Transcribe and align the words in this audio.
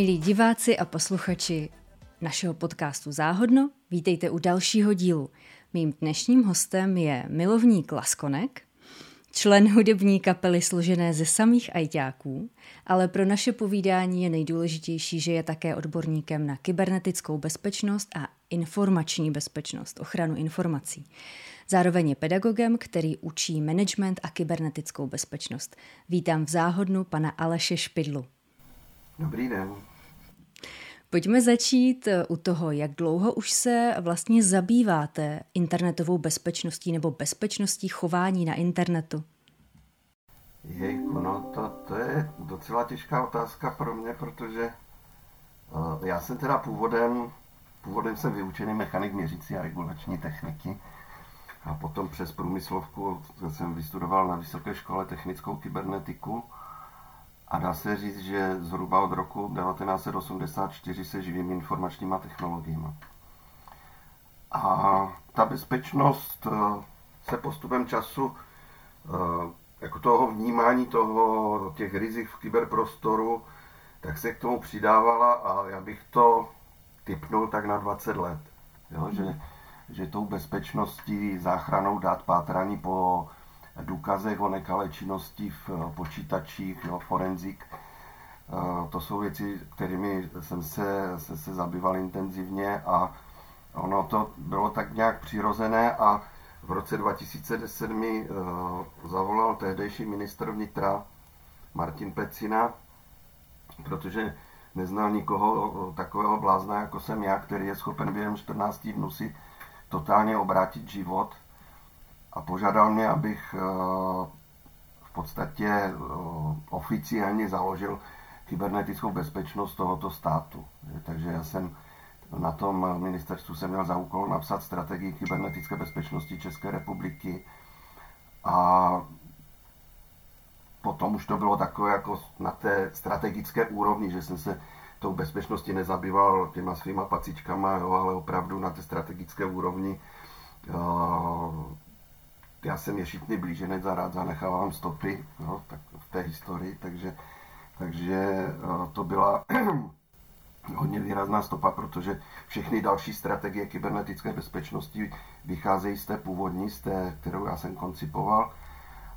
Milí 0.00 0.18
diváci 0.18 0.78
a 0.78 0.84
posluchači 0.84 1.68
našeho 2.20 2.54
podcastu 2.54 3.12
Záhodno, 3.12 3.70
vítejte 3.90 4.30
u 4.30 4.38
dalšího 4.38 4.94
dílu. 4.94 5.30
Mým 5.74 5.92
dnešním 6.00 6.44
hostem 6.44 6.96
je 6.96 7.24
milovník 7.28 7.92
Laskonek, 7.92 8.62
člen 9.32 9.72
hudební 9.74 10.20
kapely 10.20 10.62
složené 10.62 11.14
ze 11.14 11.26
samých 11.26 11.76
ajťáků, 11.76 12.50
ale 12.86 13.08
pro 13.08 13.24
naše 13.24 13.52
povídání 13.52 14.22
je 14.22 14.30
nejdůležitější, 14.30 15.20
že 15.20 15.32
je 15.32 15.42
také 15.42 15.76
odborníkem 15.76 16.46
na 16.46 16.56
kybernetickou 16.56 17.38
bezpečnost 17.38 18.08
a 18.16 18.28
informační 18.50 19.30
bezpečnost, 19.30 20.00
ochranu 20.00 20.36
informací. 20.36 21.04
Zároveň 21.68 22.08
je 22.08 22.14
pedagogem, 22.14 22.78
který 22.78 23.16
učí 23.16 23.60
management 23.60 24.20
a 24.22 24.30
kybernetickou 24.30 25.06
bezpečnost. 25.06 25.76
Vítám 26.08 26.46
v 26.46 26.50
záhodnu 26.50 27.04
pana 27.04 27.30
Aleše 27.30 27.76
Špidlu. 27.76 28.24
Dobrý 29.18 29.48
den. 29.48 29.89
Pojďme 31.10 31.42
začít 31.42 32.08
eh, 32.08 32.26
u 32.26 32.36
toho, 32.36 32.70
jak 32.70 32.90
dlouho 32.90 33.32
už 33.32 33.50
se 33.50 33.94
vlastně 34.00 34.42
zabýváte 34.42 35.40
internetovou 35.54 36.18
bezpečností 36.18 36.92
nebo 36.92 37.10
bezpečností 37.10 37.88
chování 37.88 38.44
na 38.44 38.54
internetu. 38.54 39.24
Jejku, 40.64 41.20
no 41.20 41.50
to, 41.54 41.68
to 41.88 41.94
je 41.94 42.30
docela 42.38 42.84
těžká 42.84 43.26
otázka 43.26 43.70
pro 43.70 43.94
mě, 43.94 44.14
protože 44.14 44.70
uh, 45.70 46.06
já 46.06 46.20
jsem 46.20 46.38
teda 46.38 46.58
původem, 46.58 47.32
původem 47.82 48.16
jsem 48.16 48.32
vyučený 48.32 48.74
mechanik 48.74 49.12
měřící 49.12 49.56
a 49.56 49.62
regulační 49.62 50.18
techniky 50.18 50.78
a 51.64 51.74
potom 51.74 52.08
přes 52.08 52.32
průmyslovku 52.32 53.22
jsem 53.48 53.74
vystudoval 53.74 54.28
na 54.28 54.36
Vysoké 54.36 54.74
škole 54.74 55.06
technickou 55.06 55.56
kybernetiku 55.56 56.44
a 57.50 57.58
dá 57.58 57.74
se 57.74 57.96
říct, 57.96 58.18
že 58.18 58.56
zhruba 58.60 59.00
od 59.00 59.12
roku 59.12 59.54
1984 59.54 61.04
se 61.04 61.22
živím 61.22 61.52
informačníma 61.52 62.18
technologiemi. 62.18 62.88
A 64.52 65.12
ta 65.32 65.44
bezpečnost 65.44 66.46
eh, 66.46 66.82
se 67.28 67.36
postupem 67.36 67.86
času 67.86 68.36
eh, 69.06 69.52
jako 69.80 69.98
toho 69.98 70.30
vnímání 70.30 70.86
toho, 70.86 71.72
těch 71.76 71.94
rizik 71.94 72.28
v 72.28 72.38
kyberprostoru, 72.38 73.42
tak 74.00 74.18
se 74.18 74.32
k 74.32 74.40
tomu 74.40 74.60
přidávala 74.60 75.32
a 75.32 75.68
já 75.68 75.80
bych 75.80 76.02
to 76.10 76.48
typnul 77.04 77.48
tak 77.48 77.64
na 77.64 77.78
20 77.78 78.16
let. 78.16 78.40
Jo? 78.90 79.08
Že, 79.12 79.40
že 79.88 80.06
tou 80.06 80.24
bezpečností, 80.24 81.38
záchranou 81.38 81.98
dát 81.98 82.22
pátrání 82.22 82.78
po 82.78 83.28
důkazech 83.84 84.40
o 84.40 84.48
nekalé 84.48 84.88
činnosti 84.88 85.50
v 85.50 85.70
eh, 85.70 85.92
počítačích, 85.94 86.84
jo, 86.84 86.98
forenzik. 86.98 87.64
Eh, 87.72 88.88
to 88.88 89.00
jsou 89.00 89.18
věci, 89.18 89.60
kterými 89.74 90.30
jsem 90.40 90.62
se, 90.62 91.12
se, 91.18 91.38
se 91.38 91.54
zabýval 91.54 91.96
intenzivně 91.96 92.80
a 92.80 93.12
ono 93.74 94.02
to 94.02 94.30
bylo 94.36 94.70
tak 94.70 94.94
nějak 94.94 95.20
přirozené 95.20 95.96
a 95.96 96.22
v 96.62 96.72
roce 96.72 96.96
2010 96.96 97.90
mi 97.90 98.28
uh, 98.28 99.10
zavolal 99.10 99.56
tehdejší 99.56 100.04
ministr 100.04 100.50
vnitra 100.50 101.04
Martin 101.74 102.12
Pecina, 102.12 102.70
protože 103.84 104.36
neznal 104.74 105.10
nikoho 105.10 105.92
takového 105.96 106.40
blázna, 106.40 106.80
jako 106.80 107.00
jsem 107.00 107.22
já, 107.22 107.38
který 107.38 107.66
je 107.66 107.76
schopen 107.76 108.12
během 108.12 108.36
14 108.36 108.88
dnů 108.88 109.10
si 109.10 109.36
totálně 109.88 110.36
obrátit 110.36 110.88
život 110.88 111.34
a 112.32 112.40
požádal 112.40 112.90
mě, 112.90 113.08
abych 113.08 113.54
uh, 113.54 114.26
v 115.02 115.12
podstatě 115.12 115.94
uh, 115.96 116.56
oficiálně 116.70 117.48
založil 117.48 117.98
kybernetickou 118.46 119.12
bezpečnost 119.12 119.74
tohoto 119.74 120.10
státu. 120.10 120.64
Takže 121.02 121.28
já 121.28 121.44
jsem 121.44 121.76
na 122.38 122.52
tom 122.52 123.02
ministerstvu 123.02 123.54
jsem 123.54 123.70
měl 123.70 123.84
za 123.84 123.96
úkol 123.96 124.28
napsat 124.28 124.62
strategii 124.62 125.12
kybernetické 125.12 125.76
bezpečnosti 125.76 126.40
České 126.40 126.70
republiky 126.70 127.44
a 128.44 129.02
potom 130.82 131.14
už 131.14 131.26
to 131.26 131.36
bylo 131.36 131.56
takové 131.56 131.92
jako 131.92 132.20
na 132.38 132.50
té 132.50 132.90
strategické 132.94 133.66
úrovni, 133.66 134.10
že 134.10 134.22
jsem 134.22 134.38
se 134.38 134.60
tou 134.98 135.12
bezpečností 135.12 135.72
nezabýval 135.72 136.50
těma 136.54 136.74
svýma 136.74 137.04
pacičkama, 137.04 137.72
jo, 137.72 137.92
ale 137.92 138.14
opravdu 138.14 138.58
na 138.58 138.70
té 138.70 138.82
strategické 138.82 139.44
úrovni 139.44 140.00
uh, 140.68 141.64
já 142.64 142.76
jsem 142.76 142.98
ješitný 142.98 143.36
blíženec 143.36 143.86
a 143.86 143.94
rád 143.94 144.12
zanechávám 144.12 144.72
stopy 144.72 145.24
jo, 145.40 145.62
tak 145.66 145.80
v 145.98 146.10
té 146.10 146.20
historii, 146.20 146.78
takže, 146.82 147.16
takže 147.78 148.46
uh, 148.64 148.92
to 148.92 149.04
byla 149.04 149.44
hodně 150.76 151.00
výrazná 151.00 151.42
stopa, 151.42 151.70
protože 151.70 152.20
všechny 152.46 152.82
další 152.82 153.14
strategie 153.14 153.66
kybernetické 153.66 154.32
bezpečnosti 154.32 155.12
vycházejí 155.44 155.96
z 155.96 156.06
té 156.06 156.16
původní, 156.16 156.70
z 156.70 156.80
té, 156.80 157.16
kterou 157.20 157.46
já 157.46 157.56
jsem 157.56 157.74
koncipoval. 157.74 158.52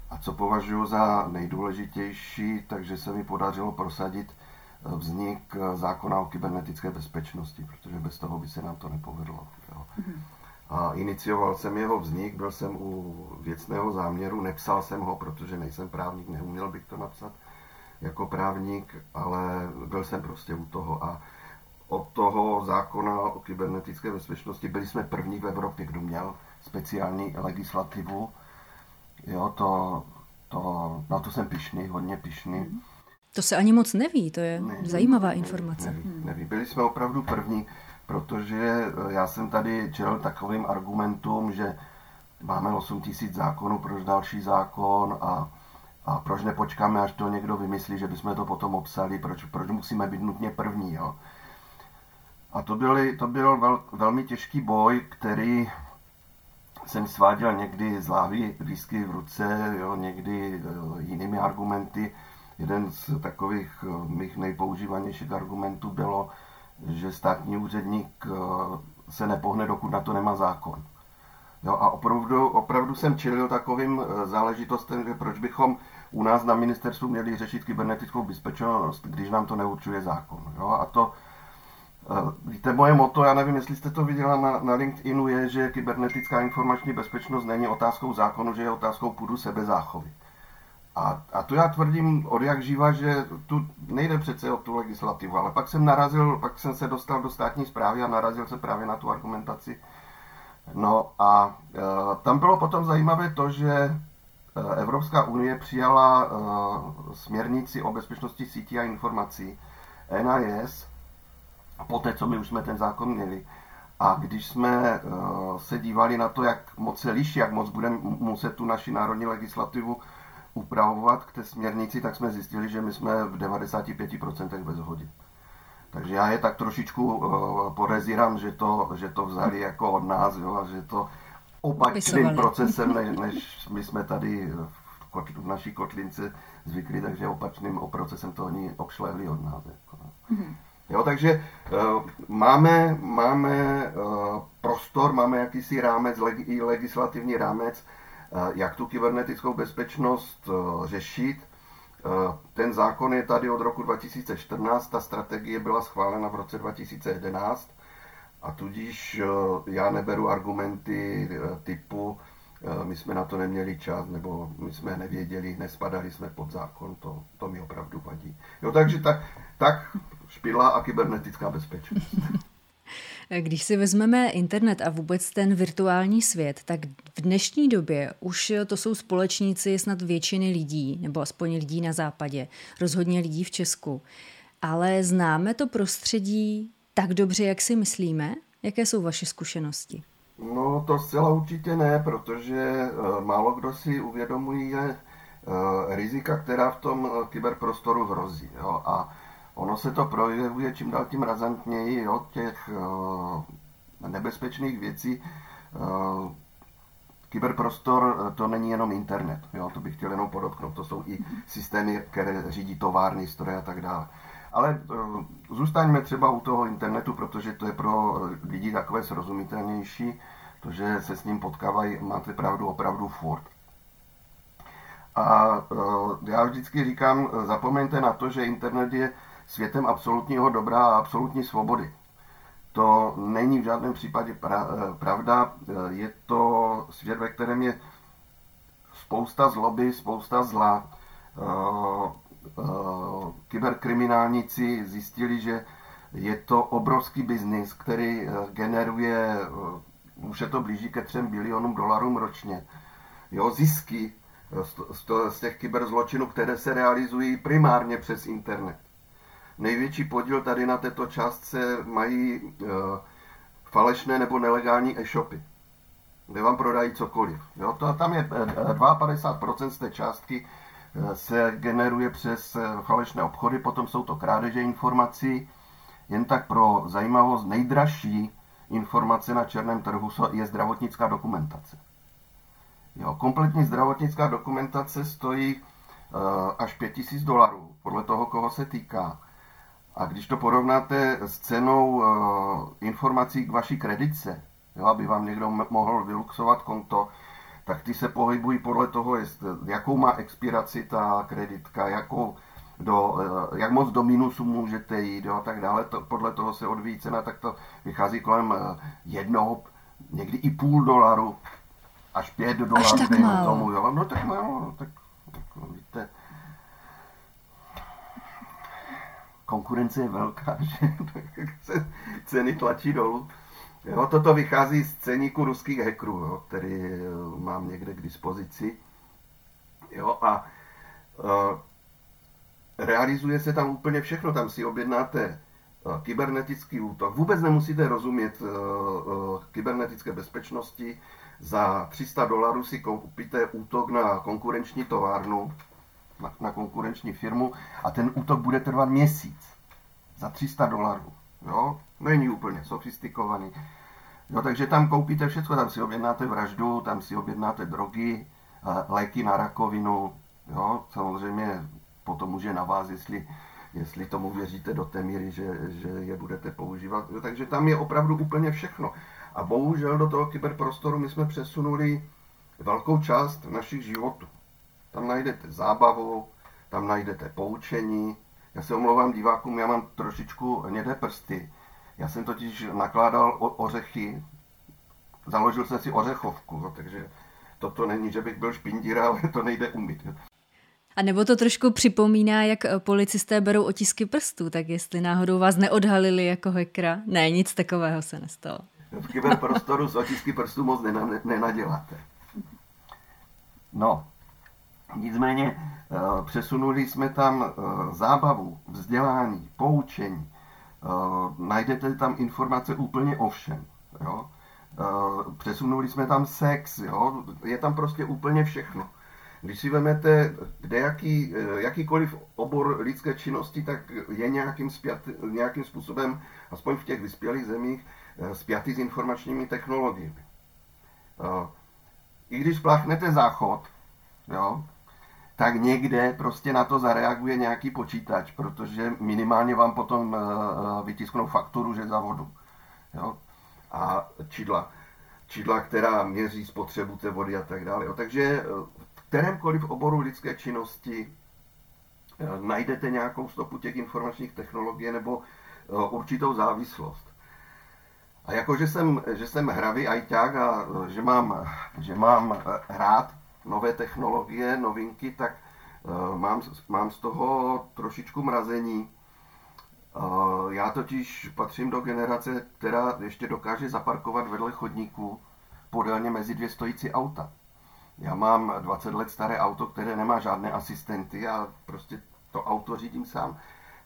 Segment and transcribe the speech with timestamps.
[0.10, 6.26] A co považuji za nejdůležitější, takže se mi podařilo prosadit eh, vznik eh, zákona o
[6.26, 9.48] kybernetické bezpečnosti, protože bez toho by se nám to nepovedlo.
[9.72, 9.86] Jo.
[10.70, 15.90] A inicioval jsem jeho vznik, byl jsem u věcného záměru, nepsal jsem ho, protože nejsem
[15.90, 17.32] právník, neuměl bych to napsat
[18.02, 21.04] jako právník, ale byl jsem prostě u toho.
[21.04, 21.22] A
[21.88, 28.30] od toho zákona o kybernetické bezpečnosti byli jsme první v Evropě, kdo měl speciální legislativu.
[29.28, 30.04] Jo, to,
[30.50, 32.82] to, na to jsem pišný, hodně pišný.
[33.36, 35.92] To se ani moc neví, to je neví, zajímavá neví, informace.
[35.92, 36.46] Neví, neví.
[36.46, 37.66] Byli jsme opravdu první,
[38.06, 41.80] protože já jsem tady čelil takovým argumentům, že
[42.42, 45.50] máme 8 tisíc zákonů, proč další zákon a,
[46.06, 50.08] a proč nepočkáme, až to někdo vymyslí, že bychom to potom obsali, proč, proč musíme
[50.08, 50.94] být nutně první.
[50.94, 51.16] Jo?
[52.54, 55.70] A to, byly, to byl vel, velmi těžký boj, který
[56.86, 62.16] jsem sváděl někdy z lávy výsky v ruce, jo, někdy uh, jinými argumenty.
[62.60, 66.30] Jeden z takových uh, mých nejpoužívanějších argumentů bylo,
[66.88, 68.36] že státní úředník uh,
[69.10, 70.84] se nepohne, dokud na to nemá zákon.
[71.64, 75.78] Jo, a opravdu, opravdu jsem čelil takovým záležitostem, že proč bychom
[76.12, 80.54] u nás na ministerstvu měli řešit kybernetickou bezpečnost, když nám to neurčuje zákon.
[80.58, 81.12] Jo, a to,
[82.46, 86.42] Víte, moje moto, já nevím, jestli jste to viděla na, na LinkedInu, je, že kybernetická
[86.42, 90.14] informační bezpečnost není otázkou zákonu, že je otázkou půdu sebezáchovy.
[90.96, 95.38] A, a to já tvrdím od jak živa, že tu nejde přece o tu legislativu,
[95.38, 98.86] ale pak jsem narazil, pak jsem se dostal do státní zprávy a narazil se právě
[98.86, 99.80] na tu argumentaci.
[100.74, 101.80] No a e,
[102.22, 104.00] tam bylo potom zajímavé to, že e,
[104.76, 106.30] Evropská unie přijala e,
[107.16, 109.60] směrnici o bezpečnosti sítí a informací
[110.12, 110.88] NIS,
[111.88, 113.46] poté, co my už jsme ten zákon měli.
[114.00, 117.98] A když jsme uh, se dívali na to, jak moc se liší, jak moc budeme
[118.02, 120.02] muset tu naši národní legislativu
[120.54, 125.08] upravovat k té směrnici, tak jsme zjistili, že my jsme v 95% ve shodě.
[125.90, 130.38] Takže já je tak trošičku uh, podezírám, že to, že to vzali jako od nás,
[130.38, 131.10] jo, a že to
[131.62, 134.54] opačným procesem, než, než my jsme tady
[135.36, 136.34] v naší kotlince
[136.66, 139.66] zvyklí, takže opačným procesem to oni obšlehli od nás.
[139.66, 139.98] Jako,
[140.32, 140.56] mm-hmm.
[140.90, 148.03] Jo, takže uh, máme, máme uh, prostor, máme jakýsi rámec, leg, i legislativní rámec, uh,
[148.56, 151.38] jak tu kybernetickou bezpečnost uh, řešit.
[152.06, 157.72] Uh, ten zákon je tady od roku 2014, ta strategie byla schválena v roce 2011
[158.42, 159.22] a tudíž
[159.68, 161.30] já neberu argumenty
[161.64, 162.18] typu
[162.84, 167.24] my jsme na to neměli čas, nebo my jsme nevěděli, nespadali jsme pod zákon, to,
[167.38, 168.38] to mi opravdu vadí.
[168.62, 169.24] Jo, takže tak,
[169.58, 169.98] tak
[170.28, 172.16] špila a kybernetická bezpečnost.
[173.40, 176.80] Když si vezmeme internet a vůbec ten virtuální svět, tak
[177.18, 182.48] v dnešní době už to jsou společníci snad většiny lidí, nebo aspoň lidí na západě,
[182.82, 184.02] rozhodně lidí v Česku.
[184.62, 188.36] Ale známe to prostředí tak dobře, jak si myslíme?
[188.64, 190.04] Jaké jsou vaše zkušenosti?
[190.40, 196.78] No to zcela určitě ne, protože uh, málo kdo si uvědomuje uh, rizika, která v
[196.78, 198.50] tom uh, kyberprostoru hrozí.
[198.58, 198.82] Jo?
[198.86, 199.18] A
[199.56, 202.70] ono se to projevuje čím dál tím razantněji od těch
[204.08, 205.24] nebezpečných věcí.
[207.30, 209.72] Kyberprostor to není jenom internet, jo?
[209.74, 213.82] to bych chtěl jenom podotknout, to jsou i systémy, které řídí továrny, stroje a tak
[213.82, 214.08] dále.
[214.52, 214.82] Ale
[215.50, 220.22] zůstaňme třeba u toho internetu, protože to je pro lidi takové srozumitelnější,
[220.62, 223.44] protože se s ním potkávají, máte pravdu, opravdu furt.
[225.16, 225.48] A
[226.24, 229.12] já vždycky říkám, zapomeňte na to, že internet je
[229.48, 231.94] světem absolutního dobra a absolutní svobody.
[232.72, 235.54] To není v žádném případě pra, eh, pravda.
[235.90, 237.80] Je to svět, ve kterém je
[238.94, 240.90] spousta zloby, spousta zla.
[242.60, 245.66] Eh, kyberkriminálníci zjistili, že
[246.14, 251.76] je to obrovský biznis, který eh, generuje, eh, už je to blíží ke 3 bilionům
[251.76, 252.68] dolarům ročně.
[253.32, 254.14] Jo, zisky
[255.30, 258.78] z těch kyberzločinů, které se realizují primárně přes internet.
[259.58, 262.54] Největší podíl tady na této částce mají
[263.64, 265.44] falešné nebo nelegální e-shopy,
[266.28, 267.42] kde vám prodají cokoliv.
[267.56, 270.46] Jo, to, tam je 52% z té částky
[271.14, 275.50] se generuje přes eh, falešné obchody, potom jsou to krádeže informací.
[276.10, 278.32] Jen tak pro zajímavost, nejdražší
[278.70, 281.78] informace na černém trhu je zdravotnická dokumentace.
[282.96, 285.62] Jo, kompletní zdravotnická dokumentace stojí uh,
[286.60, 289.20] až 5000 dolarů, podle toho, koho se týká.
[289.96, 294.44] A když to porovnáte s cenou uh, informací k vaší kreditce,
[294.76, 297.08] jo, aby vám někdo mohl vyluxovat konto,
[297.66, 299.18] tak ty se pohybují podle toho,
[299.66, 302.36] jakou má expiraci ta kreditka, jakou
[302.80, 303.16] do,
[303.54, 305.84] eh, jak moc do minusu můžete jít jo, a tak dále.
[305.84, 309.64] To, podle toho se odvíjí cena, tak to vychází kolem eh, jednoho,
[310.12, 311.36] někdy i půl dolaru,
[312.14, 313.72] až pět dolarů, dejme tomu.
[313.72, 313.92] Jo.
[313.92, 314.90] No tak málo, no, tak,
[315.32, 316.10] tak no, víte,
[319.46, 320.88] konkurence je velká, že
[321.62, 321.88] se
[322.26, 323.28] ceny tlačí dolů.
[323.86, 327.00] Jo, toto vychází z ceníku ruských hackerů, jo, který eh,
[327.38, 328.78] mám někde k dispozici.
[329.92, 330.46] Jo, a
[331.18, 331.60] uh,
[332.78, 334.34] realizuje se tam úplně všechno.
[334.34, 335.42] Tam si objednáte
[335.84, 337.16] uh, kybernetický útok.
[337.16, 341.00] Vůbec nemusíte rozumět uh, uh, kybernetické bezpečnosti.
[341.40, 345.54] Za 300 dolarů si koupíte útok na konkurenční továrnu,
[346.40, 347.54] na, konkurenční firmu
[347.84, 349.38] a ten útok bude trvat měsíc.
[350.18, 351.14] Za 300 dolarů.
[351.46, 351.80] Jo?
[352.00, 353.52] Není úplně sofistikovaný.
[354.30, 358.28] Jo, takže tam koupíte všechno, tam si objednáte vraždu, tam si objednáte drogy,
[358.90, 360.14] léky na rakovinu,
[360.56, 361.70] jo, samozřejmě
[362.04, 363.28] potom může na vás, jestli,
[363.74, 367.12] jestli tomu věříte do té míry, že, že je budete používat.
[367.12, 368.92] Jo, takže tam je opravdu úplně všechno.
[369.36, 372.04] A bohužel do toho kyberprostoru my jsme přesunuli
[372.60, 374.28] velkou část našich životů.
[374.94, 376.28] Tam najdete zábavu,
[376.70, 378.18] tam najdete poučení.
[378.56, 381.50] Já se omlouvám divákům, já mám trošičku hnědé prsty.
[381.98, 384.24] Já jsem totiž nakládal o, ořechy,
[385.28, 387.10] založil jsem si ořechovku, no, takže
[387.60, 390.08] toto není, že bych byl špindíra, ale to nejde umít.
[390.96, 395.58] A nebo to trošku připomíná, jak eh, policisté berou otisky prstů, tak jestli náhodou vás
[395.58, 397.02] neodhalili jako hekra.
[397.06, 398.60] Ne, nic takového se nestalo.
[398.92, 400.82] V kyberprostoru z otisky prstů moc
[401.24, 401.96] nenaděláte.
[403.74, 404.08] No,
[404.96, 410.30] nicméně eh, přesunuli jsme tam eh, zábavu, vzdělání, poučení,
[410.86, 413.66] Uh, najdete tam informace úplně o všem.
[414.02, 414.30] Jo?
[415.38, 417.24] Přesunuli jsme tam sex, jo?
[417.44, 418.90] je tam prostě úplně všechno.
[419.42, 420.36] Když si vezmete
[420.70, 423.80] jaký, eh, jakýkoliv obor lidské činnosti, tak
[424.12, 425.00] je nějakým, spjat,
[425.32, 426.22] nějakým způsobem,
[426.52, 427.86] aspoň v těch vyspělých zemích,
[428.34, 430.24] spjatý s informačními technologiemi.
[432.30, 433.64] I když spláchnete záchod,
[434.28, 434.66] jo,
[435.36, 441.74] tak někde prostě na to zareaguje nějaký počítač, protože minimálně vám potom eh, vytisknou fakturu,
[441.74, 442.32] že za vodu.
[442.94, 443.18] Jo?
[443.72, 444.72] A čidla,
[445.28, 447.86] čidla, která měří spotřebu té vody a tak dále.
[447.86, 447.94] Jo?
[447.94, 448.44] Takže eh,
[448.96, 451.14] v kterémkoliv oboru lidské činnosti
[452.20, 455.22] eh, najdete nějakou stopu těch informačních technologií nebo
[455.90, 457.08] určitou závislost.
[458.26, 461.50] A jako, že jsem, že jsem hravý ajťák a že mám,
[461.80, 462.38] že mám
[462.70, 463.14] rád
[463.46, 465.36] nové technologie, novinky, tak
[465.84, 468.90] uh, mám, mám z toho trošičku mrazení.
[469.96, 475.22] Uh, já totiž patřím do generace, která ještě dokáže zaparkovat vedle chodníku
[475.70, 477.32] podélně mezi dvě stojící auta.
[477.98, 483.06] Já mám 20 let staré auto, které nemá žádné asistenty a prostě to auto řídím
[483.06, 483.38] sám.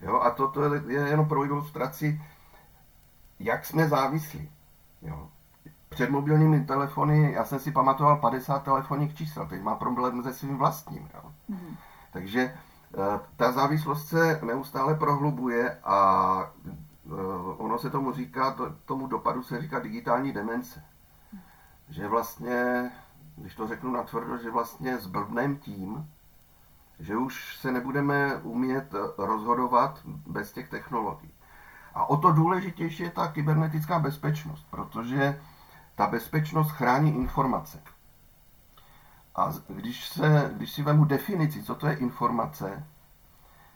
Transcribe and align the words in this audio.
Jo, 0.02 0.20
a 0.20 0.32
toto 0.32 0.74
je, 0.74 0.84
je 0.88 1.08
jenom 1.08 1.28
pro 1.28 1.46
ilustraci, 1.46 2.22
jak 3.40 3.66
jsme 3.66 3.88
závislí. 3.88 4.52
Jo 5.02 5.30
před 5.90 6.10
mobilními 6.10 6.66
telefony, 6.66 7.32
já 7.32 7.46
jsem 7.46 7.60
si 7.60 7.72
pamatoval 7.72 8.18
50 8.18 8.64
telefonních 8.64 9.16
čísel, 9.16 9.48
teď 9.48 9.62
má 9.62 9.76
problém 9.76 10.24
se 10.24 10.34
svým 10.34 10.58
vlastním. 10.58 11.10
Jo. 11.14 11.32
Mm. 11.48 11.78
Takže 12.14 12.42
eh, 12.42 13.20
ta 13.36 13.52
závislost 13.52 14.08
se 14.08 14.40
neustále 14.44 14.96
prohlubuje 14.96 15.78
a 15.84 16.52
eh, 16.66 17.12
ono 17.58 17.80
se 17.80 17.90
tomu 17.90 18.12
říká, 18.12 18.56
tomu 18.86 19.08
dopadu 19.08 19.44
se 19.44 19.62
říká 19.62 19.80
digitální 19.80 20.32
demence. 20.32 20.84
Že 21.90 22.08
vlastně, 22.08 22.92
když 23.36 23.56
to 23.56 23.68
řeknu 23.68 23.92
natvrdo, 23.92 24.38
že 24.38 24.52
vlastně 24.52 24.98
zblbnem 24.98 25.58
tím, 25.58 26.10
že 27.00 27.18
už 27.18 27.58
se 27.58 27.72
nebudeme 27.72 28.36
umět 28.36 28.96
rozhodovat 29.18 30.00
bez 30.06 30.52
těch 30.52 30.70
technologií. 30.70 31.32
A 31.94 32.10
o 32.10 32.18
to 32.18 32.32
důležitější 32.32 33.04
je 33.04 33.12
ta 33.12 33.28
kybernetická 33.28 34.00
bezpečnost, 34.00 34.68
protože 34.70 35.42
ta 35.98 36.08
bezpečnost 36.08 36.72
chrání 36.72 37.16
informace. 37.16 37.80
A 39.36 39.54
když, 39.68 40.10
se, 40.10 40.52
když 40.58 40.72
si 40.72 40.84
vemu 40.84 41.06
definici, 41.06 41.64
co 41.64 41.76
to 41.76 41.88
je 41.88 41.96
informace, 41.96 42.88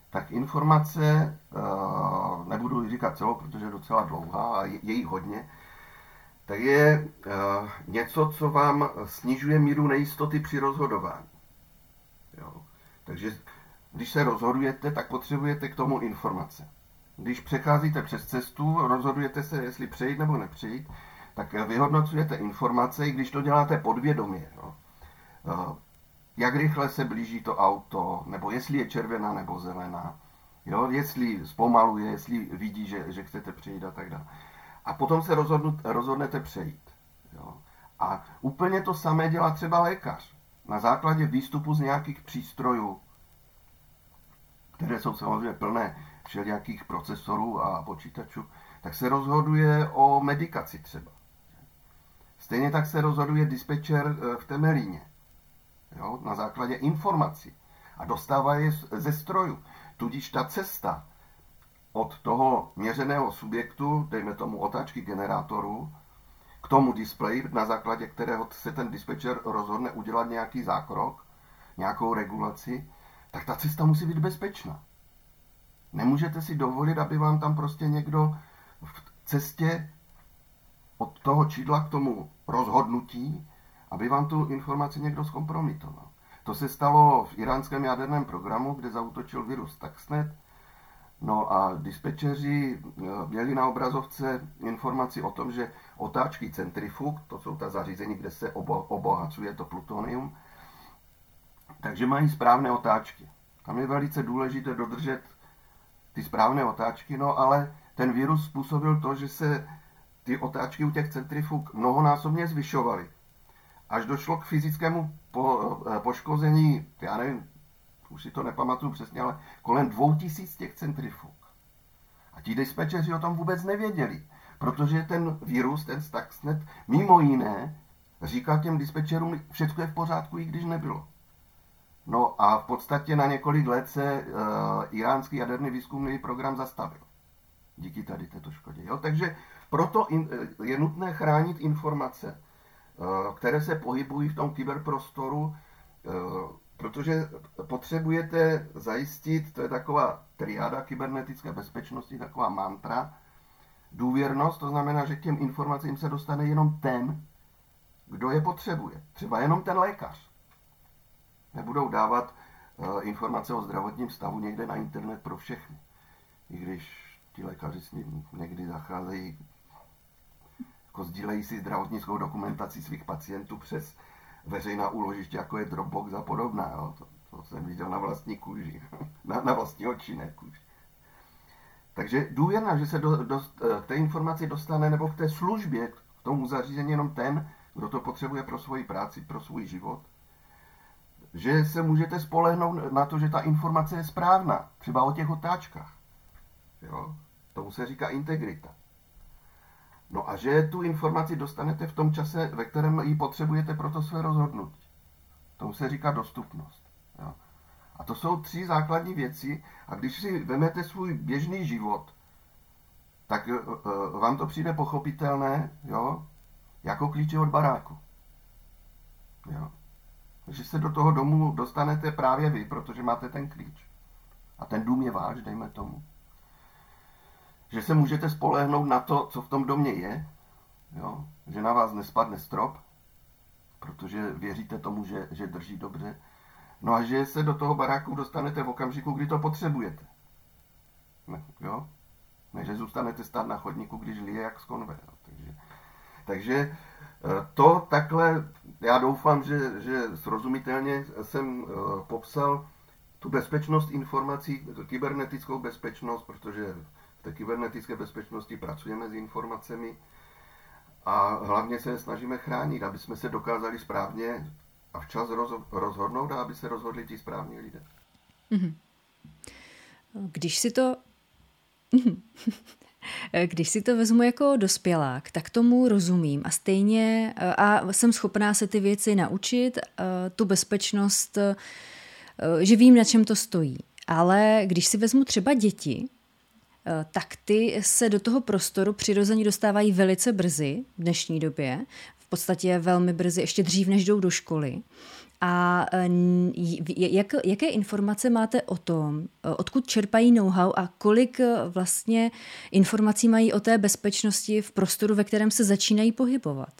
tak 0.09 0.31
informace, 0.31 1.37
eh, 1.55 2.49
nebudu 2.49 2.89
říkat 2.89 3.17
celou, 3.17 3.35
protože 3.35 3.65
je 3.65 3.71
docela 3.71 4.03
dlouhá 4.03 4.59
a 4.59 4.65
je 4.65 4.93
jí 4.93 5.03
hodně, 5.03 5.49
tak 6.45 6.59
je 6.59 7.07
eh, 7.25 7.31
něco, 7.87 8.31
co 8.37 8.49
vám 8.49 8.89
snižuje 9.05 9.59
míru 9.59 9.87
nejistoty 9.87 10.39
při 10.39 10.59
rozhodování. 10.59 11.29
Jo. 12.37 12.53
Takže 13.03 13.37
když 13.91 14.09
se 14.09 14.23
rozhodujete, 14.23 14.91
tak 14.91 15.07
potřebujete 15.07 15.69
k 15.69 15.75
tomu 15.75 15.99
informace. 15.99 16.69
Když 17.17 17.39
přecházíte 17.39 18.01
přes 18.01 18.25
cestu, 18.25 18.87
rozhodujete 18.87 19.43
se, 19.43 19.63
jestli 19.63 19.87
přejít 19.87 20.19
nebo 20.19 20.37
nepřejít, 20.37 20.87
tak 21.33 21.53
vyhodnocujete 21.53 22.35
informace, 22.35 23.07
i 23.07 23.11
když 23.11 23.31
to 23.31 23.41
děláte 23.41 23.77
podvědomě. 23.77 24.47
No. 24.55 25.77
Jak 26.37 26.55
rychle 26.55 26.89
se 26.89 27.05
blíží 27.05 27.41
to 27.41 27.57
auto, 27.57 28.23
nebo 28.25 28.51
jestli 28.51 28.77
je 28.77 28.89
červená 28.89 29.33
nebo 29.33 29.59
zelená, 29.59 30.19
jo? 30.65 30.91
jestli 30.91 31.47
zpomaluje, 31.47 32.11
jestli 32.11 32.39
vidí, 32.39 32.85
že, 32.85 33.11
že 33.11 33.23
chcete 33.23 33.51
přejít 33.51 33.83
a 33.83 33.91
tak 33.91 34.09
dále. 34.09 34.25
A 34.85 34.93
potom 34.93 35.21
se 35.21 35.35
rozhodnu, 35.35 35.79
rozhodnete 35.83 36.39
přejít. 36.39 36.91
Jo? 37.33 37.57
A 37.99 38.23
úplně 38.41 38.81
to 38.81 38.93
samé 38.93 39.29
dělá 39.29 39.51
třeba 39.51 39.79
lékař. 39.79 40.35
Na 40.65 40.79
základě 40.79 41.25
výstupu 41.25 41.73
z 41.73 41.79
nějakých 41.79 42.21
přístrojů, 42.21 43.01
které 44.71 44.99
jsou 44.99 45.13
samozřejmě 45.13 45.53
plné 45.53 45.97
všelijakých 46.27 46.85
procesorů 46.85 47.61
a 47.61 47.83
počítačů, 47.83 48.45
tak 48.81 48.93
se 48.93 49.09
rozhoduje 49.09 49.89
o 49.93 50.21
medikaci 50.23 50.79
třeba. 50.79 51.11
Stejně 52.41 52.71
tak 52.71 52.85
se 52.85 53.01
rozhoduje 53.01 53.45
dispečer 53.45 54.05
eh, 54.07 54.37
v 54.37 54.45
Temelíně. 54.45 55.01
Jo, 55.95 56.19
na 56.21 56.35
základě 56.35 56.75
informací. 56.75 57.53
A 57.97 58.05
dostává 58.05 58.55
je 58.55 58.71
ze 58.91 59.13
strojů. 59.13 59.63
Tudíž 59.97 60.29
ta 60.29 60.43
cesta 60.45 61.05
od 61.93 62.19
toho 62.19 62.71
měřeného 62.75 63.31
subjektu, 63.31 64.07
dejme 64.09 64.33
tomu 64.33 64.57
otáčky 64.57 65.01
generátoru, 65.01 65.93
k 66.63 66.67
tomu 66.67 66.93
displeji, 66.93 67.49
na 67.51 67.65
základě 67.65 68.07
kterého 68.07 68.47
se 68.51 68.71
ten 68.71 68.91
dispečer 68.91 69.39
rozhodne 69.45 69.91
udělat 69.91 70.29
nějaký 70.29 70.63
zákrok, 70.63 71.25
nějakou 71.77 72.13
regulaci, 72.13 72.89
tak 73.31 73.45
ta 73.45 73.55
cesta 73.55 73.85
musí 73.85 74.05
být 74.05 74.19
bezpečná. 74.19 74.83
Nemůžete 75.93 76.41
si 76.41 76.55
dovolit, 76.55 76.97
aby 76.97 77.17
vám 77.17 77.39
tam 77.39 77.55
prostě 77.55 77.87
někdo 77.87 78.37
v 78.81 79.03
cestě 79.25 79.93
od 81.01 81.19
toho 81.19 81.45
čídla 81.45 81.83
k 81.83 81.89
tomu 81.89 82.31
rozhodnutí, 82.47 83.47
aby 83.91 84.09
vám 84.09 84.27
tu 84.27 84.45
informaci 84.45 84.99
někdo 84.99 85.23
zkompromitoval. 85.23 86.07
To 86.43 86.55
se 86.55 86.69
stalo 86.69 87.25
v 87.25 87.37
iránském 87.37 87.85
jaderném 87.85 88.25
programu, 88.25 88.73
kde 88.73 88.91
zautočil 88.91 89.45
virus 89.45 89.73
Stuxnet. 89.73 90.35
No 91.21 91.51
a 91.51 91.73
dispečeři 91.73 92.79
eh, 92.83 93.01
měli 93.27 93.55
na 93.55 93.67
obrazovce 93.67 94.47
informaci 94.59 95.21
o 95.21 95.31
tom, 95.31 95.51
že 95.51 95.71
otáčky 95.97 96.51
centrifug, 96.51 97.21
to 97.27 97.39
jsou 97.39 97.55
ta 97.55 97.69
zařízení, 97.69 98.15
kde 98.15 98.31
se 98.31 98.51
obo, 98.51 98.83
obohacuje 98.83 99.53
to 99.53 99.65
plutonium, 99.65 100.35
takže 101.81 102.05
mají 102.05 102.29
správné 102.29 102.71
otáčky. 102.71 103.29
Tam 103.65 103.77
je 103.79 103.87
velice 103.87 104.23
důležité 104.23 104.75
dodržet 104.75 105.21
ty 106.13 106.23
správné 106.23 106.65
otáčky, 106.65 107.17
no 107.17 107.37
ale 107.37 107.75
ten 107.95 108.13
virus 108.13 108.45
způsobil 108.45 109.01
to, 109.01 109.15
že 109.15 109.27
se 109.27 109.67
ty 110.23 110.37
otáčky 110.37 110.83
u 110.83 110.91
těch 110.91 111.09
centrifug 111.09 111.73
mnohonásobně 111.73 112.47
zvyšovaly. 112.47 113.09
Až 113.89 114.05
došlo 114.05 114.37
k 114.37 114.45
fyzickému 114.45 115.13
po, 115.31 115.77
eh, 115.95 115.99
poškození, 115.99 116.85
já 117.01 117.17
nevím, 117.17 117.49
už 118.09 118.23
si 118.23 118.31
to 118.31 118.43
nepamatuju 118.43 118.91
přesně, 118.91 119.21
ale 119.21 119.39
kolem 119.61 119.89
dvou 119.89 120.15
tisíc 120.15 120.57
těch 120.57 120.73
centrifug. 120.73 121.31
A 122.33 122.41
ti 122.41 122.55
dispečeři 122.55 123.13
o 123.13 123.19
tom 123.19 123.35
vůbec 123.35 123.63
nevěděli, 123.63 124.23
protože 124.59 125.03
ten 125.03 125.37
virus, 125.41 125.85
ten 125.85 126.01
Stuxnet, 126.01 126.61
mimo 126.87 127.19
jiné, 127.19 127.79
říkal 128.21 128.59
těm 128.59 128.77
dispečerům, 128.77 129.41
všechno 129.51 129.83
je 129.83 129.87
v 129.87 129.93
pořádku, 129.93 130.37
i 130.37 130.45
když 130.45 130.65
nebylo. 130.65 131.07
No 132.05 132.41
a 132.41 132.57
v 132.57 132.63
podstatě 132.63 133.15
na 133.15 133.25
několik 133.25 133.67
let 133.67 133.89
se 133.89 134.21
uh, 134.21 134.39
iránský 134.91 135.35
jaderný 135.35 135.69
výzkumný 135.69 136.19
program 136.19 136.55
zastavil. 136.55 137.01
Díky 137.77 138.03
tady 138.03 138.27
této 138.27 138.51
škodě. 138.51 138.81
Jo? 138.85 138.97
Takže 138.97 139.35
proto 139.71 140.07
je 140.63 140.79
nutné 140.79 141.13
chránit 141.13 141.59
informace, 141.59 142.37
eh, 142.37 143.03
které 143.35 143.61
se 143.61 143.75
pohybují 143.75 144.29
v 144.29 144.35
tom 144.35 144.53
kyberprostoru, 144.53 145.55
eh, 145.55 146.09
protože 146.77 147.29
potřebujete 147.67 148.67
zajistit, 148.75 149.53
to 149.53 149.61
je 149.61 149.69
taková 149.69 150.25
triáda 150.37 150.81
kybernetické 150.81 151.53
bezpečnosti, 151.53 152.19
taková 152.19 152.49
mantra, 152.49 153.13
důvěrnost, 153.91 154.59
to 154.59 154.69
znamená, 154.69 155.05
že 155.05 155.15
k 155.15 155.21
těm 155.21 155.37
informacím 155.39 155.97
se 155.97 156.09
dostane 156.09 156.45
jenom 156.45 156.79
ten, 156.79 157.23
kdo 158.05 158.31
je 158.31 158.41
potřebuje. 158.41 159.03
Třeba 159.13 159.39
jenom 159.39 159.63
ten 159.63 159.77
lékař. 159.77 160.29
Nebudou 161.53 161.89
dávat 161.89 162.35
eh, 162.79 163.03
informace 163.03 163.53
o 163.53 163.61
zdravotním 163.61 164.09
stavu 164.09 164.39
někde 164.39 164.67
na 164.67 164.75
internet 164.75 165.21
pro 165.21 165.37
všechny. 165.37 165.79
I 166.49 166.57
když 166.57 167.11
ti 167.33 167.43
lékaři 167.43 167.81
s 167.81 167.91
ním 167.91 168.27
někdy 168.33 168.67
zacházejí 168.67 169.39
jako 170.91 171.03
sdílejí 171.03 171.43
si 171.43 171.59
zdravotnickou 171.59 172.17
dokumentaci 172.17 172.81
svých 172.81 173.03
pacientů 173.03 173.57
přes 173.57 173.95
veřejná 174.45 174.89
úložiště, 174.89 175.37
jako 175.37 175.57
je 175.57 175.65
Dropbox 175.65 176.13
a 176.13 176.21
podobná. 176.21 176.71
Jo. 176.75 176.95
To, 176.97 177.07
to 177.29 177.43
jsem 177.43 177.65
viděl 177.65 177.89
na 177.89 177.97
vlastní 177.97 178.37
kůži, 178.37 178.81
na, 179.25 179.41
na 179.41 179.53
vlastní 179.53 179.87
oči, 179.87 180.15
ne 180.15 180.33
kůži. 180.35 180.61
Takže 181.93 182.27
důvěrná, 182.31 182.77
že 182.77 182.85
se 182.85 182.99
do, 182.99 183.23
do, 183.23 183.39
k 183.81 183.85
té 183.85 183.95
informaci 183.95 184.47
dostane 184.47 184.89
nebo 184.89 185.07
k 185.07 185.15
té 185.15 185.29
službě, 185.29 185.87
k 185.87 186.23
tomu 186.23 186.47
zařízení 186.47 186.91
jenom 186.91 187.15
ten, 187.15 187.49
kdo 187.73 187.89
to 187.89 187.99
potřebuje 187.99 188.43
pro 188.43 188.59
svoji 188.59 188.83
práci, 188.83 189.21
pro 189.21 189.39
svůj 189.41 189.67
život. 189.67 190.01
Že 191.33 191.65
se 191.65 191.81
můžete 191.81 192.19
spolehnout 192.19 192.91
na 192.91 193.05
to, 193.05 193.19
že 193.19 193.29
ta 193.29 193.39
informace 193.39 193.95
je 193.95 194.03
správná, 194.03 194.69
třeba 194.77 195.03
o 195.03 195.11
těch 195.11 195.29
otáčkách. 195.29 195.93
Jo? 196.81 197.15
Tomu 197.53 197.71
se 197.71 197.85
říká 197.85 198.09
integrita. 198.09 198.80
No 200.11 200.29
a 200.29 200.35
že 200.35 200.67
tu 200.67 200.81
informaci 200.81 201.35
dostanete 201.35 201.87
v 201.87 201.93
tom 201.95 202.13
čase, 202.13 202.47
ve 202.47 202.65
kterém 202.65 202.99
ji 202.99 203.15
potřebujete 203.15 203.73
pro 203.73 203.91
to 203.91 204.01
své 204.01 204.21
rozhodnutí. 204.21 204.87
Tomu 205.57 205.73
se 205.73 205.89
říká 205.89 206.11
dostupnost. 206.11 206.83
Jo. 207.19 207.33
A 207.95 208.03
to 208.03 208.15
jsou 208.15 208.41
tři 208.41 208.67
základní 208.67 209.13
věci. 209.13 209.63
A 209.87 209.95
když 209.95 210.21
si 210.21 210.43
vezmete 210.43 210.83
svůj 210.83 211.13
běžný 211.13 211.65
život, 211.65 212.13
tak 213.27 213.47
uh, 213.47 214.19
vám 214.19 214.37
to 214.37 214.47
přijde 214.47 214.73
pochopitelné, 214.73 215.79
jo, 215.83 216.27
jako 216.83 217.09
klíče 217.09 217.39
od 217.39 217.49
baráku. 217.49 217.97
Jo. 219.51 219.71
Že 220.47 220.63
se 220.63 220.79
do 220.79 220.91
toho 220.91 221.11
domu 221.11 221.51
dostanete 221.51 222.11
právě 222.11 222.49
vy, 222.49 222.65
protože 222.65 223.03
máte 223.03 223.29
ten 223.29 223.49
klíč. 223.49 223.87
A 224.59 224.65
ten 224.65 224.85
dům 224.85 225.01
je 225.01 225.11
váš, 225.11 225.41
dejme 225.41 225.69
tomu. 225.69 226.03
Že 227.71 227.81
se 227.81 227.93
můžete 227.93 228.29
spolehnout 228.29 228.87
na 228.87 228.99
to, 228.99 229.27
co 229.31 229.41
v 229.41 229.49
tom 229.49 229.63
domě 229.63 229.91
je, 229.91 230.27
jo. 230.95 231.25
že 231.47 231.61
na 231.61 231.73
vás 231.73 231.93
nespadne 231.93 232.39
strop, 232.39 232.77
protože 233.79 234.31
věříte 234.31 234.79
tomu, 234.79 235.05
že, 235.05 235.27
že 235.31 235.47
drží 235.47 235.77
dobře. 235.77 236.19
No 236.81 236.93
a 236.93 237.03
že 237.03 237.25
se 237.25 237.43
do 237.43 237.53
toho 237.53 237.75
baráku 237.75 238.15
dostanete 238.15 238.63
v 238.63 238.69
okamžiku, 238.69 239.11
kdy 239.11 239.27
to 239.27 239.39
potřebujete. 239.39 240.05
Ne, 241.27 241.43
jo? 241.61 241.89
Ne, 242.53 242.65
že 242.65 242.75
zůstanete 242.75 243.23
stát 243.23 243.47
na 243.47 243.57
chodníku, 243.57 243.97
když 243.97 244.19
lije 244.19 244.41
jak 244.41 244.59
z 244.59 244.65
konve. 244.65 244.99
Jo. 245.07 245.13
Takže, 245.25 245.55
takže 246.25 246.55
eh, 246.55 247.47
to 247.53 247.87
takhle, 247.89 248.49
já 248.81 248.97
doufám, 248.97 249.43
že, 249.43 249.81
že 249.81 250.17
srozumitelně 250.17 251.05
jsem 251.21 251.65
eh, 251.65 251.73
popsal 252.07 252.67
tu 253.19 253.29
bezpečnost 253.29 253.91
informací, 253.91 254.67
kybernetickou 254.87 255.59
bezpečnost, 255.59 256.23
protože 256.23 256.75
v 257.21 257.23
té 257.23 257.31
kybernetické 257.31 257.95
bezpečnosti 257.95 258.57
pracujeme 258.57 259.09
s 259.09 259.13
informacemi, 259.13 259.97
a 261.05 261.45
hlavně 261.45 261.79
se 261.79 261.99
snažíme 261.99 262.37
chránit, 262.37 262.83
aby 262.83 262.99
jsme 262.99 263.15
se 263.15 263.29
dokázali 263.29 263.79
správně 263.79 264.51
a 264.93 264.99
včas 264.99 265.29
rozhodnout 265.71 266.31
a 266.31 266.41
aby 266.41 266.55
se 266.55 266.67
rozhodli 266.67 267.07
ti 267.07 267.17
správní 267.17 267.59
lidé. 267.59 267.83
Mhm. 268.49 268.75
Když 270.13 270.59
si 270.59 270.71
to 270.71 270.95
Když 273.45 273.69
si 273.69 273.81
to 273.81 273.97
vezmu 273.97 274.23
jako 274.23 274.57
dospělák, 274.57 275.31
tak 275.31 275.49
tomu 275.49 275.87
rozumím 275.87 276.41
a 276.45 276.49
stejně 276.49 277.33
a 277.57 277.93
jsem 277.93 278.13
schopná 278.13 278.53
se 278.53 278.67
ty 278.67 278.79
věci 278.79 279.15
naučit, 279.15 279.79
tu 280.35 280.45
bezpečnost, 280.45 281.37
že 282.59 282.75
vím, 282.75 282.95
na 282.95 283.03
čem 283.03 283.25
to 283.25 283.35
stojí. 283.35 283.77
Ale 284.07 284.61
když 284.65 284.87
si 284.87 284.97
vezmu 284.97 285.23
třeba 285.23 285.53
děti, 285.53 286.09
Eh, 286.09 286.20
tak 287.11 287.35
ty 287.45 287.81
se 287.83 288.09
do 288.09 288.19
toho 288.19 288.41
prostoru 288.41 288.93
přirozeně 288.93 289.43
dostávají 289.43 289.91
velice 289.91 290.33
brzy 290.33 290.85
v 290.97 291.01
dnešní 291.01 291.39
době, 291.39 291.85
v 292.17 292.29
podstatě 292.29 292.79
velmi 292.79 293.13
brzy, 293.13 293.41
ještě 293.41 293.63
dřív, 293.63 293.87
než 293.87 294.05
jdou 294.05 294.19
do 294.19 294.29
školy. 294.29 294.81
A 295.41 295.85
eh, 295.93 296.09
jak, 296.97 297.33
jaké 297.45 297.67
informace 297.67 298.29
máte 298.29 298.61
o 298.61 298.77
tom, 298.77 299.27
eh, 299.43 299.49
odkud 299.49 299.87
čerpají 299.87 300.31
know-how 300.31 300.73
a 300.77 300.87
kolik 300.97 301.41
vlastně 301.69 302.31
informací 302.71 303.27
mají 303.27 303.53
o 303.53 303.59
té 303.59 303.77
bezpečnosti 303.77 304.61
v 304.61 304.71
prostoru, 304.71 305.15
ve 305.15 305.23
kterém 305.23 305.51
se 305.51 305.63
začínají 305.63 306.11
pohybovat? 306.11 306.73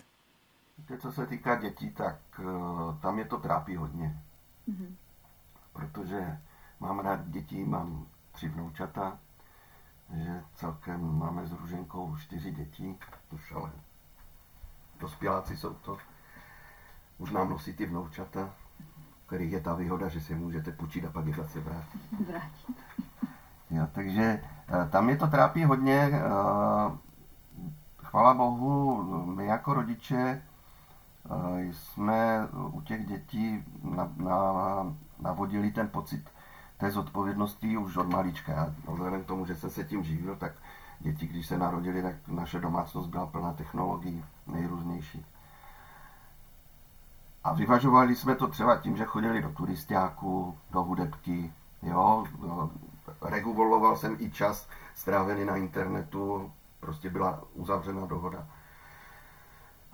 Co 1.01 1.11
se 1.11 1.25
týká 1.25 1.55
dětí, 1.55 1.91
tak 1.91 2.19
tam 3.01 3.19
je 3.19 3.25
to 3.25 3.37
trápí 3.37 3.75
hodně. 3.75 4.17
Mm-hmm. 4.69 4.95
Protože 5.73 6.37
mám 6.79 6.99
rád 6.99 7.29
děti, 7.29 7.65
mám 7.65 8.07
tři 8.31 8.47
vnoučata, 8.47 9.19
že 10.13 10.43
celkem 10.55 11.17
máme 11.17 11.45
s 11.45 11.51
Ruženkou 11.51 12.15
čtyři 12.17 12.51
děti, 12.51 12.97
už 13.31 13.51
ale 13.51 13.71
dospěláci 14.99 15.57
jsou 15.57 15.73
to. 15.73 15.97
Už 17.17 17.31
nám 17.31 17.49
nosí 17.49 17.73
ty 17.73 17.85
vnoučata, 17.85 18.49
kterých 19.25 19.51
je 19.51 19.61
ta 19.61 19.73
výhoda, 19.73 20.07
že 20.07 20.21
si 20.21 20.35
můžete 20.35 20.71
půjčit 20.71 21.05
a 21.05 21.09
pak 21.09 21.25
je 21.25 21.33
zase 21.33 21.59
vrátit. 21.59 22.01
Jo, 23.71 23.87
takže 23.91 24.43
eh, 24.67 24.89
tam 24.89 25.09
je 25.09 25.17
to 25.17 25.27
trápí 25.27 25.63
hodně. 25.63 26.11
Eh, 26.13 26.21
chvala 27.97 28.33
Bohu, 28.33 29.03
my 29.25 29.45
jako 29.45 29.73
rodiče 29.73 30.41
eh, 31.25 31.73
jsme 31.73 32.47
u 32.71 32.81
těch 32.81 33.05
dětí 33.05 33.63
navodili 35.19 35.71
ten 35.71 35.87
pocit 35.87 36.29
té 36.81 36.91
zodpovědnosti 36.91 37.77
už 37.77 37.97
od 37.97 38.09
malička. 38.09 38.73
Vzhledem 38.87 39.23
k 39.23 39.27
tomu, 39.27 39.45
že 39.45 39.55
jsem 39.55 39.69
se 39.69 39.83
tím 39.83 40.03
živil, 40.03 40.35
tak 40.35 40.51
děti, 40.99 41.27
když 41.27 41.47
se 41.47 41.57
narodili, 41.57 42.01
tak 42.01 42.15
naše 42.27 42.59
domácnost 42.59 43.09
byla 43.09 43.25
plná 43.25 43.53
technologií 43.53 44.25
nejrůznější. 44.47 45.25
A 47.43 47.53
vyvažovali 47.53 48.15
jsme 48.15 48.35
to 48.35 48.47
třeba 48.47 48.77
tím, 48.77 48.97
že 48.97 49.05
chodili 49.05 49.41
do 49.41 49.49
turistiáku, 49.49 50.57
do 50.71 50.83
hudebky, 50.83 51.53
jo, 51.83 52.25
reguloval 53.21 53.97
jsem 53.97 54.15
i 54.19 54.31
čas 54.31 54.69
strávený 54.95 55.45
na 55.45 55.55
internetu, 55.55 56.51
prostě 56.79 57.09
byla 57.09 57.43
uzavřena 57.53 58.05
dohoda. 58.05 58.47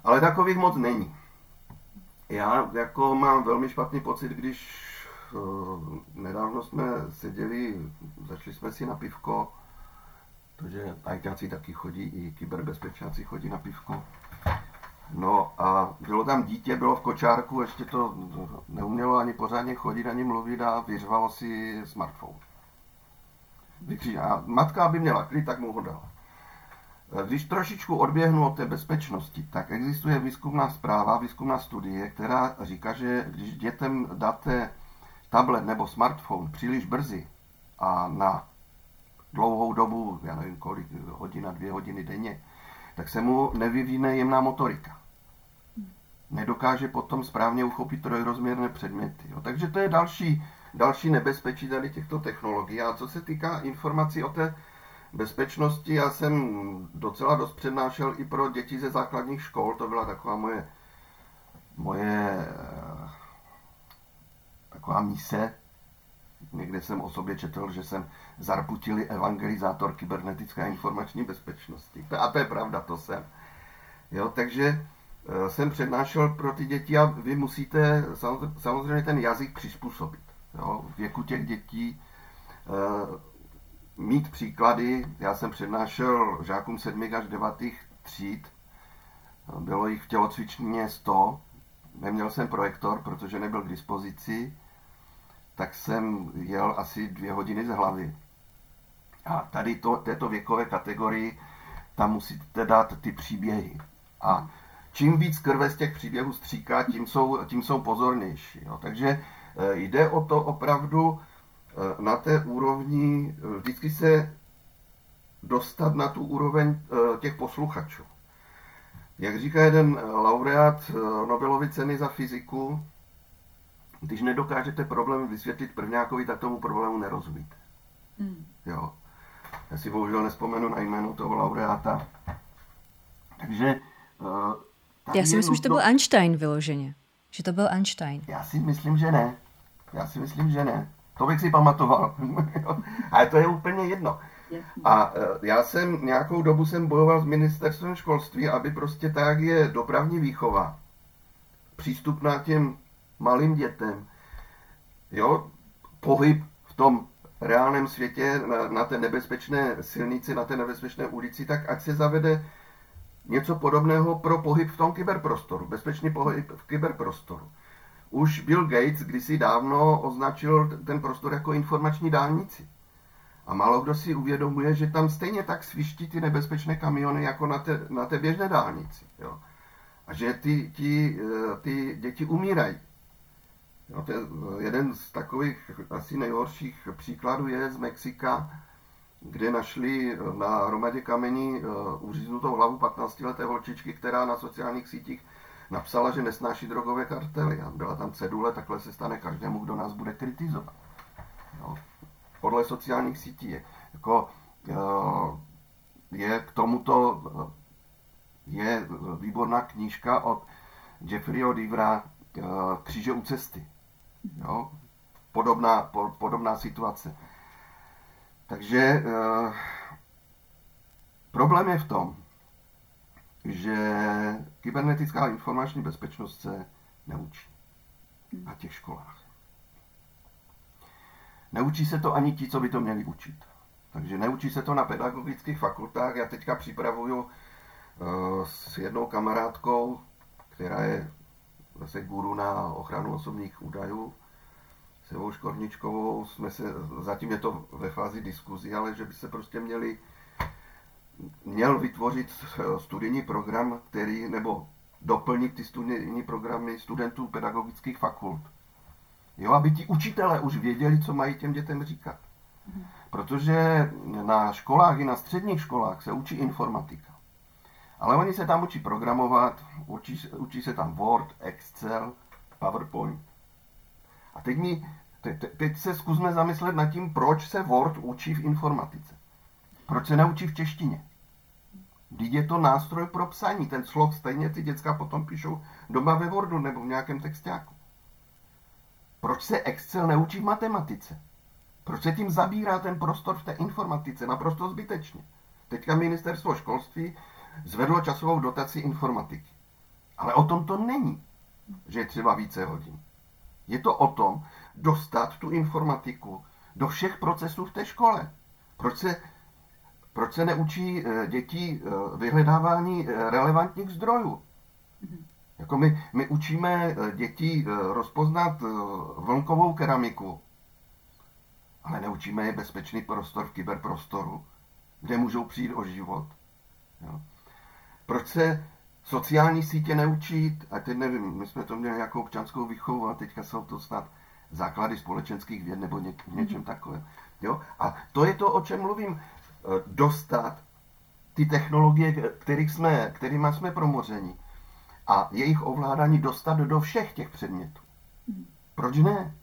Ale 0.04 0.22
takových 0.22 0.58
moc 0.58 0.76
není. 0.76 1.16
Já 2.30 2.70
jako 2.74 3.16
mám 3.16 3.44
velmi 3.44 3.70
špatný 3.70 4.00
pocit, 4.00 4.32
když 4.32 4.88
nedávno 6.14 6.64
jsme 6.64 6.84
seděli, 7.10 7.92
začali 8.28 8.56
jsme 8.56 8.72
si 8.72 8.86
na 8.86 8.96
pivko, 8.96 9.54
protože 10.56 10.96
ajťáci 11.06 11.50
taky 11.50 11.74
chodí, 11.74 12.04
i 12.04 12.32
kyberbezpečáci 12.32 13.24
chodí 13.24 13.50
na 13.50 13.58
pivko. 13.58 14.04
No 15.14 15.54
a 15.58 15.98
bylo 16.00 16.24
tam 16.24 16.44
dítě, 16.44 16.76
bylo 16.76 16.96
v 16.96 17.02
kočárku, 17.02 17.62
ještě 17.62 17.86
to 17.86 18.16
neumělo 18.70 19.18
ani 19.18 19.34
pořádně 19.34 19.76
chodit, 19.76 20.08
ani 20.08 20.24
mluvit 20.24 20.62
a 20.62 20.80
vyřvalo 20.80 21.30
si 21.30 21.82
smartphone. 21.86 22.38
Vykří, 23.82 24.18
a 24.18 24.44
matka, 24.46 24.86
aby 24.86 25.00
měla 25.00 25.26
klid, 25.26 25.46
tak 25.46 25.60
mu 25.60 25.74
ho 25.74 25.82
dala. 25.82 26.10
Když 27.28 27.46
trošičku 27.46 27.98
odběhnu 27.98 28.48
od 28.48 28.56
té 28.56 28.66
bezpečnosti, 28.66 29.44
tak 29.44 29.72
existuje 29.72 30.20
výzkumná 30.20 30.70
zpráva, 30.70 31.18
výzkumná 31.18 31.60
studie, 31.60 32.10
která 32.10 32.56
říká, 32.62 32.94
že 32.94 33.26
když 33.30 33.58
dětem 33.58 34.08
dáte 34.14 34.70
tablet 35.30 35.66
nebo 35.66 35.88
smartphone 35.88 36.52
příliš 36.52 36.86
brzy 36.86 37.28
a 37.80 38.08
na 38.08 38.48
dlouhou 39.34 39.74
dobu, 39.74 40.20
já 40.24 40.36
nevím 40.36 40.56
kolik, 40.56 40.88
hodina, 41.08 41.52
dvě 41.52 41.72
hodiny 41.72 42.04
denně, 42.04 42.42
tak 42.96 43.10
se 43.10 43.22
mu 43.22 43.52
nevyvíne 43.54 44.18
jemná 44.18 44.42
motorika. 44.42 44.98
Nedokáže 46.32 46.88
potom 46.88 47.24
správně 47.24 47.64
uchopit 47.64 48.02
trojrozměrné 48.02 48.70
předměty. 48.70 49.28
Jo. 49.30 49.42
Takže 49.42 49.68
to 49.68 49.80
je 49.80 49.90
další, 49.90 50.44
další 50.74 51.10
nebezpečí 51.10 51.70
tady 51.70 51.90
těchto 51.90 52.20
technologií. 52.20 52.82
A 52.82 52.94
co 52.94 53.08
se 53.08 53.22
týká 53.22 53.60
informací 53.60 54.24
o 54.24 54.30
té 54.30 54.56
bezpečnosti, 55.14 55.94
já 55.94 56.10
jsem 56.10 56.88
docela 56.94 57.36
dost 57.36 57.54
přednášel 57.54 58.16
i 58.18 58.26
pro 58.26 58.50
děti 58.50 58.80
ze 58.80 58.90
základních 58.90 59.42
škol. 59.42 59.74
To 59.74 59.88
byla 59.88 60.06
taková 60.06 60.36
moje, 60.36 60.70
moje 61.78 62.48
taková 64.88 65.02
mise. 65.02 65.54
Někde 66.54 66.82
jsem 66.82 67.02
o 67.02 67.10
sobě 67.10 67.38
četl, 67.38 67.72
že 67.72 67.84
jsem 67.84 68.10
zarputilý 68.40 69.04
evangelizátor 69.04 69.94
kybernetické 69.96 70.68
informační 70.68 71.24
bezpečnosti. 71.24 72.08
A 72.20 72.28
to 72.28 72.40
je 72.40 72.46
pravda, 72.46 72.82
to 72.82 72.98
jsem. 72.98 73.26
Jo, 74.12 74.30
takže 74.30 74.66
eh, 74.66 75.50
jsem 75.50 75.70
přednášel 75.70 76.30
pro 76.30 76.54
ty 76.54 76.66
děti 76.66 76.98
a 76.98 77.06
vy 77.06 77.36
musíte 77.36 78.06
samozřejmě 78.60 79.04
ten 79.04 79.18
jazyk 79.18 79.54
přizpůsobit. 79.54 80.22
Jo, 80.58 80.86
v 80.94 80.98
věku 80.98 81.24
těch 81.24 81.46
dětí 81.46 82.02
eh, 82.68 83.20
mít 83.98 84.32
příklady. 84.32 85.06
Já 85.20 85.36
jsem 85.36 85.52
přednášel 85.52 86.44
žákům 86.44 86.80
7 86.80 87.04
až 87.18 87.28
9 87.28 87.54
tříd. 88.04 88.48
Bylo 89.60 89.88
jich 89.88 90.04
v 90.04 90.08
tělocvičně 90.08 90.90
100. 90.90 91.42
Neměl 91.96 92.30
jsem 92.30 92.48
projektor, 92.48 93.02
protože 93.02 93.40
nebyl 93.40 93.62
k 93.62 93.68
dispozici 93.68 94.54
tak 95.58 95.76
jsem 95.76 96.32
jel 96.36 96.74
asi 96.78 97.08
dvě 97.08 97.34
hodiny 97.34 97.66
z 97.66 97.70
hlavy. 97.70 98.16
A 99.26 99.48
tady 99.52 99.76
to, 99.76 99.96
této 99.96 100.30
věkové 100.30 100.66
kategorii, 100.66 101.40
tam 101.96 102.12
musíte 102.12 102.66
dát 102.66 103.02
ty 103.02 103.12
příběhy. 103.12 103.78
A 104.22 104.50
čím 104.94 105.18
víc 105.18 105.40
krve 105.40 105.70
z 105.70 105.78
těch 105.78 105.96
příběhů 105.96 106.34
stříká, 106.34 106.84
tím 106.84 107.08
jsou, 107.08 107.46
tím 107.46 107.64
jsou 107.64 107.82
pozornější. 107.82 108.60
Jo. 108.66 108.80
Takže 108.82 109.08
e, 109.08 109.24
jde 109.76 110.10
o 110.10 110.26
to 110.26 110.44
opravdu 110.44 111.20
e, 111.20 112.02
na 112.02 112.18
té 112.18 112.44
úrovni 112.44 113.36
e, 113.38 113.60
vždycky 113.60 113.90
se 113.90 114.34
dostat 115.44 115.96
na 115.96 116.08
tu 116.08 116.26
úroveň 116.26 116.80
těch 117.20 117.36
posluchačů. 117.36 118.04
Jak 119.20 119.40
říká 119.40 119.62
jeden 119.62 120.00
laureát 120.12 120.92
Nobelovy 121.28 121.70
ceny 121.70 121.98
za 121.98 122.08
fyziku, 122.08 122.84
když 124.02 124.22
nedokážete 124.22 124.86
problém 124.86 125.28
vysvětlit 125.28 125.76
prvňákovi, 125.76 126.26
tak 126.26 126.40
tomu 126.40 126.60
problému 126.60 126.98
nerozumíte. 126.98 127.56
Hmm. 128.20 128.46
Jo. 128.66 128.94
Já 129.72 129.78
si 129.78 129.90
bohužel 129.90 130.24
nespomenu 130.24 130.70
na 130.70 130.80
jméno 130.80 131.14
toho 131.14 131.36
laureáta. 131.36 132.08
Takže... 133.40 133.80
Uh, 134.20 134.54
Já 135.16 135.26
si 135.26 135.36
myslím, 135.36 135.42
nutno... 135.42 135.56
že 135.56 135.62
to 135.62 135.70
byl 135.70 135.80
Einstein 135.80 136.38
vyloženě. 136.38 136.96
Že 137.32 137.44
to 137.44 137.54
byl 137.54 137.68
Einstein. 137.72 138.22
Já 138.28 138.44
si 138.44 138.60
myslím, 138.60 138.98
že 138.98 139.12
ne. 139.12 139.36
Já 139.94 140.08
si 140.08 140.20
myslím, 140.20 140.52
že 140.52 140.66
ne. 140.66 140.92
To 141.18 141.26
bych 141.26 141.40
si 141.40 141.50
pamatoval. 141.50 142.16
Ale 143.12 143.28
to 143.28 143.38
je 143.38 143.48
úplně 143.48 143.86
jedno. 143.86 144.20
A 144.84 145.14
e, 145.16 145.48
já 145.48 145.64
jsem 145.64 146.06
nějakou 146.06 146.42
dobu 146.42 146.66
jsem 146.66 146.88
bojoval 146.88 147.22
s 147.22 147.26
ministerstvem 147.26 147.96
školství, 147.96 148.50
aby 148.50 148.72
prostě 148.72 149.10
tak 149.10 149.40
je 149.40 149.68
dopravní 149.68 150.20
výchova 150.20 150.80
přístupná 151.76 152.38
těm 152.38 152.78
malým 153.20 153.56
dětem. 153.56 154.08
Jo, 155.12 155.52
pohyb 156.00 156.44
v 156.64 156.74
tom 156.74 157.08
reálném 157.42 157.88
světě 157.88 158.42
na, 158.48 158.68
na 158.68 158.84
té 158.84 158.98
nebezpečné 158.98 159.78
silnici, 159.82 160.36
na 160.36 160.46
té 160.46 160.58
nebezpečné 160.58 161.08
ulici, 161.08 161.46
tak 161.46 161.70
ať 161.70 161.82
se 161.82 161.96
zavede 161.96 162.46
něco 163.26 163.56
podobného 163.56 164.20
pro 164.20 164.42
pohyb 164.42 164.70
v 164.70 164.78
tom 164.78 164.92
kyberprostoru, 164.92 165.68
bezpečný 165.68 166.14
pohyb 166.14 166.52
v 166.56 166.64
kyberprostoru. 166.64 167.52
Už 168.10 168.40
Bill 168.40 168.68
Gates 168.68 169.00
kdysi 169.00 169.38
dávno 169.38 170.02
označil 170.02 170.80
ten 170.86 171.02
prostor 171.02 171.34
jako 171.34 171.54
informační 171.54 172.12
dálnici. 172.12 172.70
A 173.48 173.54
málo 173.54 173.82
kdo 173.82 173.96
si 173.96 174.16
uvědomuje, 174.16 174.76
že 174.76 174.88
tam 174.88 175.10
stejně 175.10 175.44
tak 175.44 175.64
sviští 175.64 176.08
ty 176.08 176.22
nebezpečné 176.22 176.76
kamiony 176.76 177.24
jako 177.24 177.48
na 177.48 177.60
té, 177.60 177.86
na 177.90 178.06
té 178.06 178.20
běžné 178.20 178.50
dálnici. 178.50 179.06
Jo. 179.20 179.40
A 180.08 180.14
že 180.14 180.34
ty, 180.34 180.72
ty, 180.76 181.20
eh, 181.22 181.58
ty 181.62 181.96
děti 182.00 182.26
umírají. 182.26 182.78
Jo, 183.90 184.02
to 184.02 184.12
je 184.12 184.20
jeden 184.60 184.96
z 184.96 185.12
takových 185.12 185.72
asi 185.90 186.18
nejhorších 186.18 186.90
příkladů 186.98 187.48
je 187.48 187.72
z 187.72 187.78
Mexika, 187.78 188.52
kde 189.20 189.52
našli 189.52 190.18
na 190.38 190.66
hromadě 190.66 191.02
kamení 191.02 191.62
eh, 191.62 191.68
uříznutou 192.00 192.56
hlavu 192.56 192.78
15-leté 192.78 193.46
holčičky, 193.46 193.94
která 193.94 194.26
na 194.26 194.38
sociálních 194.38 194.88
sítích 194.88 195.26
napsala, 195.70 196.12
že 196.12 196.22
nesnáší 196.22 196.68
drogové 196.68 197.06
kartely. 197.06 197.62
A 197.62 197.70
byla 197.70 197.96
tam 197.96 198.12
cedule, 198.12 198.54
takhle 198.54 198.80
se 198.80 198.94
stane 198.94 199.18
každému, 199.18 199.60
kdo 199.60 199.76
nás 199.76 199.94
bude 199.94 200.14
kritizovat. 200.14 200.74
Jo. 201.60 201.76
Podle 202.42 202.66
sociálních 202.66 203.18
sítí 203.18 203.50
je, 203.50 203.64
jako, 203.94 204.30
eh, 204.70 204.76
je 206.12 206.40
k 206.40 206.52
tomuto 206.52 207.22
eh, 207.26 207.68
je 208.48 208.88
výborná 209.20 209.62
knížka 209.62 210.20
od 210.20 210.44
Jeffreyho 211.02 211.54
Divra 211.54 212.04
Kříže 212.84 213.12
u 213.12 213.22
cesty. 213.22 213.68
Jo? 214.38 214.72
Podobná, 215.32 215.82
po, 215.82 216.10
podobná 216.10 216.58
situace. 216.58 217.16
Takže 218.48 218.80
e, 218.80 219.04
problém 221.32 221.70
je 221.70 221.80
v 221.80 221.88
tom, 221.88 222.16
že 223.46 223.76
kybernetická 224.62 225.28
informační 225.28 225.82
bezpečnost 225.82 226.42
se 226.42 226.66
neučí 227.08 227.50
na 228.44 228.54
těch 228.54 228.74
školách. 228.74 229.18
Neučí 231.52 231.86
se 231.86 232.00
to 232.00 232.14
ani 232.14 232.32
ti, 232.34 232.50
co 232.50 232.60
by 232.60 232.70
to 232.70 232.80
měli 232.80 233.06
učit. 233.06 233.36
Takže 233.94 234.18
neučí 234.18 234.50
se 234.50 234.62
to 234.62 234.74
na 234.74 234.84
pedagogických 234.84 235.60
fakultách. 235.60 236.16
Já 236.16 236.26
teďka 236.26 236.56
připravuju 236.56 237.18
uh, 237.22 237.30
s 238.46 238.78
jednou 238.78 239.06
kamarádkou, 239.06 240.00
která 240.50 240.82
je 240.82 241.12
zase 241.80 242.02
guru 242.02 242.34
na 242.34 242.64
ochranu 242.64 243.14
osobních 243.14 243.62
údajů, 243.62 244.14
s 245.04 245.12
Evou 245.12 245.32
Škorničkovou 245.32 246.26
jsme 246.26 246.52
se, 246.52 246.64
zatím 247.00 247.32
je 247.32 247.38
to 247.38 247.66
ve 247.72 247.90
fázi 247.90 248.22
diskuzí, 248.22 248.74
ale 248.74 248.96
že 248.96 249.06
by 249.06 249.14
se 249.14 249.28
prostě 249.28 249.60
měli, 249.60 249.98
měl 251.46 251.80
vytvořit 251.80 252.46
studijní 252.78 253.22
program, 253.22 253.80
který, 253.90 254.30
nebo 254.30 254.70
doplnit 255.02 255.54
ty 255.54 255.64
studijní 255.64 256.24
programy 256.24 256.80
studentů 256.80 257.28
pedagogických 257.28 257.98
fakult. 257.98 258.42
Jo, 259.38 259.54
aby 259.54 259.72
ti 259.72 259.86
učitelé 259.86 260.40
už 260.40 260.58
věděli, 260.58 261.00
co 261.00 261.14
mají 261.14 261.36
těm 261.36 261.54
dětem 261.54 261.84
říkat. 261.84 262.18
Protože 263.10 263.92
na 264.04 264.54
školách 264.54 265.00
i 265.00 265.06
na 265.06 265.16
středních 265.16 265.62
školách 265.62 266.02
se 266.02 266.12
učí 266.12 266.36
informatika. 266.36 267.17
Ale 268.00 268.16
oni 268.16 268.34
se 268.34 268.48
tam 268.48 268.64
učí 268.64 268.80
programovat, 268.80 269.66
učí, 269.88 270.30
učí 270.30 270.62
se 270.62 270.74
tam 270.74 270.96
Word, 270.96 271.36
Excel, 271.40 272.14
PowerPoint. 272.60 273.22
A 274.36 274.42
teď, 274.42 274.58
mi, 274.58 274.86
te, 275.22 275.34
te, 275.34 275.48
teď 275.48 275.78
se 275.78 275.96
zkusme 275.96 276.34
zamyslet 276.34 276.76
nad 276.76 276.86
tím, 276.86 277.14
proč 277.14 277.50
se 277.50 277.64
Word 277.64 277.98
učí 277.98 278.34
v 278.34 278.46
informatice. 278.46 279.18
Proč 279.86 280.08
se 280.08 280.18
neučí 280.18 280.48
v 280.48 280.56
češtině? 280.56 281.06
Vždyť 282.12 282.34
je 282.34 282.44
to 282.44 282.58
nástroj 282.58 283.08
pro 283.08 283.28
psaní. 283.28 283.68
Ten 283.68 283.84
slov 283.84 284.16
stejně 284.16 284.50
ty 284.50 284.64
děcka 284.64 284.94
potom 284.94 285.26
píšou 285.26 285.62
doma 285.90 286.16
ve 286.16 286.30
Wordu 286.30 286.60
nebo 286.60 286.82
v 286.82 286.86
nějakém 286.86 287.20
textáku. 287.20 287.74
Proč 289.20 289.44
se 289.44 289.60
Excel 289.62 290.08
neučí 290.08 290.40
v 290.40 290.44
matematice? 290.44 291.22
Proč 291.84 292.04
se 292.04 292.12
tím 292.12 292.30
zabírá 292.30 292.80
ten 292.80 293.00
prostor 293.00 293.38
v 293.38 293.44
té 293.44 293.52
informatice? 293.52 294.28
Naprosto 294.28 294.70
zbytečně. 294.70 295.22
Teďka 295.68 295.96
ministerstvo 295.96 296.56
školství 296.56 297.16
zvedlo 297.66 298.02
časovou 298.02 298.40
dotaci 298.40 298.80
informatiky. 298.80 299.50
Ale 300.18 300.34
o 300.34 300.44
tom 300.44 300.66
to 300.66 300.78
není, 300.78 301.24
že 301.88 302.00
je 302.00 302.06
třeba 302.06 302.36
více 302.36 302.66
hodin. 302.66 303.00
Je 303.68 303.80
to 303.80 303.98
o 303.98 304.08
tom 304.08 304.44
dostat 304.76 305.38
tu 305.38 305.50
informatiku 305.50 306.46
do 306.76 306.88
všech 306.88 307.18
procesů 307.18 307.66
v 307.66 307.72
té 307.72 307.86
škole. 307.86 308.32
Proč 308.78 308.98
se, 308.98 309.22
proč 310.14 310.34
se 310.34 310.46
neučí 310.46 311.04
eh, 311.06 311.28
děti 311.28 311.82
eh, 311.82 312.18
vyhledávání 312.18 313.10
eh, 313.10 313.30
relevantních 313.30 313.90
zdrojů? 313.90 314.42
Jako 315.58 315.78
my, 315.78 316.04
my 316.14 316.28
učíme 316.28 316.96
děti 317.16 317.66
rozpoznat 317.94 318.62
vlnkovou 319.18 319.74
keramiku, 319.74 320.42
ale 321.84 322.02
neučíme 322.02 322.46
je 322.46 322.54
bezpečný 322.54 323.02
prostor 323.02 323.46
v 323.46 323.52
kyberprostoru, 323.52 324.46
kde 325.02 325.18
můžou 325.18 325.44
přijít 325.44 325.74
o 325.74 325.84
život. 325.84 326.28
Jo. 327.02 327.22
Proč 328.08 328.28
se 328.28 328.68
sociální 329.04 329.64
sítě 329.64 329.96
neučit, 329.96 330.66
a 330.72 330.80
teď 330.80 330.98
nevím, 330.98 331.38
my 331.38 331.48
jsme 331.48 331.64
to 331.64 331.76
měli 331.76 332.00
jako 332.00 332.22
občanskou 332.22 332.66
výchovu 332.66 333.08
a 333.08 333.14
teďka 333.14 333.44
jsou 333.44 333.66
to 333.66 333.80
snad 333.80 334.12
základy 334.52 334.98
společenských 334.98 335.64
věd 335.64 335.80
nebo 335.80 336.00
ně, 336.00 336.14
něčem 336.28 336.64
takovém. 336.64 337.08
Jo? 337.42 337.62
A 337.80 337.96
to 338.12 338.26
je 338.26 338.34
to, 338.34 338.52
o 338.52 338.62
čem 338.62 338.82
mluvím. 338.82 339.14
E, 339.14 339.20
dostat 339.88 340.64
ty 341.34 341.46
technologie, 341.46 342.14
kterých 342.40 342.72
jsme, 342.72 343.12
kterými 343.16 343.48
jsme 343.54 343.72
promořeni 343.72 344.36
a 345.08 345.30
jejich 345.32 345.62
ovládání 345.62 346.18
dostat 346.18 346.58
do 346.58 346.80
všech 346.80 347.14
těch 347.14 347.30
předmětů. 347.30 347.82
Proč 348.76 348.98
ne? 348.98 349.36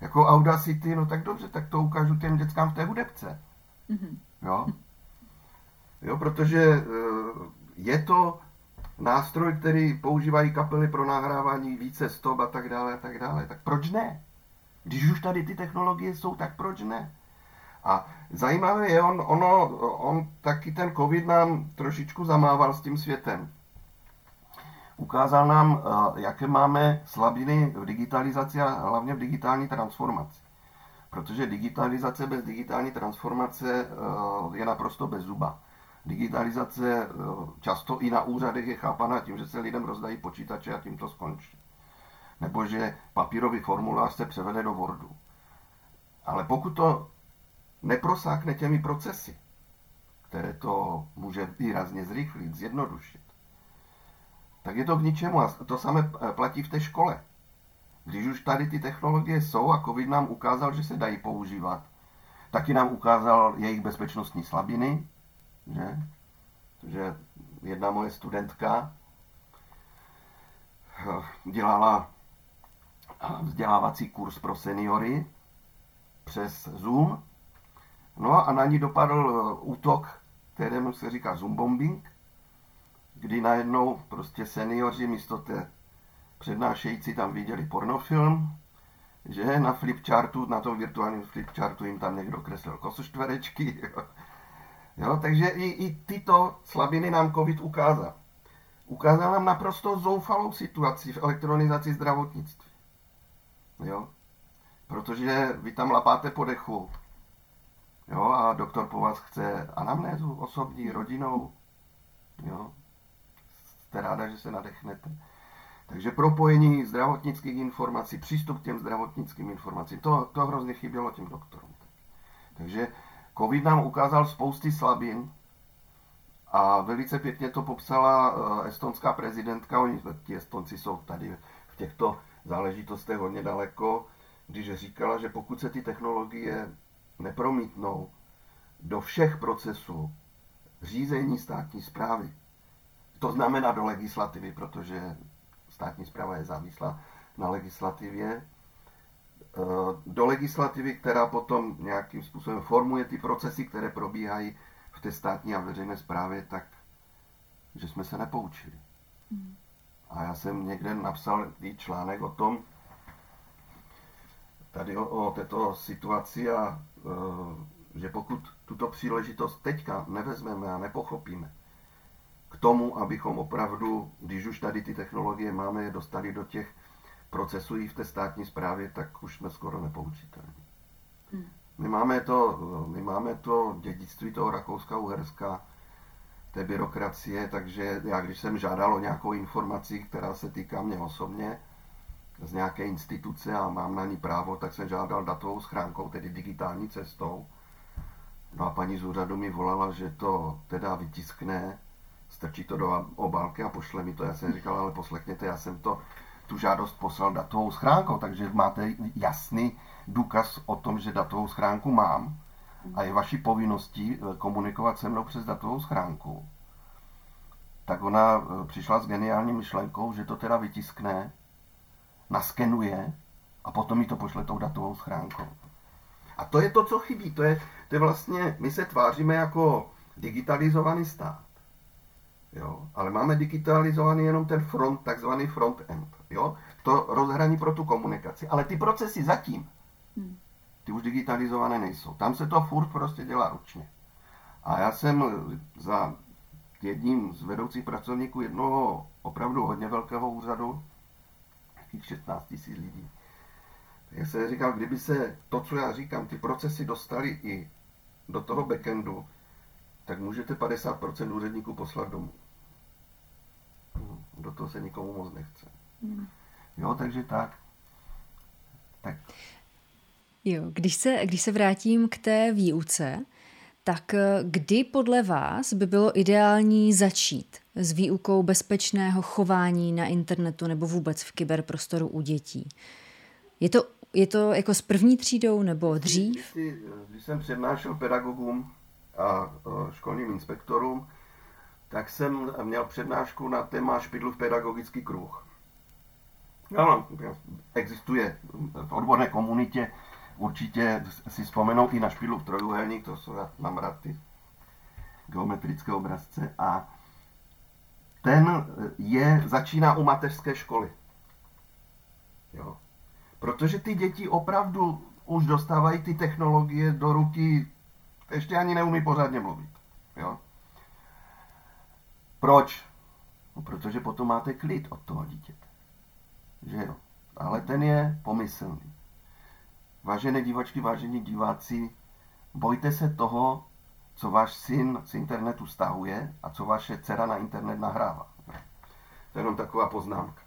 Jako 0.00 0.26
Audacity, 0.26 0.96
no 0.96 1.06
tak 1.06 1.22
dobře, 1.22 1.48
tak 1.48 1.68
to 1.68 1.80
ukážu 1.80 2.16
těm 2.16 2.36
dětskám 2.36 2.70
v 2.70 2.74
té 2.74 2.84
hudebce. 2.84 3.42
Jo? 4.42 4.66
Jo, 6.02 6.16
protože 6.16 6.62
e, 6.62 6.84
je 7.76 8.02
to 8.02 8.38
nástroj, 8.98 9.56
který 9.56 9.98
používají 9.98 10.52
kapely 10.52 10.88
pro 10.88 11.06
nahrávání 11.06 11.76
více 11.76 12.08
stop 12.08 12.40
a 12.40 12.46
tak 12.46 12.68
dále 12.68 12.94
a 12.94 12.96
tak 12.96 13.18
dále. 13.18 13.46
Tak 13.46 13.58
proč 13.64 13.90
ne? 13.90 14.20
Když 14.84 15.10
už 15.10 15.20
tady 15.20 15.42
ty 15.42 15.54
technologie 15.54 16.14
jsou, 16.14 16.34
tak 16.34 16.56
proč 16.56 16.80
ne? 16.80 17.12
A 17.84 18.06
zajímavé 18.30 18.88
je, 18.88 19.02
on, 19.02 19.22
ono, 19.26 19.68
on 19.96 20.28
taky 20.40 20.72
ten 20.72 20.92
covid 20.96 21.26
nám 21.26 21.70
trošičku 21.74 22.24
zamával 22.24 22.74
s 22.74 22.80
tím 22.80 22.98
světem. 22.98 23.48
Ukázal 24.96 25.46
nám, 25.46 25.82
eh, 25.84 26.20
jaké 26.20 26.46
máme 26.46 27.02
slabiny 27.04 27.72
v 27.76 27.84
digitalizaci 27.84 28.60
a 28.60 28.68
hlavně 28.68 29.14
v 29.14 29.18
digitální 29.18 29.68
transformaci. 29.68 30.40
Protože 31.10 31.46
digitalizace 31.46 32.26
bez 32.26 32.44
digitální 32.44 32.90
transformace 32.90 33.86
eh, 33.86 34.58
je 34.58 34.64
naprosto 34.64 35.06
bez 35.06 35.22
zuba. 35.22 35.58
Digitalizace 36.06 37.02
eh, 37.02 37.10
často 37.60 37.98
i 37.98 38.10
na 38.10 38.22
úřadech 38.22 38.66
je 38.66 38.76
chápaná 38.76 39.20
tím, 39.20 39.38
že 39.38 39.46
se 39.46 39.60
lidem 39.60 39.84
rozdají 39.84 40.16
počítače 40.16 40.74
a 40.74 40.80
tím 40.80 40.96
to 40.96 41.08
skončí. 41.08 41.58
Nebo 42.40 42.66
že 42.66 42.98
papírový 43.12 43.60
formulář 43.60 44.14
se 44.14 44.26
převede 44.26 44.62
do 44.62 44.74
Wordu. 44.74 45.10
Ale 46.26 46.44
pokud 46.44 46.70
to 46.70 47.10
neprosákne 47.82 48.54
těmi 48.54 48.78
procesy, 48.78 49.38
které 50.22 50.52
to 50.52 51.04
může 51.16 51.46
výrazně 51.58 52.04
zrychlit, 52.04 52.54
zjednodušit, 52.54 53.20
tak 54.62 54.76
je 54.76 54.84
to 54.84 54.96
k 54.96 55.02
ničemu. 55.02 55.40
A 55.40 55.48
to 55.48 55.78
samé 55.78 56.10
eh, 56.20 56.32
platí 56.32 56.62
v 56.62 56.68
té 56.68 56.80
škole. 56.80 57.24
Když 58.04 58.26
už 58.26 58.40
tady 58.40 58.66
ty 58.66 58.78
technologie 58.78 59.40
jsou 59.40 59.72
a 59.72 59.82
COVID 59.84 60.08
nám 60.08 60.28
ukázal, 60.28 60.74
že 60.74 60.84
se 60.84 60.96
dají 60.96 61.18
používat, 61.18 61.82
taky 62.50 62.74
nám 62.74 62.92
ukázal 62.92 63.54
jejich 63.56 63.80
bezpečnostní 63.80 64.42
slabiny, 64.42 65.06
že? 65.66 65.98
že 66.86 67.16
jedna 67.62 67.90
moje 67.90 68.10
studentka 68.10 68.92
eh, 70.98 71.50
dělala 71.50 72.10
eh, 73.20 73.26
vzdělávací 73.42 74.08
kurz 74.08 74.38
pro 74.38 74.54
seniory 74.54 75.26
přes 76.24 76.68
Zoom. 76.68 77.22
No 78.16 78.48
a 78.48 78.52
na 78.52 78.64
ní 78.64 78.78
dopadl 78.78 79.14
eh, 79.30 79.60
útok, 79.60 80.20
kterému 80.54 80.92
se 80.92 81.10
říká 81.10 81.36
Zoom 81.36 81.56
bombing, 81.56 82.10
kdy 83.14 83.40
najednou 83.40 83.96
prostě 84.08 84.46
seniori 84.46 85.06
místo 85.06 85.38
té 85.38 85.70
přednášející 86.38 87.14
tam 87.14 87.32
viděli 87.32 87.66
pornofilm, 87.66 88.58
že 89.24 89.60
na 89.60 89.72
flipchartu, 89.72 90.46
na 90.46 90.60
tom 90.60 90.78
virtuálním 90.78 91.22
flipchartu 91.22 91.84
jim 91.84 91.98
tam 91.98 92.16
někdo 92.16 92.40
kreslil 92.40 92.78
kosočtverečky. 92.78 93.82
Jo. 94.96 95.18
takže 95.22 95.48
i, 95.48 95.64
i 95.64 95.94
tyto 95.94 96.60
slabiny 96.64 97.10
nám 97.10 97.32
COVID 97.32 97.60
ukázal. 97.60 98.14
Ukázal 98.86 99.32
nám 99.32 99.44
naprosto 99.44 99.98
zoufalou 99.98 100.52
situaci 100.52 101.12
v 101.12 101.16
elektronizaci 101.22 101.94
zdravotnictví. 101.94 102.70
Jo? 103.84 104.08
Protože 104.86 105.52
vy 105.62 105.72
tam 105.72 105.90
lapáte 105.90 106.30
po 106.30 106.44
dechu, 106.44 106.90
jo, 108.08 108.22
a 108.22 108.52
doktor 108.52 108.86
po 108.86 109.00
vás 109.00 109.18
chce 109.18 109.70
anamnézu 109.76 110.32
osobní, 110.32 110.90
rodinou, 110.90 111.52
jo. 112.42 112.72
Jste 113.78 114.00
ráda, 114.00 114.28
že 114.28 114.38
se 114.38 114.50
nadechnete. 114.50 115.16
Takže 115.86 116.10
propojení 116.10 116.84
zdravotnických 116.84 117.56
informací, 117.56 118.18
přístup 118.18 118.60
k 118.60 118.64
těm 118.64 118.78
zdravotnickým 118.78 119.50
informacím, 119.50 119.98
to, 119.98 120.24
to 120.32 120.46
hrozně 120.46 120.74
chybělo 120.74 121.10
těm 121.10 121.26
doktorům. 121.26 121.74
Takže 122.56 122.88
COVID 123.38 123.64
nám 123.64 123.86
ukázal 123.86 124.26
spousty 124.26 124.72
slabin 124.72 125.32
a 126.46 126.80
velice 126.80 127.18
pěkně 127.18 127.50
to 127.50 127.62
popsala 127.62 128.34
eh, 128.64 128.68
estonská 128.68 129.12
prezidentka, 129.12 129.80
oni, 129.80 130.02
ti 130.22 130.36
Estonci 130.36 130.78
jsou 130.78 130.96
tady 130.96 131.36
v 131.66 131.76
těchto 131.76 132.18
záležitostech 132.44 133.18
hodně 133.18 133.42
daleko, 133.42 134.06
když 134.46 134.74
říkala, 134.74 135.18
že 135.18 135.28
pokud 135.28 135.60
se 135.60 135.70
ty 135.70 135.82
technologie 135.82 136.76
nepromítnou 137.18 138.10
do 138.82 139.00
všech 139.00 139.36
procesů 139.36 140.10
řízení 140.82 141.38
státní 141.38 141.82
zprávy, 141.82 142.34
to 143.18 143.32
znamená 143.32 143.72
do 143.72 143.84
legislativy, 143.84 144.52
protože 144.52 145.16
státní 145.68 146.04
zpráva 146.04 146.36
je 146.36 146.44
závislá 146.44 147.00
na 147.38 147.48
legislativě, 147.48 148.48
do 150.06 150.26
legislativy, 150.26 150.94
která 150.94 151.26
potom 151.26 151.76
nějakým 151.78 152.22
způsobem 152.22 152.60
formuje 152.60 153.04
ty 153.04 153.18
procesy, 153.18 153.64
které 153.64 153.88
probíhají 153.90 154.56
v 154.92 155.00
té 155.00 155.12
státní 155.12 155.54
a 155.54 155.60
veřejné 155.60 155.96
správě, 155.96 156.46
tak 156.50 156.66
že 157.74 157.88
jsme 157.88 158.04
se 158.04 158.18
nepoučili. 158.18 158.78
Hmm. 159.30 159.56
A 160.10 160.22
já 160.22 160.34
jsem 160.34 160.66
někde 160.66 160.94
napsal 160.94 161.52
článek 161.76 162.22
o 162.22 162.28
tom, 162.28 162.58
tady 164.70 164.96
o, 164.96 165.06
o 165.06 165.30
této 165.30 165.74
situaci 165.74 166.50
a 166.50 166.82
e, 167.94 168.00
že 168.00 168.08
pokud 168.08 168.40
tuto 168.64 168.88
příležitost 168.88 169.62
teďka 169.62 170.04
nevezmeme 170.08 170.72
a 170.72 170.78
nepochopíme 170.78 171.52
k 172.54 172.56
tomu, 172.56 172.98
abychom 172.98 173.38
opravdu, 173.38 174.12
když 174.20 174.46
už 174.46 174.60
tady 174.60 174.82
ty 174.82 174.94
technologie 174.94 175.52
máme, 175.52 175.82
je 175.82 175.90
dostali 175.90 176.32
do 176.32 176.44
těch 176.44 176.74
procesů 177.34 177.76
i 177.76 177.88
v 177.88 177.94
té 177.94 178.04
státní 178.04 178.44
správě, 178.46 178.90
tak 178.94 179.22
už 179.22 179.36
jsme 179.36 179.50
skoro 179.50 179.82
nepoučitelní. 179.82 180.64
Hmm. 181.32 181.44
My 181.78 181.88
máme 181.88 182.20
to, 182.20 182.58
my 182.88 183.02
máme 183.02 183.34
to 183.34 183.76
dědictví 183.80 184.32
toho 184.32 184.50
Rakouska-Uherska, 184.50 185.60
té 186.50 186.64
byrokracie, 186.64 187.48
takže 187.48 188.02
já 188.04 188.20
když 188.20 188.38
jsem 188.38 188.58
žádal 188.58 188.94
o 188.94 188.98
nějakou 188.98 189.32
informaci, 189.32 189.98
která 189.98 190.34
se 190.34 190.50
týká 190.50 190.82
mě 190.82 190.98
osobně, 190.98 191.58
z 192.42 192.52
nějaké 192.52 192.84
instituce 192.84 193.54
a 193.54 193.68
mám 193.68 193.94
na 193.94 194.06
ní 194.06 194.16
právo, 194.16 194.56
tak 194.56 194.72
jsem 194.72 194.88
žádal 194.88 195.24
datovou 195.24 195.60
schránkou, 195.60 196.08
tedy 196.08 196.28
digitální 196.28 196.88
cestou. 196.88 197.46
No 198.54 198.66
a 198.66 198.70
paní 198.70 198.98
z 198.98 199.04
úřadu 199.04 199.36
mi 199.36 199.50
volala, 199.50 199.90
že 199.90 200.10
to 200.10 200.60
teda 200.66 200.94
vytiskne, 200.94 201.78
strčí 202.28 202.64
to 202.64 202.76
do 202.76 203.06
obálky 203.16 203.62
a 203.62 203.68
pošle 203.68 204.02
mi 204.02 204.14
to. 204.14 204.24
Já 204.24 204.34
jsem 204.34 204.52
říkal, 204.52 204.74
ale 204.74 204.92
poslechněte, 204.92 205.46
já 205.46 205.56
jsem 205.56 205.78
to, 205.78 205.98
tu 206.46 206.58
žádost 206.58 206.98
poslal 206.98 207.32
datovou 207.32 207.70
schránkou, 207.70 208.18
takže 208.18 208.50
máte 208.52 208.94
jasný 209.16 209.78
důkaz 210.08 210.60
o 210.66 210.76
tom, 210.76 210.98
že 210.98 211.12
datovou 211.12 211.48
schránku 211.48 211.92
mám 211.92 212.36
a 212.94 213.02
je 213.02 213.12
vaší 213.12 213.38
povinností 213.38 214.18
eh, 214.18 214.36
komunikovat 214.38 214.98
se 214.98 215.08
mnou 215.08 215.24
přes 215.24 215.44
datovou 215.44 215.80
schránku. 215.80 216.48
Tak 217.84 218.02
ona 218.02 218.36
eh, 218.36 218.66
přišla 218.66 218.98
s 218.98 219.06
geniální 219.06 219.52
myšlenkou, 219.52 220.12
že 220.12 220.24
to 220.24 220.36
teda 220.36 220.56
vytiskne 220.56 221.32
naskenuje 222.30 223.12
a 223.64 223.72
potom 223.72 223.98
mi 223.98 224.06
to 224.06 224.16
pošle 224.16 224.44
tou 224.44 224.58
datovou 224.58 224.94
schránkou. 224.94 225.46
A 226.36 226.44
to 226.44 226.60
je 226.60 226.70
to, 226.70 226.84
co 226.84 226.98
chybí. 226.98 227.30
To 227.30 227.42
je, 227.42 227.60
to 227.88 227.94
je 227.94 227.98
vlastně, 227.98 228.56
my 228.58 228.70
se 228.70 228.84
tváříme 228.84 229.34
jako 229.34 229.90
digitalizovaný 230.16 231.04
stát. 231.04 231.44
Jo? 232.52 232.88
Ale 232.94 233.10
máme 233.10 233.36
digitalizovaný 233.36 234.24
jenom 234.24 234.46
ten 234.46 234.64
front, 234.64 235.00
takzvaný 235.00 235.46
front-end. 235.46 236.08
Jo? 236.30 236.56
To 236.82 237.06
rozhraní 237.08 237.56
pro 237.56 237.74
tu 237.74 237.84
komunikaci. 237.84 238.48
Ale 238.48 238.64
ty 238.64 238.76
procesy 238.76 239.24
zatím, 239.24 239.70
hmm. 240.16 240.38
ty 240.84 240.92
už 240.92 241.02
digitalizované 241.02 241.78
nejsou. 241.78 242.14
Tam 242.14 242.34
se 242.34 242.46
to 242.46 242.60
furt 242.60 242.86
prostě 242.86 243.24
dělá 243.24 243.48
ručně. 243.48 243.90
A 244.64 244.80
já 244.80 244.92
jsem 244.92 245.24
za 245.76 246.14
jedním 246.82 247.32
z 247.32 247.42
vedoucích 247.42 247.84
pracovníků 247.84 248.40
jednoho 248.40 249.06
opravdu 249.22 249.66
hodně 249.66 249.88
velkého 249.88 250.30
úřadu 250.30 250.84
nějakých 251.74 252.06
16 252.06 252.46
tisíc 252.46 252.78
lidí. 252.78 253.10
Já 254.12 254.26
jsem 254.26 254.50
říkal, 254.50 254.72
kdyby 254.72 254.98
se 254.98 255.38
to, 255.48 255.60
co 255.60 255.76
já 255.76 255.92
říkám, 255.92 256.26
ty 256.26 256.38
procesy 256.38 256.84
dostaly 256.84 257.28
i 257.42 257.70
do 258.28 258.40
toho 258.40 258.64
backendu, 258.64 259.26
tak 260.04 260.18
můžete 260.18 260.54
50% 260.54 261.36
úředníků 261.36 261.74
poslat 261.74 262.08
domů. 262.08 262.32
Do 264.38 264.52
toho 264.52 264.68
se 264.68 264.80
nikomu 264.80 265.12
moc 265.12 265.34
nechce. 265.34 265.66
Jo, 266.76 266.94
takže 266.98 267.22
tak. 267.22 267.58
tak. 269.00 269.16
Jo, 270.44 270.62
když 270.72 270.94
se, 270.94 271.20
když 271.24 271.42
se 271.42 271.52
vrátím 271.52 272.08
k 272.08 272.18
té 272.18 272.52
výuce, 272.52 273.24
tak 273.84 274.14
eh, 274.14 274.38
kdy 274.42 274.84
podle 274.84 275.22
vás 275.22 275.72
by 275.72 275.86
bylo 275.86 276.18
ideální 276.18 276.92
začít 276.92 277.56
s 277.74 277.92
výukou 277.92 278.42
bezpečného 278.42 279.22
chování 279.22 279.92
na 279.92 280.06
internetu 280.06 280.66
nebo 280.66 280.86
vůbec 280.86 281.22
v 281.22 281.32
kyberprostoru 281.32 282.08
u 282.08 282.20
dětí? 282.20 282.68
Je 283.60 283.68
to, 283.68 283.86
je 284.12 284.26
to 284.26 284.52
jako 284.52 284.74
s 284.74 284.82
první 284.82 285.16
třídou 285.16 285.62
nebo 285.62 285.98
dřív? 285.98 286.54
Když, 286.54 286.74
když 287.08 287.22
jsem 287.22 287.38
přednášel 287.38 287.94
pedagogům 287.94 288.72
a 289.18 289.56
školním 289.90 290.32
inspektorům, 290.32 291.08
tak 291.88 292.10
jsem 292.10 292.52
měl 292.62 292.84
přednášku 292.84 293.48
na 293.48 293.62
téma 293.62 294.00
Špidlův 294.00 294.36
pedagogický 294.36 295.04
kruh. 295.04 295.43
Ano, 296.76 297.08
existuje 297.74 298.38
v 298.72 298.92
odborné 298.92 299.26
komunitě 299.26 299.90
určitě 300.36 301.04
si 301.28 301.44
vzpomenou 301.44 301.88
i 301.88 302.00
na 302.00 302.08
v 302.38 302.44
trojuhelník, 302.44 303.04
to 303.04 303.16
jsou, 303.16 303.34
rád 303.78 304.00
ty 304.00 304.20
geometrické 305.26 305.92
obrazce 305.92 306.54
a 306.58 306.88
ten 308.22 308.66
je, 308.98 309.42
začíná 309.46 309.94
u 309.94 310.04
mateřské 310.04 310.56
školy. 310.56 310.92
Jo. 312.52 312.76
Protože 313.38 313.78
ty 313.78 313.94
děti 313.94 314.28
opravdu 314.28 315.06
už 315.26 315.46
dostávají 315.46 316.02
ty 316.02 316.14
technologie 316.14 316.92
do 316.92 317.12
ruky, 317.12 317.68
ještě 318.30 318.56
ani 318.56 318.74
neumí 318.74 319.02
pořádně 319.04 319.40
mluvit. 319.40 319.70
Jo. 320.16 320.38
Proč? 322.40 322.84
No, 323.56 323.62
protože 323.62 324.00
potom 324.00 324.28
máte 324.28 324.52
klid 324.52 324.86
od 324.90 325.00
toho 325.00 325.24
dítěte. 325.24 325.63
Že 326.66 326.76
jo? 326.76 326.96
Ale 327.36 327.60
ten 327.60 327.82
je 327.82 328.20
pomyslný. 328.22 328.92
Vážené 330.04 330.42
divačky, 330.42 330.80
vážení 330.80 331.20
diváci, 331.20 331.90
bojte 332.54 332.92
se 332.92 333.08
toho, 333.08 333.64
co 334.14 334.30
váš 334.30 334.54
syn 334.54 335.02
z 335.04 335.14
internetu 335.14 335.66
stahuje 335.66 336.34
a 336.42 336.50
co 336.50 336.64
vaše 336.64 336.98
dcera 336.98 337.26
na 337.26 337.36
internet 337.36 337.78
nahrává. 337.78 338.26
To 339.32 339.38
je 339.38 339.40
jenom 339.40 339.56
taková 339.56 339.88
poznámka. 339.88 340.42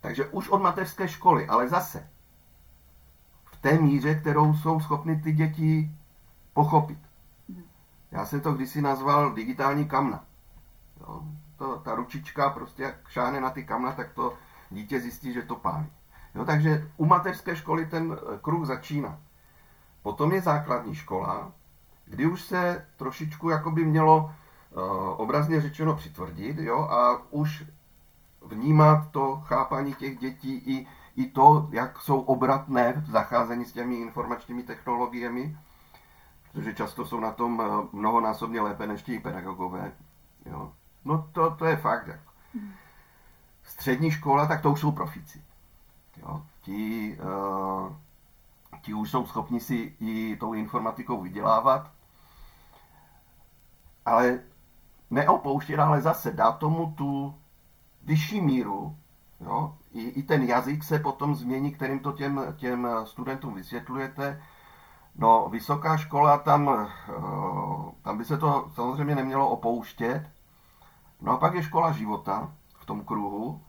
Takže 0.00 0.26
už 0.26 0.48
od 0.48 0.62
mateřské 0.62 1.08
školy, 1.08 1.48
ale 1.48 1.68
zase 1.68 2.10
v 3.44 3.56
té 3.56 3.78
míře, 3.78 4.14
kterou 4.14 4.54
jsou 4.54 4.80
schopny 4.80 5.20
ty 5.20 5.32
děti 5.32 5.90
pochopit. 6.52 6.98
Já 8.10 8.26
jsem 8.26 8.40
to 8.40 8.52
kdysi 8.52 8.82
nazval 8.82 9.34
digitální 9.34 9.88
kamna. 9.88 10.24
Jo, 11.00 11.22
to, 11.56 11.78
ta 11.78 11.94
ručička 11.94 12.50
prostě 12.50 12.82
jak 12.82 13.08
šáhne 13.08 13.40
na 13.40 13.50
ty 13.50 13.64
kamna, 13.64 13.92
tak 13.92 14.12
to 14.12 14.34
dítě 14.70 15.00
zjistí, 15.00 15.32
že 15.32 15.42
to 15.42 15.56
pálí. 15.56 15.86
Jo, 16.34 16.44
takže 16.44 16.90
u 16.96 17.06
mateřské 17.06 17.56
školy 17.56 17.86
ten 17.86 18.16
eh, 18.16 18.38
kruh 18.42 18.66
začíná. 18.66 19.18
Potom 20.02 20.32
je 20.32 20.40
základní 20.40 20.94
škola, 20.94 21.52
kdy 22.04 22.26
už 22.26 22.42
se 22.42 22.86
trošičku 22.96 23.48
jakoby 23.50 23.84
mělo 23.84 24.24
uh, 24.24 24.82
obrazně 25.16 25.60
řečeno 25.60 25.94
přitvrdit 25.94 26.58
jo, 26.58 26.78
a 26.78 27.22
už 27.30 27.64
vnímat 28.46 29.10
to 29.10 29.42
chápání 29.44 29.94
těch 29.94 30.18
dětí 30.18 30.54
i, 30.54 30.86
i 31.16 31.26
to, 31.26 31.68
jak 31.70 32.00
jsou 32.00 32.20
obratné 32.20 32.92
v 32.92 33.10
zacházení 33.10 33.64
s 33.64 33.72
těmi 33.72 33.94
informačními 33.94 34.62
technologiemi, 34.62 35.56
protože 36.52 36.74
často 36.74 37.06
jsou 37.06 37.20
na 37.20 37.30
tom 37.30 37.62
eh, 37.62 37.88
mnohonásobně 37.92 38.60
lépe 38.60 38.86
než 38.86 39.02
ti 39.02 39.18
pedagogové. 39.18 39.92
Jo. 40.44 40.72
No 41.04 41.28
to, 41.32 41.50
to 41.50 41.64
je 41.64 41.76
fakt. 41.76 42.06
Jako. 42.06 42.30
Střední 43.66 44.10
škola, 44.10 44.46
tak 44.46 44.62
to 44.62 44.72
už 44.72 44.80
jsou 44.80 44.92
profici. 44.92 45.42
Jo. 46.16 46.42
ti, 46.60 47.18
ti 48.82 48.94
už 48.94 49.10
jsou 49.10 49.26
schopni 49.26 49.60
si 49.60 49.94
i 50.00 50.36
tou 50.36 50.54
informatikou 50.54 51.20
vydělávat, 51.20 51.90
ale 54.06 54.40
neopouštět, 55.10 55.78
ale 55.78 56.00
zase 56.00 56.32
dá 56.32 56.52
tomu 56.52 56.94
tu 56.96 57.34
vyšší 58.02 58.40
míru, 58.40 58.96
jo? 59.40 59.76
I, 59.92 60.02
i 60.02 60.22
ten 60.22 60.42
jazyk 60.42 60.84
se 60.84 60.98
potom 60.98 61.34
změní, 61.34 61.72
kterým 61.72 61.98
to 61.98 62.12
těm, 62.12 62.54
těm 62.56 62.88
studentům 63.04 63.54
vysvětlujete. 63.54 64.42
No, 65.18 65.48
vysoká 65.48 65.96
škola, 65.96 66.38
tam, 66.38 66.70
eh, 66.70 67.12
tam 68.02 68.18
by 68.18 68.24
se 68.24 68.38
to 68.38 68.70
samozřejmě 68.74 69.14
nemělo 69.14 69.48
opouštět. 69.48 70.30
No 71.20 71.32
a 71.32 71.36
pak 71.36 71.54
je 71.54 71.62
škola 71.62 71.92
života 71.92 72.52
tom 72.86 73.04
kruhu. 73.04 73.60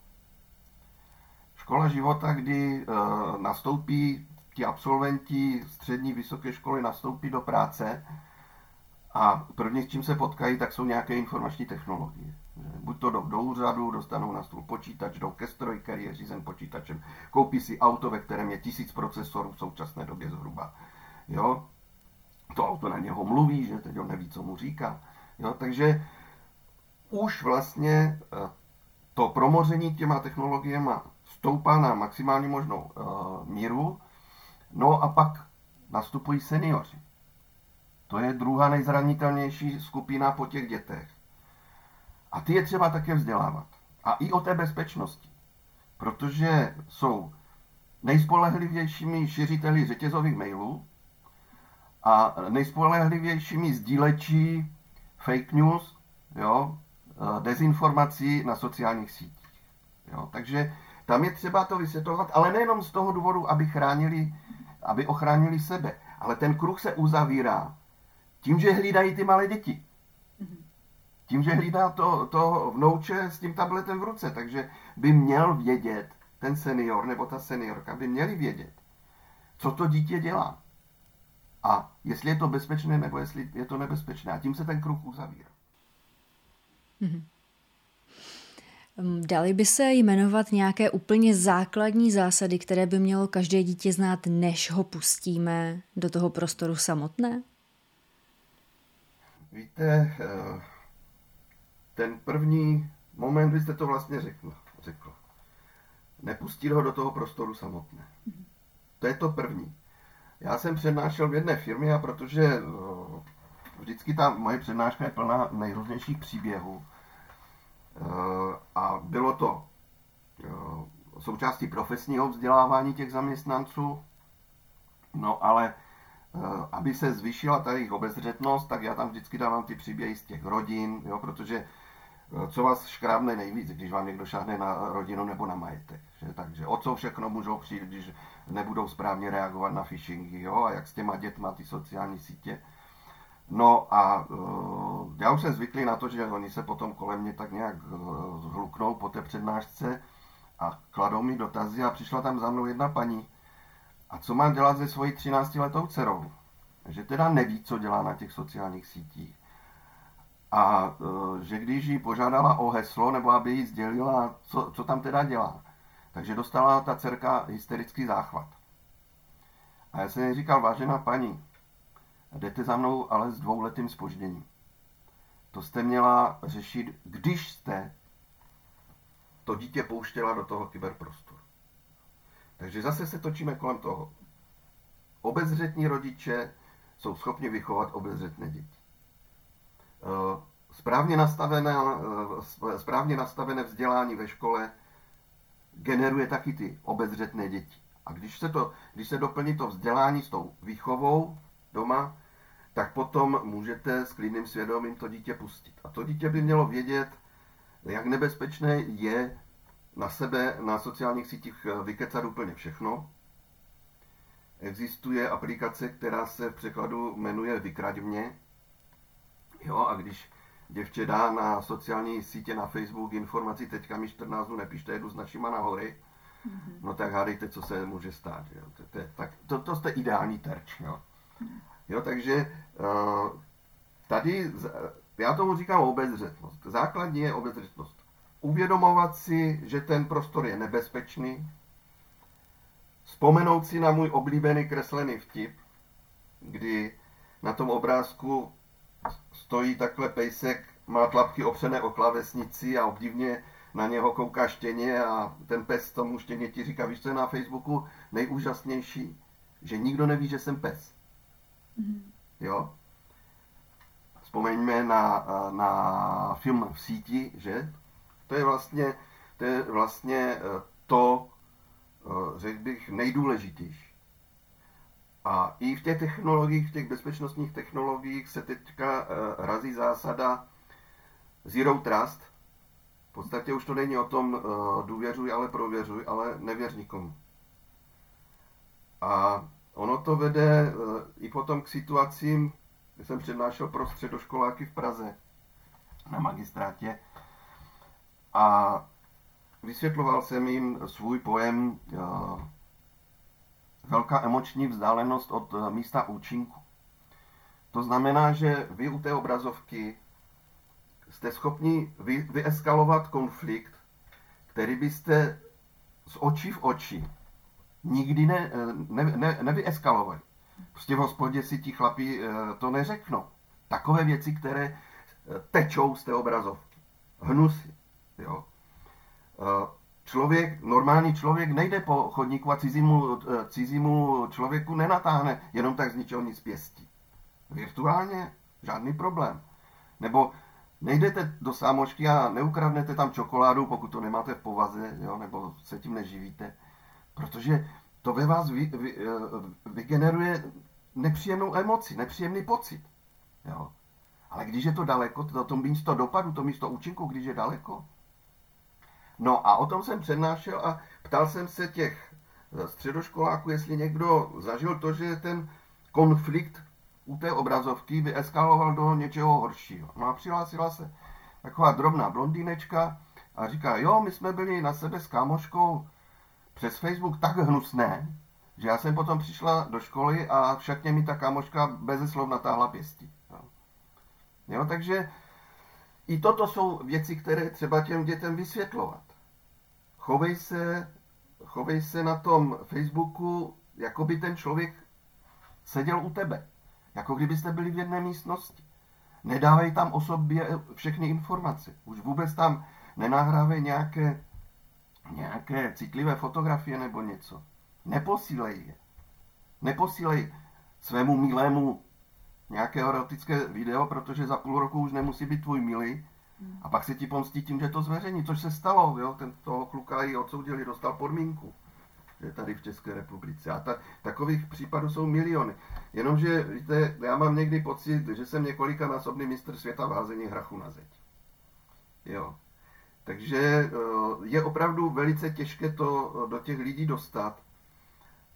Škola 1.55 1.87
života, 1.87 2.33
kdy 2.33 2.85
eh, 2.87 2.93
nastoupí 3.37 4.27
ti 4.53 4.65
absolventi 4.65 5.63
střední 5.67 6.13
vysoké 6.13 6.53
školy 6.53 6.81
nastoupí 6.81 7.29
do 7.29 7.41
práce 7.41 8.05
a 9.13 9.47
první, 9.55 9.83
s 9.83 9.87
čím 9.87 10.03
se 10.03 10.15
potkají, 10.15 10.57
tak 10.57 10.73
jsou 10.73 10.85
nějaké 10.85 11.15
informační 11.15 11.65
technologie. 11.65 12.33
Buď 12.79 12.99
to 12.99 13.09
jdou 13.09 13.21
do 13.21 13.41
úřadu, 13.41 13.91
dostanou 13.91 14.31
na 14.31 14.43
stůl 14.43 14.61
počítač, 14.61 15.19
jdou 15.19 15.31
ke 15.31 15.47
stroji, 15.47 15.79
který 15.79 16.03
je 16.03 16.13
řízen 16.13 16.43
počítačem, 16.43 17.03
koupí 17.31 17.59
si 17.59 17.79
auto, 17.79 18.09
ve 18.09 18.19
kterém 18.19 18.49
je 18.49 18.57
tisíc 18.57 18.91
procesorů 18.91 19.51
v 19.51 19.59
současné 19.59 20.05
době 20.05 20.29
zhruba. 20.29 20.73
Jo? 21.27 21.69
To 22.55 22.67
auto 22.67 22.89
na 22.89 22.99
něho 22.99 23.25
mluví, 23.25 23.65
že 23.65 23.77
teď 23.77 23.99
on 23.99 24.07
neví, 24.07 24.29
co 24.29 24.43
mu 24.43 24.57
říká. 24.57 25.01
Jo? 25.39 25.53
Takže 25.53 26.05
už 27.09 27.43
vlastně 27.43 28.19
eh, 28.33 28.49
to 29.17 29.29
promoření 29.29 29.95
těma 29.95 30.19
technologiemi 30.19 30.91
stoupá 31.25 31.77
na 31.77 31.93
maximální 31.93 32.47
možnou 32.47 32.91
uh, 32.95 33.49
míru, 33.49 33.99
no 34.71 35.03
a 35.03 35.07
pak 35.07 35.47
nastupují 35.89 36.39
seniori. 36.39 36.99
To 38.07 38.19
je 38.19 38.33
druhá 38.33 38.69
nejzranitelnější 38.69 39.79
skupina 39.79 40.31
po 40.31 40.45
těch 40.45 40.69
dětech. 40.69 41.09
A 42.31 42.41
ty 42.41 42.53
je 42.53 42.63
třeba 42.63 42.89
také 42.89 43.15
vzdělávat. 43.15 43.67
A 44.03 44.13
i 44.13 44.31
o 44.31 44.39
té 44.39 44.53
bezpečnosti. 44.53 45.29
Protože 45.97 46.75
jsou 46.87 47.33
nejspolehlivějšími 48.03 49.27
šiřiteli 49.27 49.87
řetězových 49.87 50.35
mailů 50.35 50.85
a 52.03 52.35
nejspolehlivějšími 52.49 53.73
sdílečí 53.73 54.75
fake 55.17 55.53
news, 55.53 55.97
jo, 56.35 56.77
dezinformací 57.39 58.43
na 58.43 58.55
sociálních 58.55 59.11
sítích. 59.11 59.49
Jo. 60.11 60.29
Takže 60.31 60.73
tam 61.05 61.23
je 61.23 61.31
třeba 61.31 61.65
to 61.65 61.77
vysvětlovat, 61.77 62.31
ale 62.33 62.53
nejenom 62.53 62.81
z 62.81 62.91
toho 62.91 63.11
důvodu, 63.11 63.51
aby 63.51 63.65
chránili, 63.65 64.33
aby 64.83 65.07
ochránili 65.07 65.59
sebe, 65.59 65.95
ale 66.19 66.35
ten 66.35 66.57
kruh 66.57 66.79
se 66.79 66.93
uzavírá 66.93 67.75
tím, 68.41 68.59
že 68.59 68.73
hlídají 68.73 69.15
ty 69.15 69.23
malé 69.23 69.47
děti. 69.47 69.83
Tím, 71.25 71.43
že 71.43 71.53
hlídá 71.53 71.89
to, 71.89 72.25
to 72.25 72.71
vnouče 72.75 73.23
s 73.23 73.39
tím 73.39 73.53
tabletem 73.53 73.99
v 73.99 74.03
ruce. 74.03 74.31
Takže 74.31 74.69
by 74.97 75.13
měl 75.13 75.55
vědět, 75.55 76.09
ten 76.39 76.55
senior 76.55 77.05
nebo 77.05 77.25
ta 77.25 77.39
seniorka 77.39 77.95
by 77.95 78.07
měli 78.07 78.35
vědět, 78.35 78.73
co 79.57 79.71
to 79.71 79.87
dítě 79.87 80.19
dělá. 80.19 80.61
A 81.63 81.91
jestli 82.03 82.29
je 82.29 82.35
to 82.35 82.47
bezpečné, 82.47 82.97
nebo 82.97 83.17
jestli 83.17 83.49
je 83.53 83.65
to 83.65 83.77
nebezpečné. 83.77 84.31
A 84.31 84.39
tím 84.39 84.55
se 84.55 84.65
ten 84.65 84.81
kruh 84.81 85.05
uzavírá. 85.05 85.46
Mm-hmm. 87.01 87.21
Dali 89.25 89.53
by 89.53 89.65
se 89.65 89.93
jmenovat 89.93 90.51
nějaké 90.51 90.89
úplně 90.89 91.35
základní 91.35 92.11
zásady, 92.11 92.59
které 92.59 92.85
by 92.85 92.99
mělo 92.99 93.27
každé 93.27 93.63
dítě 93.63 93.93
znát, 93.93 94.19
než 94.25 94.71
ho 94.71 94.83
pustíme 94.83 95.81
do 95.95 96.09
toho 96.09 96.29
prostoru 96.29 96.75
samotné? 96.75 97.43
Víte, 99.51 100.15
eh, 100.19 100.61
ten 101.93 102.19
první 102.19 102.89
moment, 103.13 103.51
vy 103.51 103.61
jste 103.61 103.73
to 103.73 103.87
vlastně 103.87 104.21
řekl, 104.21 104.53
řekl. 104.83 105.13
Nepustit 106.23 106.71
ho 106.71 106.81
do 106.81 106.91
toho 106.91 107.11
prostoru 107.11 107.55
samotné. 107.55 108.07
To 108.99 109.07
je 109.07 109.13
to 109.13 109.29
první. 109.29 109.75
Já 110.39 110.57
jsem 110.57 110.75
přednášel 110.75 111.29
v 111.29 111.33
jedné 111.33 111.55
firmě 111.55 111.93
a 111.93 111.99
protože 111.99 112.43
eh, 112.43 112.61
vždycky 113.79 114.13
ta 114.13 114.29
moje 114.29 114.59
přednáška 114.59 115.03
je 115.03 115.11
plná 115.11 115.49
nejrůznějších 115.51 116.17
příběhů. 116.17 116.85
Eh, 117.95 118.01
a 118.75 118.99
bylo 119.03 119.33
to 119.33 119.67
součástí 121.19 121.67
profesního 121.67 122.29
vzdělávání 122.29 122.93
těch 122.93 123.11
zaměstnanců, 123.11 124.03
no 125.13 125.45
ale 125.45 125.73
Eh, 126.37 126.67
aby 126.71 126.93
se 126.93 127.13
zvýšila 127.13 127.59
ta 127.59 127.71
jejich 127.71 127.91
obezřetnost, 127.91 128.69
tak 128.69 128.83
já 128.83 128.95
tam 128.95 129.09
vždycky 129.09 129.37
dávám 129.37 129.63
ty 129.63 129.75
příběhy 129.75 130.15
z 130.15 130.23
těch 130.23 130.45
rodin, 130.45 131.01
jo, 131.05 131.19
protože 131.19 131.57
eh, 131.57 132.47
co 132.47 132.63
vás 132.63 132.87
škrábne 132.87 133.35
nejvíc, 133.35 133.71
když 133.71 133.91
vám 133.91 134.05
někdo 134.05 134.25
šáhne 134.25 134.57
na 134.57 134.89
rodinu 134.89 135.25
nebo 135.25 135.45
na 135.45 135.55
majetek. 135.55 136.01
Že? 136.17 136.33
Takže 136.33 136.67
o 136.67 136.77
co 136.77 136.95
všechno 136.95 137.29
můžou 137.29 137.57
přijít, 137.57 137.83
když 137.83 138.11
nebudou 138.47 138.87
správně 138.87 139.29
reagovat 139.29 139.73
na 139.73 139.83
phishingy, 139.83 140.41
jo, 140.41 140.63
a 140.63 140.71
jak 140.71 140.87
s 140.87 140.93
těma 140.93 141.15
dětma 141.15 141.51
ty 141.51 141.65
sociální 141.65 142.19
sítě. 142.19 142.61
No 143.49 143.93
a 143.93 144.25
uh, 144.29 145.13
já 145.17 145.31
už 145.31 145.41
jsem 145.41 145.53
zvyklý 145.53 145.85
na 145.85 145.95
to, 145.95 146.09
že 146.09 146.25
oni 146.25 146.49
se 146.49 146.63
potom 146.63 146.93
kolem 146.93 147.21
mě 147.21 147.33
tak 147.33 147.51
nějak 147.51 147.75
uh, 147.91 148.41
zhluknou 148.41 148.95
po 148.95 149.09
té 149.09 149.21
přednášce 149.21 150.01
a 150.59 150.79
kladou 150.91 151.21
mi 151.21 151.37
dotazy 151.37 151.83
a 151.83 151.89
přišla 151.89 152.21
tam 152.21 152.39
za 152.39 152.51
mnou 152.51 152.65
jedna 152.65 152.89
paní, 152.89 153.27
a 154.09 154.17
co 154.17 154.35
mám 154.35 154.53
dělat 154.53 154.77
se 154.77 154.87
svojí 154.87 155.11
13-letou 155.11 155.87
dcerou? 155.87 156.31
Že 156.85 157.03
teda 157.03 157.29
neví, 157.29 157.63
co 157.63 157.77
dělá 157.77 158.03
na 158.03 158.13
těch 158.13 158.31
sociálních 158.31 158.85
sítích. 158.85 159.39
A 160.51 160.95
e, 161.41 161.45
že 161.45 161.59
když 161.59 161.85
jí 161.85 161.99
požádala 161.99 162.59
o 162.59 162.69
heslo, 162.69 163.11
nebo 163.11 163.31
aby 163.31 163.51
jí 163.51 163.65
sdělila, 163.65 164.35
co, 164.41 164.71
co 164.71 164.83
tam 164.83 165.01
teda 165.01 165.23
dělá, 165.23 165.61
takže 166.11 166.35
dostala 166.35 166.81
ta 166.81 166.95
dcerka 166.95 167.45
hysterický 167.47 168.05
záchvat. 168.05 168.47
A 169.93 170.01
já 170.01 170.09
jsem 170.09 170.27
jí 170.27 170.33
říkal, 170.33 170.61
vážená 170.61 170.97
paní, 170.97 171.43
jdete 172.31 172.63
za 172.63 172.77
mnou 172.77 173.13
ale 173.13 173.31
s 173.31 173.39
dvouletým 173.39 173.89
spožděním. 173.89 174.45
To 175.51 175.61
jste 175.61 175.83
měla 175.83 176.39
řešit, 176.43 176.99
když 177.03 177.51
jste 177.51 177.95
to 179.43 179.55
dítě 179.55 179.83
pouštěla 179.83 180.33
do 180.33 180.45
toho 180.45 180.67
kyberprostoru. 180.67 181.39
Takže 182.57 182.81
zase 182.81 183.07
se 183.07 183.19
točíme 183.19 183.55
kolem 183.55 183.77
toho. 183.77 184.13
Obezřetní 185.21 185.87
rodiče 185.87 186.53
jsou 186.97 187.15
schopni 187.15 187.49
vychovat 187.49 187.89
obezřetné 187.93 188.49
děti. 188.49 188.79
Eh, 190.03 190.41
správně 190.71 191.17
nastavené, 191.17 191.75
eh, 192.73 192.79
správně 192.79 193.17
nastavené 193.17 193.63
vzdělání 193.63 194.15
ve 194.15 194.27
škole 194.27 194.71
generuje 195.73 196.27
taky 196.27 196.53
ty 196.53 196.79
obezřetné 196.83 197.49
děti. 197.49 197.81
A 198.05 198.13
když 198.13 198.39
se, 198.39 198.49
to, 198.49 198.71
když 198.93 199.07
se 199.07 199.17
doplní 199.17 199.57
to 199.57 199.67
vzdělání 199.67 200.21
s 200.21 200.29
tou 200.29 200.55
výchovou 200.61 201.37
doma, 201.77 202.17
tak 202.73 202.93
potom 202.93 203.39
můžete 203.43 204.05
s 204.05 204.13
klidným 204.13 204.47
svědomím 204.47 204.95
to 204.95 205.07
dítě 205.07 205.33
pustit. 205.33 205.73
A 205.83 205.89
to 205.89 206.03
dítě 206.03 206.29
by 206.29 206.41
mělo 206.41 206.67
vědět, 206.67 207.09
jak 207.83 208.05
nebezpečné 208.05 208.75
je 208.77 209.37
na 209.95 210.09
sebe 210.09 210.57
na 210.61 210.79
sociálních 210.79 211.27
sítích 211.27 211.67
eh, 211.69 211.83
vykecat 211.83 212.25
úplně 212.25 212.55
všechno. 212.55 213.09
Existuje 214.59 215.29
aplikace, 215.29 215.89
která 215.89 216.25
se 216.25 216.49
v 216.49 216.55
překladu 216.55 217.15
jmenuje 217.15 217.59
Vykraď 217.59 218.01
mě. 218.01 218.39
Jo, 219.61 219.77
a 219.77 219.95
když 219.95 220.29
děvče 220.69 221.05
dá 221.05 221.31
na 221.31 221.61
sociální 221.61 222.23
sítě 222.23 222.55
na 222.55 222.67
Facebook 222.67 223.13
informaci, 223.13 223.67
teďka 223.67 223.97
mi 223.97 224.09
14 224.09 224.47
dnů 224.47 224.57
nepíšte, 224.57 224.91
jedu 224.91 225.09
s 225.09 225.15
našima 225.15 225.49
na 225.49 225.59
hory, 225.59 225.97
mm-hmm. 226.47 226.73
no 226.81 226.93
tak 226.93 227.11
hádejte, 227.11 227.49
co 227.49 227.61
se 227.61 227.85
může 227.85 228.11
stát. 228.11 228.45
Jo. 228.55 228.65
To, 228.73 228.83
to, 228.83 228.99
tak, 229.15 229.31
to, 229.47 229.59
to 229.59 229.75
jste 229.75 229.89
ideální 229.89 230.39
terč. 230.39 230.79
Jo. 230.79 231.01
Jo 231.89 232.01
takže 232.01 232.51
uh, 232.79 233.41
tady, 234.07 234.51
já 235.17 235.33
tomu 235.33 235.57
říkám 235.57 235.81
obezřetnost. 235.81 236.63
Základní 236.65 237.19
je 237.19 237.33
obezřetnost 237.33 238.07
uvědomovat 238.41 239.15
si, 239.15 239.61
že 239.63 239.81
ten 239.81 240.05
prostor 240.05 240.45
je 240.45 240.57
nebezpečný, 240.57 241.49
vzpomenout 243.03 243.65
si 243.65 243.79
na 243.79 243.91
můj 243.91 244.09
oblíbený 244.13 244.69
kreslený 244.69 245.17
vtip, 245.19 245.51
kdy 246.39 246.95
na 247.43 247.53
tom 247.53 247.69
obrázku 247.69 248.51
stojí 249.31 249.75
takhle 249.75 250.09
pejsek, 250.09 250.63
má 250.87 251.07
tlapky 251.07 251.43
opřené 251.43 251.81
o 251.81 251.89
klavesnici 251.89 252.77
a 252.77 252.85
obdivně 252.85 253.43
na 253.73 253.87
něho 253.87 254.13
kouká 254.13 254.47
štěně 254.47 255.03
a 255.03 255.35
ten 255.45 255.65
pes 255.65 255.91
tomu 255.91 256.19
štěně 256.19 256.47
ti 256.47 256.63
říká, 256.63 256.85
víš, 256.85 257.01
co 257.01 257.09
je 257.09 257.15
na 257.15 257.27
Facebooku 257.27 257.87
nejúžasnější? 258.11 259.21
Že 259.61 259.77
nikdo 259.77 260.07
neví, 260.07 260.27
že 260.27 260.39
jsem 260.39 260.61
pes. 260.61 260.96
Mm-hmm. 261.79 262.01
Jo? 262.39 262.73
Vzpomeňme 264.21 264.83
na, 264.83 265.25
na 265.51 265.69
film 266.33 266.73
v 266.73 266.81
síti, 266.81 267.31
že? 267.37 267.73
To 268.27 268.35
je 268.35 268.43
vlastně, 268.43 268.93
to 269.37 269.45
je 269.45 269.61
vlastně 269.63 270.17
eh, 270.17 270.61
to, 270.85 271.29
řekl 272.35 272.59
bych, 272.59 272.89
nejdůležitější. 272.89 273.93
A 275.25 275.55
i 275.59 275.75
v 275.75 275.83
těch 275.83 275.99
technologiích, 275.99 276.69
v 276.69 276.73
těch 276.73 276.89
bezpečnostních 276.89 277.53
technologiích 277.53 278.29
se 278.29 278.41
teďka 278.41 279.07
razí 279.37 279.73
zásada 279.73 280.47
Zero 281.45 281.73
Trust. 281.73 282.21
V 283.09 283.13
podstatě 283.13 283.53
už 283.53 283.65
to 283.65 283.73
není 283.73 283.97
o 283.97 284.03
tom 284.03 284.41
důvěřuj, 284.85 285.31
ale 285.33 285.47
prověřuj, 285.47 286.03
ale 286.07 286.35
nevěř 286.39 286.75
nikomu. 286.75 287.15
A 289.01 289.43
ono 289.77 289.97
to 289.97 290.15
vede 290.15 290.73
i 291.17 291.29
potom 291.29 291.61
k 291.61 291.67
situacím, 291.67 292.53
kdy 292.95 293.05
jsem 293.05 293.19
přednášel 293.19 293.67
pro 293.67 293.87
středoškoláky 293.87 294.65
v 294.65 294.71
Praze 294.71 295.15
na 296.11 296.19
magistrátě 296.19 296.99
a 298.33 298.85
vysvětloval 299.63 300.21
jsem 300.21 300.47
jim 300.47 300.79
svůj 300.85 301.19
pojem 301.19 301.79
velká 303.83 304.21
emoční 304.23 304.67
vzdálenost 304.67 305.31
od 305.31 305.53
místa 305.69 306.07
účinku. 306.07 306.59
To 307.71 307.83
znamená, 307.83 308.31
že 308.31 308.67
vy 308.71 308.89
u 308.89 308.99
té 308.99 309.13
obrazovky 309.13 309.97
jste 311.09 311.31
schopni 311.31 311.93
vy, 311.99 312.17
vyeskalovat 312.21 313.07
konflikt, 313.07 313.73
který 314.45 314.75
byste 314.75 315.41
z 316.07 316.17
očí 316.19 316.51
v 316.51 316.63
oči 316.63 317.07
nikdy 317.83 318.25
ne, 318.25 318.51
ne, 318.89 319.03
ne, 319.03 319.39
nevyeskalovali. 319.41 320.19
Prostě 320.71 320.95
v 320.95 320.99
hospodě 320.99 321.43
si 321.43 321.57
ti 321.57 321.71
chlapi 321.71 322.21
eh, 322.23 322.53
to 322.57 322.71
neřeknou. 322.71 323.23
Takové 323.67 324.03
věci, 324.03 324.35
které 324.35 324.63
eh, 324.65 324.77
tečou 325.51 325.95
z 325.95 326.03
té 326.03 326.13
obrazovky. 326.13 326.77
Hnusy. 327.19 327.73
Jo. 328.17 328.45
Eh, 329.39 329.67
člověk, 330.03 330.61
normální 330.61 331.15
člověk 331.15 331.51
nejde 331.51 331.79
po 331.79 332.09
chodníku 332.13 332.51
a 332.51 332.57
cizímu, 332.57 333.19
cizímu 333.49 334.27
člověku 334.27 334.75
nenatáhne 334.75 335.41
jenom 335.53 335.75
tak 335.75 335.91
z 335.91 335.95
ničeho 335.95 336.21
nic 336.21 336.39
pěstí. 336.39 336.89
Virtuálně 337.49 338.33
žádný 338.63 338.93
problém. 338.93 339.41
Nebo 339.99 340.31
nejdete 340.81 341.37
do 341.41 341.53
sámošky 341.53 342.07
a 342.07 342.29
neukradnete 342.29 342.95
tam 342.95 343.11
čokoládu, 343.11 343.65
pokud 343.65 343.87
to 343.87 344.01
nemáte 344.01 344.33
v 344.33 344.41
povaze, 344.41 344.97
jo, 345.01 345.17
nebo 345.17 345.55
se 345.63 345.79
tím 345.79 345.93
neživíte. 345.93 346.53
Protože 347.17 347.69
to 348.01 348.13
ve 348.13 348.25
vás 348.25 348.49
vy, 348.49 348.65
vy, 348.65 348.95
eh, 348.97 349.03
vygeneruje 349.65 350.43
nepříjemnou 350.95 351.55
emoci, 351.55 351.97
nepříjemný 351.97 352.43
pocit. 352.43 352.81
Jo. 353.45 353.71
Ale 354.29 354.45
když 354.45 354.65
je 354.65 354.71
to 354.71 354.85
daleko, 354.85 355.23
to, 355.23 355.43
to 355.43 355.55
místo 355.55 355.95
dopadu, 355.95 356.31
to 356.31 356.43
místo 356.43 356.69
účinku, 356.69 357.05
když 357.05 357.25
je 357.25 357.33
daleko. 357.33 357.85
No 359.19 359.47
a 359.47 359.57
o 359.57 359.65
tom 359.65 359.83
jsem 359.83 359.99
přednášel 359.99 360.59
a 360.59 360.79
ptal 361.03 361.27
jsem 361.27 361.47
se 361.47 361.67
těch 361.67 362.13
eh, 362.53 362.67
středoškoláků, 362.67 363.49
jestli 363.49 363.77
někdo 363.77 364.31
zažil 364.39 364.79
to, 364.79 364.93
že 364.93 365.15
ten 365.15 365.49
konflikt 365.91 366.61
u 367.05 367.17
té 367.17 367.31
obrazovky 367.31 368.01
vyeskaloval 368.01 368.75
do 368.75 368.95
něčeho 368.95 369.39
horšího. 369.39 369.89
No 369.95 370.05
a 370.05 370.13
přihlásila 370.13 370.69
se 370.69 370.93
taková 371.41 371.71
drobná 371.71 372.09
blondýnečka 372.09 372.97
a 373.35 373.47
říká, 373.47 373.77
jo, 373.77 374.01
my 374.01 374.11
jsme 374.11 374.33
byli 374.33 374.61
na 374.61 374.73
sebe 374.73 374.99
s 374.99 375.07
kámoškou 375.07 375.87
přes 376.57 376.77
Facebook 376.77 377.19
tak 377.19 377.37
hnusné, 377.37 378.17
že 378.57 378.67
já 378.67 378.77
jsem 378.77 378.95
potom 378.95 379.19
přišla 379.19 379.67
do 379.69 379.79
školy 379.79 380.27
a 380.29 380.55
však 380.55 380.83
mi 380.83 381.03
ta 381.03 381.15
kamoška 381.15 381.67
bez 381.67 382.11
slov 382.11 382.29
natáhla 382.29 382.67
pěstí. 382.67 383.11
Jo. 383.31 383.39
jo, 384.47 384.65
takže 384.65 385.11
i 386.07 386.19
toto 386.19 386.47
jsou 386.47 386.77
věci, 386.85 387.15
které 387.15 387.49
třeba 387.49 387.81
těm 387.81 388.05
dětem 388.05 388.35
vysvětlovat. 388.35 389.03
Chovej 389.97 390.35
se, 390.35 390.91
chovej 391.45 391.81
se 391.81 392.03
na 392.03 392.15
tom 392.15 392.57
Facebooku, 392.63 393.55
jako 393.75 394.05
by 394.05 394.17
ten 394.17 394.37
člověk 394.37 394.73
seděl 395.65 395.99
u 395.99 396.09
tebe. 396.09 396.47
Jako 396.95 397.15
kdybyste 397.15 397.51
byli 397.51 397.71
v 397.71 397.77
jedné 397.77 398.01
místnosti. 398.01 398.63
Nedávej 399.23 399.71
tam 399.71 399.93
o 399.93 400.01
sobě 400.01 400.59
všechny 400.75 401.09
informace. 401.09 401.75
Už 401.85 401.99
vůbec 401.99 402.33
tam 402.33 402.65
nenahrávej 402.97 403.61
nějaké 403.61 404.23
nějaké 405.11 405.73
citlivé 405.73 406.15
fotografie 406.15 406.79
nebo 406.79 407.01
něco. 407.01 407.43
Neposílej 407.85 408.63
je. 408.67 408.75
Neposílej 409.61 410.33
svému 410.79 411.17
milému 411.17 411.81
nějaké 412.49 412.81
erotické 412.81 413.47
video, 413.47 413.85
protože 413.85 414.27
za 414.27 414.37
půl 414.37 414.59
roku 414.59 414.79
už 414.79 414.91
nemusí 414.91 415.25
být 415.25 415.41
tvůj 415.41 415.61
milý. 415.61 416.05
Hmm. 416.41 416.59
A 416.61 416.69
pak 416.69 416.83
se 416.83 416.95
ti 416.95 417.07
pomstí 417.07 417.41
tím, 417.41 417.59
že 417.59 417.69
to 417.69 417.81
zveřejní, 417.81 418.25
což 418.25 418.41
se 418.41 418.51
stalo. 418.51 418.99
Jo? 418.99 419.13
Ten 419.13 419.33
toho 419.43 419.65
kluka 419.65 420.03
i 420.03 420.15
odsoudili, 420.15 420.65
dostal 420.65 420.93
podmínku. 420.93 421.53
Že 422.21 422.31
tady 422.31 422.55
v 422.55 422.63
České 422.63 422.93
republice. 422.93 423.51
A 423.51 423.59
ta, 423.59 423.75
takových 424.01 424.45
případů 424.45 424.89
jsou 424.89 425.05
miliony. 425.05 425.55
Jenomže, 425.93 426.43
víte, 426.43 426.97
já 427.05 427.17
mám 427.17 427.35
někdy 427.35 427.61
pocit, 427.61 428.07
že 428.07 428.25
jsem 428.25 428.43
několika 428.43 428.87
násobný 428.87 429.25
mistr 429.25 429.55
světa 429.55 429.85
vázení 429.85 430.25
hrachu 430.25 430.57
na 430.57 430.69
zeď. 430.69 430.87
Jo. 432.05 432.35
Takže 433.07 433.37
eh, 433.37 433.71
je 434.23 434.43
opravdu 434.43 434.89
velice 434.89 435.29
těžké 435.29 435.71
to 435.71 436.13
eh, 436.15 436.29
do 436.29 436.39
těch 436.39 436.59
lidí 436.59 436.85
dostat. 436.85 437.39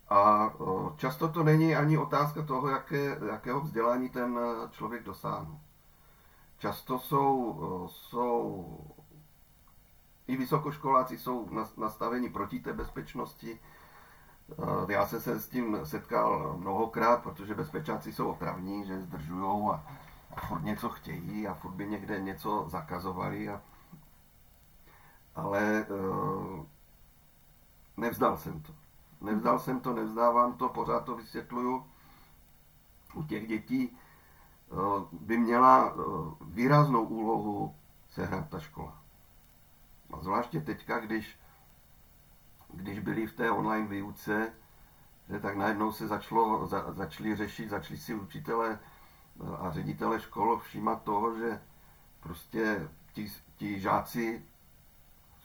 A 0.10 0.50
eh, 0.54 0.64
často 0.98 1.28
to 1.28 1.44
není 1.44 1.76
ani 1.76 1.98
otázka 1.98 2.42
toho, 2.42 2.70
jaké, 2.70 3.20
jakého 3.32 3.62
vzdělání 3.62 4.10
ten 4.10 4.40
člověk 4.72 5.04
dosáhne. 5.04 5.60
Často 6.58 7.00
jsou, 7.00 7.88
jsou 7.92 8.66
i 10.28 10.38
vysokoškoláci 10.38 11.18
jsou 11.18 11.50
nastaveni 11.78 12.30
proti 12.30 12.60
té 12.60 12.74
bezpečnosti. 12.74 13.60
Já 14.88 15.08
jsem 15.08 15.22
se 15.22 15.40
s 15.40 15.50
tím 15.50 15.78
setkal 15.84 16.58
mnohokrát, 16.58 17.24
protože 17.24 17.56
bezpečáci 17.56 18.14
jsou 18.14 18.28
otravní, 18.30 18.86
že 18.86 19.02
zdržují 19.02 19.70
a, 19.72 19.84
a 20.36 20.46
furt 20.48 20.64
něco 20.64 20.90
chtějí 20.90 21.48
a 21.48 21.54
furt 21.54 21.72
by 21.72 21.88
někde 21.88 22.22
něco 22.22 22.66
zakazovali. 22.70 23.50
A, 23.50 23.62
ale 25.36 25.86
uh, 25.90 26.66
nevzdal 27.98 28.38
jsem 28.38 28.62
to. 28.62 28.74
Nevzdal 29.22 29.60
jsem 29.60 29.80
to, 29.80 29.94
nevzdávám 29.94 30.54
to, 30.54 30.70
pořád 30.70 31.06
to 31.06 31.16
vysvětluju. 31.16 31.86
U 33.14 33.24
těch 33.24 33.48
dětí 33.48 33.98
uh, 34.70 35.04
by 35.12 35.38
měla 35.38 35.94
uh, 35.94 36.34
výraznou 36.42 37.04
úlohu 37.04 37.76
sehrát 38.10 38.50
ta 38.50 38.60
škola. 38.60 39.02
A 40.14 40.20
zvláště 40.20 40.62
teďka, 40.62 41.00
když, 41.00 41.40
když 42.74 43.00
byli 43.00 43.28
v 43.28 43.34
té 43.34 43.52
online 43.52 43.88
výuce, 43.88 44.54
že 45.30 45.40
tak 45.40 45.58
najednou 45.58 45.92
se 45.92 46.08
začalo, 46.08 46.68
za, 46.68 46.94
začali 46.94 47.36
řešit, 47.36 47.70
začali 47.70 48.00
si 48.00 48.16
učitele 48.16 48.80
a 49.60 49.72
ředitele 49.72 50.22
škol 50.22 50.60
všímat 50.60 51.04
toho, 51.04 51.38
že 51.38 51.62
prostě 52.20 52.90
ti, 53.14 53.32
ti 53.58 53.80
žáci 53.80 54.46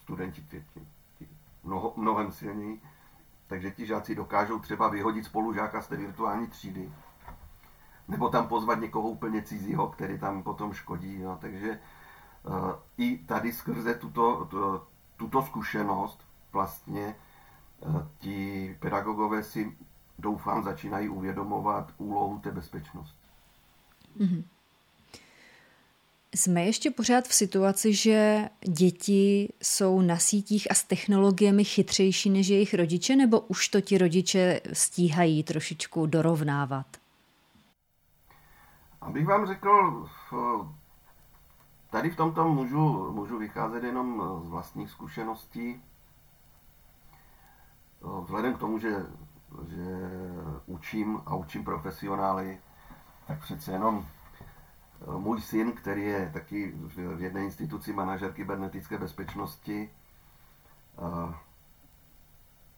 studenti 0.06 0.42
třetí, 0.42 0.86
mnoho, 1.64 1.92
mnohem 1.96 2.32
silněji, 2.32 2.80
takže 3.46 3.70
ti 3.70 3.86
žáci 3.86 4.14
dokážou 4.14 4.58
třeba 4.58 4.88
vyhodit 4.88 5.24
spolužáka 5.24 5.82
z 5.82 5.88
té 5.88 5.96
virtuální 5.96 6.46
třídy, 6.46 6.92
nebo 8.08 8.28
tam 8.28 8.48
pozvat 8.48 8.80
někoho 8.80 9.08
úplně 9.08 9.42
cizího, 9.42 9.88
který 9.88 10.18
tam 10.18 10.42
potom 10.42 10.72
škodí. 10.72 11.18
No. 11.18 11.38
Takže 11.40 11.80
uh, 12.42 12.72
i 12.98 13.18
tady 13.18 13.52
skrze 13.52 13.94
tuto, 13.94 14.44
to, 14.44 14.86
tuto 15.16 15.42
zkušenost 15.42 16.26
vlastně 16.52 17.14
uh, 17.80 18.02
ti 18.18 18.76
pedagogové 18.80 19.42
si 19.42 19.76
doufám 20.18 20.62
začínají 20.62 21.08
uvědomovat 21.08 21.92
úlohu 21.98 22.38
té 22.38 22.50
bezpečnosti. 22.50 23.26
Mm-hmm. 24.18 24.44
Jsme 26.36 26.64
ještě 26.64 26.90
pořád 26.90 27.24
v 27.24 27.34
situaci, 27.34 27.94
že 27.94 28.48
děti 28.68 29.52
jsou 29.62 30.00
na 30.00 30.18
sítích 30.18 30.70
a 30.70 30.74
s 30.74 30.84
technologiemi 30.84 31.64
chytřejší 31.64 32.30
než 32.30 32.48
jejich 32.48 32.74
rodiče, 32.74 33.16
nebo 33.16 33.40
už 33.40 33.68
to 33.68 33.80
ti 33.80 33.98
rodiče 33.98 34.60
stíhají 34.72 35.44
trošičku 35.44 36.06
dorovnávat? 36.06 36.86
Abych 39.00 39.26
vám 39.26 39.46
řekl, 39.46 40.06
tady 41.90 42.10
v 42.10 42.16
tomto 42.16 42.48
můžu, 42.48 43.12
můžu 43.12 43.38
vycházet 43.38 43.84
jenom 43.84 44.40
z 44.44 44.48
vlastních 44.48 44.90
zkušeností. 44.90 45.82
Vzhledem 48.24 48.54
k 48.54 48.58
tomu, 48.58 48.78
že, 48.78 49.06
že 49.68 49.84
učím 50.66 51.22
a 51.26 51.34
učím 51.34 51.64
profesionály, 51.64 52.58
tak 53.26 53.40
přece 53.40 53.72
jenom 53.72 54.06
můj 55.18 55.40
syn, 55.40 55.72
který 55.72 56.04
je 56.04 56.30
taky 56.32 56.72
v 56.96 57.20
jedné 57.20 57.44
instituci 57.44 57.92
manažer 57.92 58.32
kybernetické 58.32 58.98
bezpečnosti, 58.98 59.90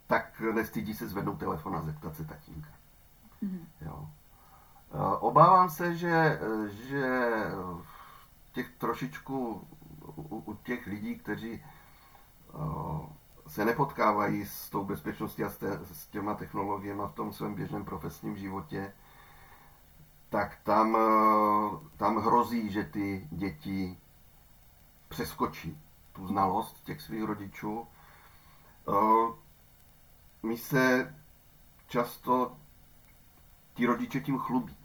tak 0.07 0.41
nestydí 0.41 0.95
se 0.95 1.09
zvednout 1.09 1.39
telefon 1.39 1.77
a 1.77 1.83
zeptat 1.83 2.17
se 2.17 2.25
tatínka. 2.25 2.71
Mm-hmm. 3.43 3.67
Jo. 3.81 4.09
Obávám 5.21 5.71
se, 5.71 5.97
že, 5.97 6.41
že 6.71 7.33
těch 8.53 8.71
trošičku 8.79 9.69
u, 10.17 10.43
u 10.47 10.55
těch 10.55 10.87
lidí, 10.87 11.19
kteří 11.19 11.63
se 13.47 13.65
nepotkávají 13.65 14.47
s 14.47 14.71
tou 14.71 14.85
bezpečností 14.85 15.45
a 15.45 15.51
s 15.93 16.07
těma 16.07 16.35
technologiemi 16.35 17.03
v 17.07 17.13
tom 17.13 17.33
svém 17.33 17.55
běžném 17.55 17.85
profesním 17.85 18.37
životě, 18.37 18.93
tak 20.29 20.59
tam, 20.63 20.97
tam 21.97 22.17
hrozí, 22.17 22.71
že 22.71 22.85
ty 22.85 23.29
děti 23.31 23.99
přeskočí 25.09 25.83
tu 26.13 26.27
znalost 26.27 26.85
těch 26.85 27.03
svých 27.03 27.23
rodičů. 27.23 27.87
My 30.43 30.57
se 30.59 31.15
často 31.87 32.57
ti 33.75 33.87
rodiče 33.87 34.21
tím 34.21 34.39
chlubí. 34.39 34.77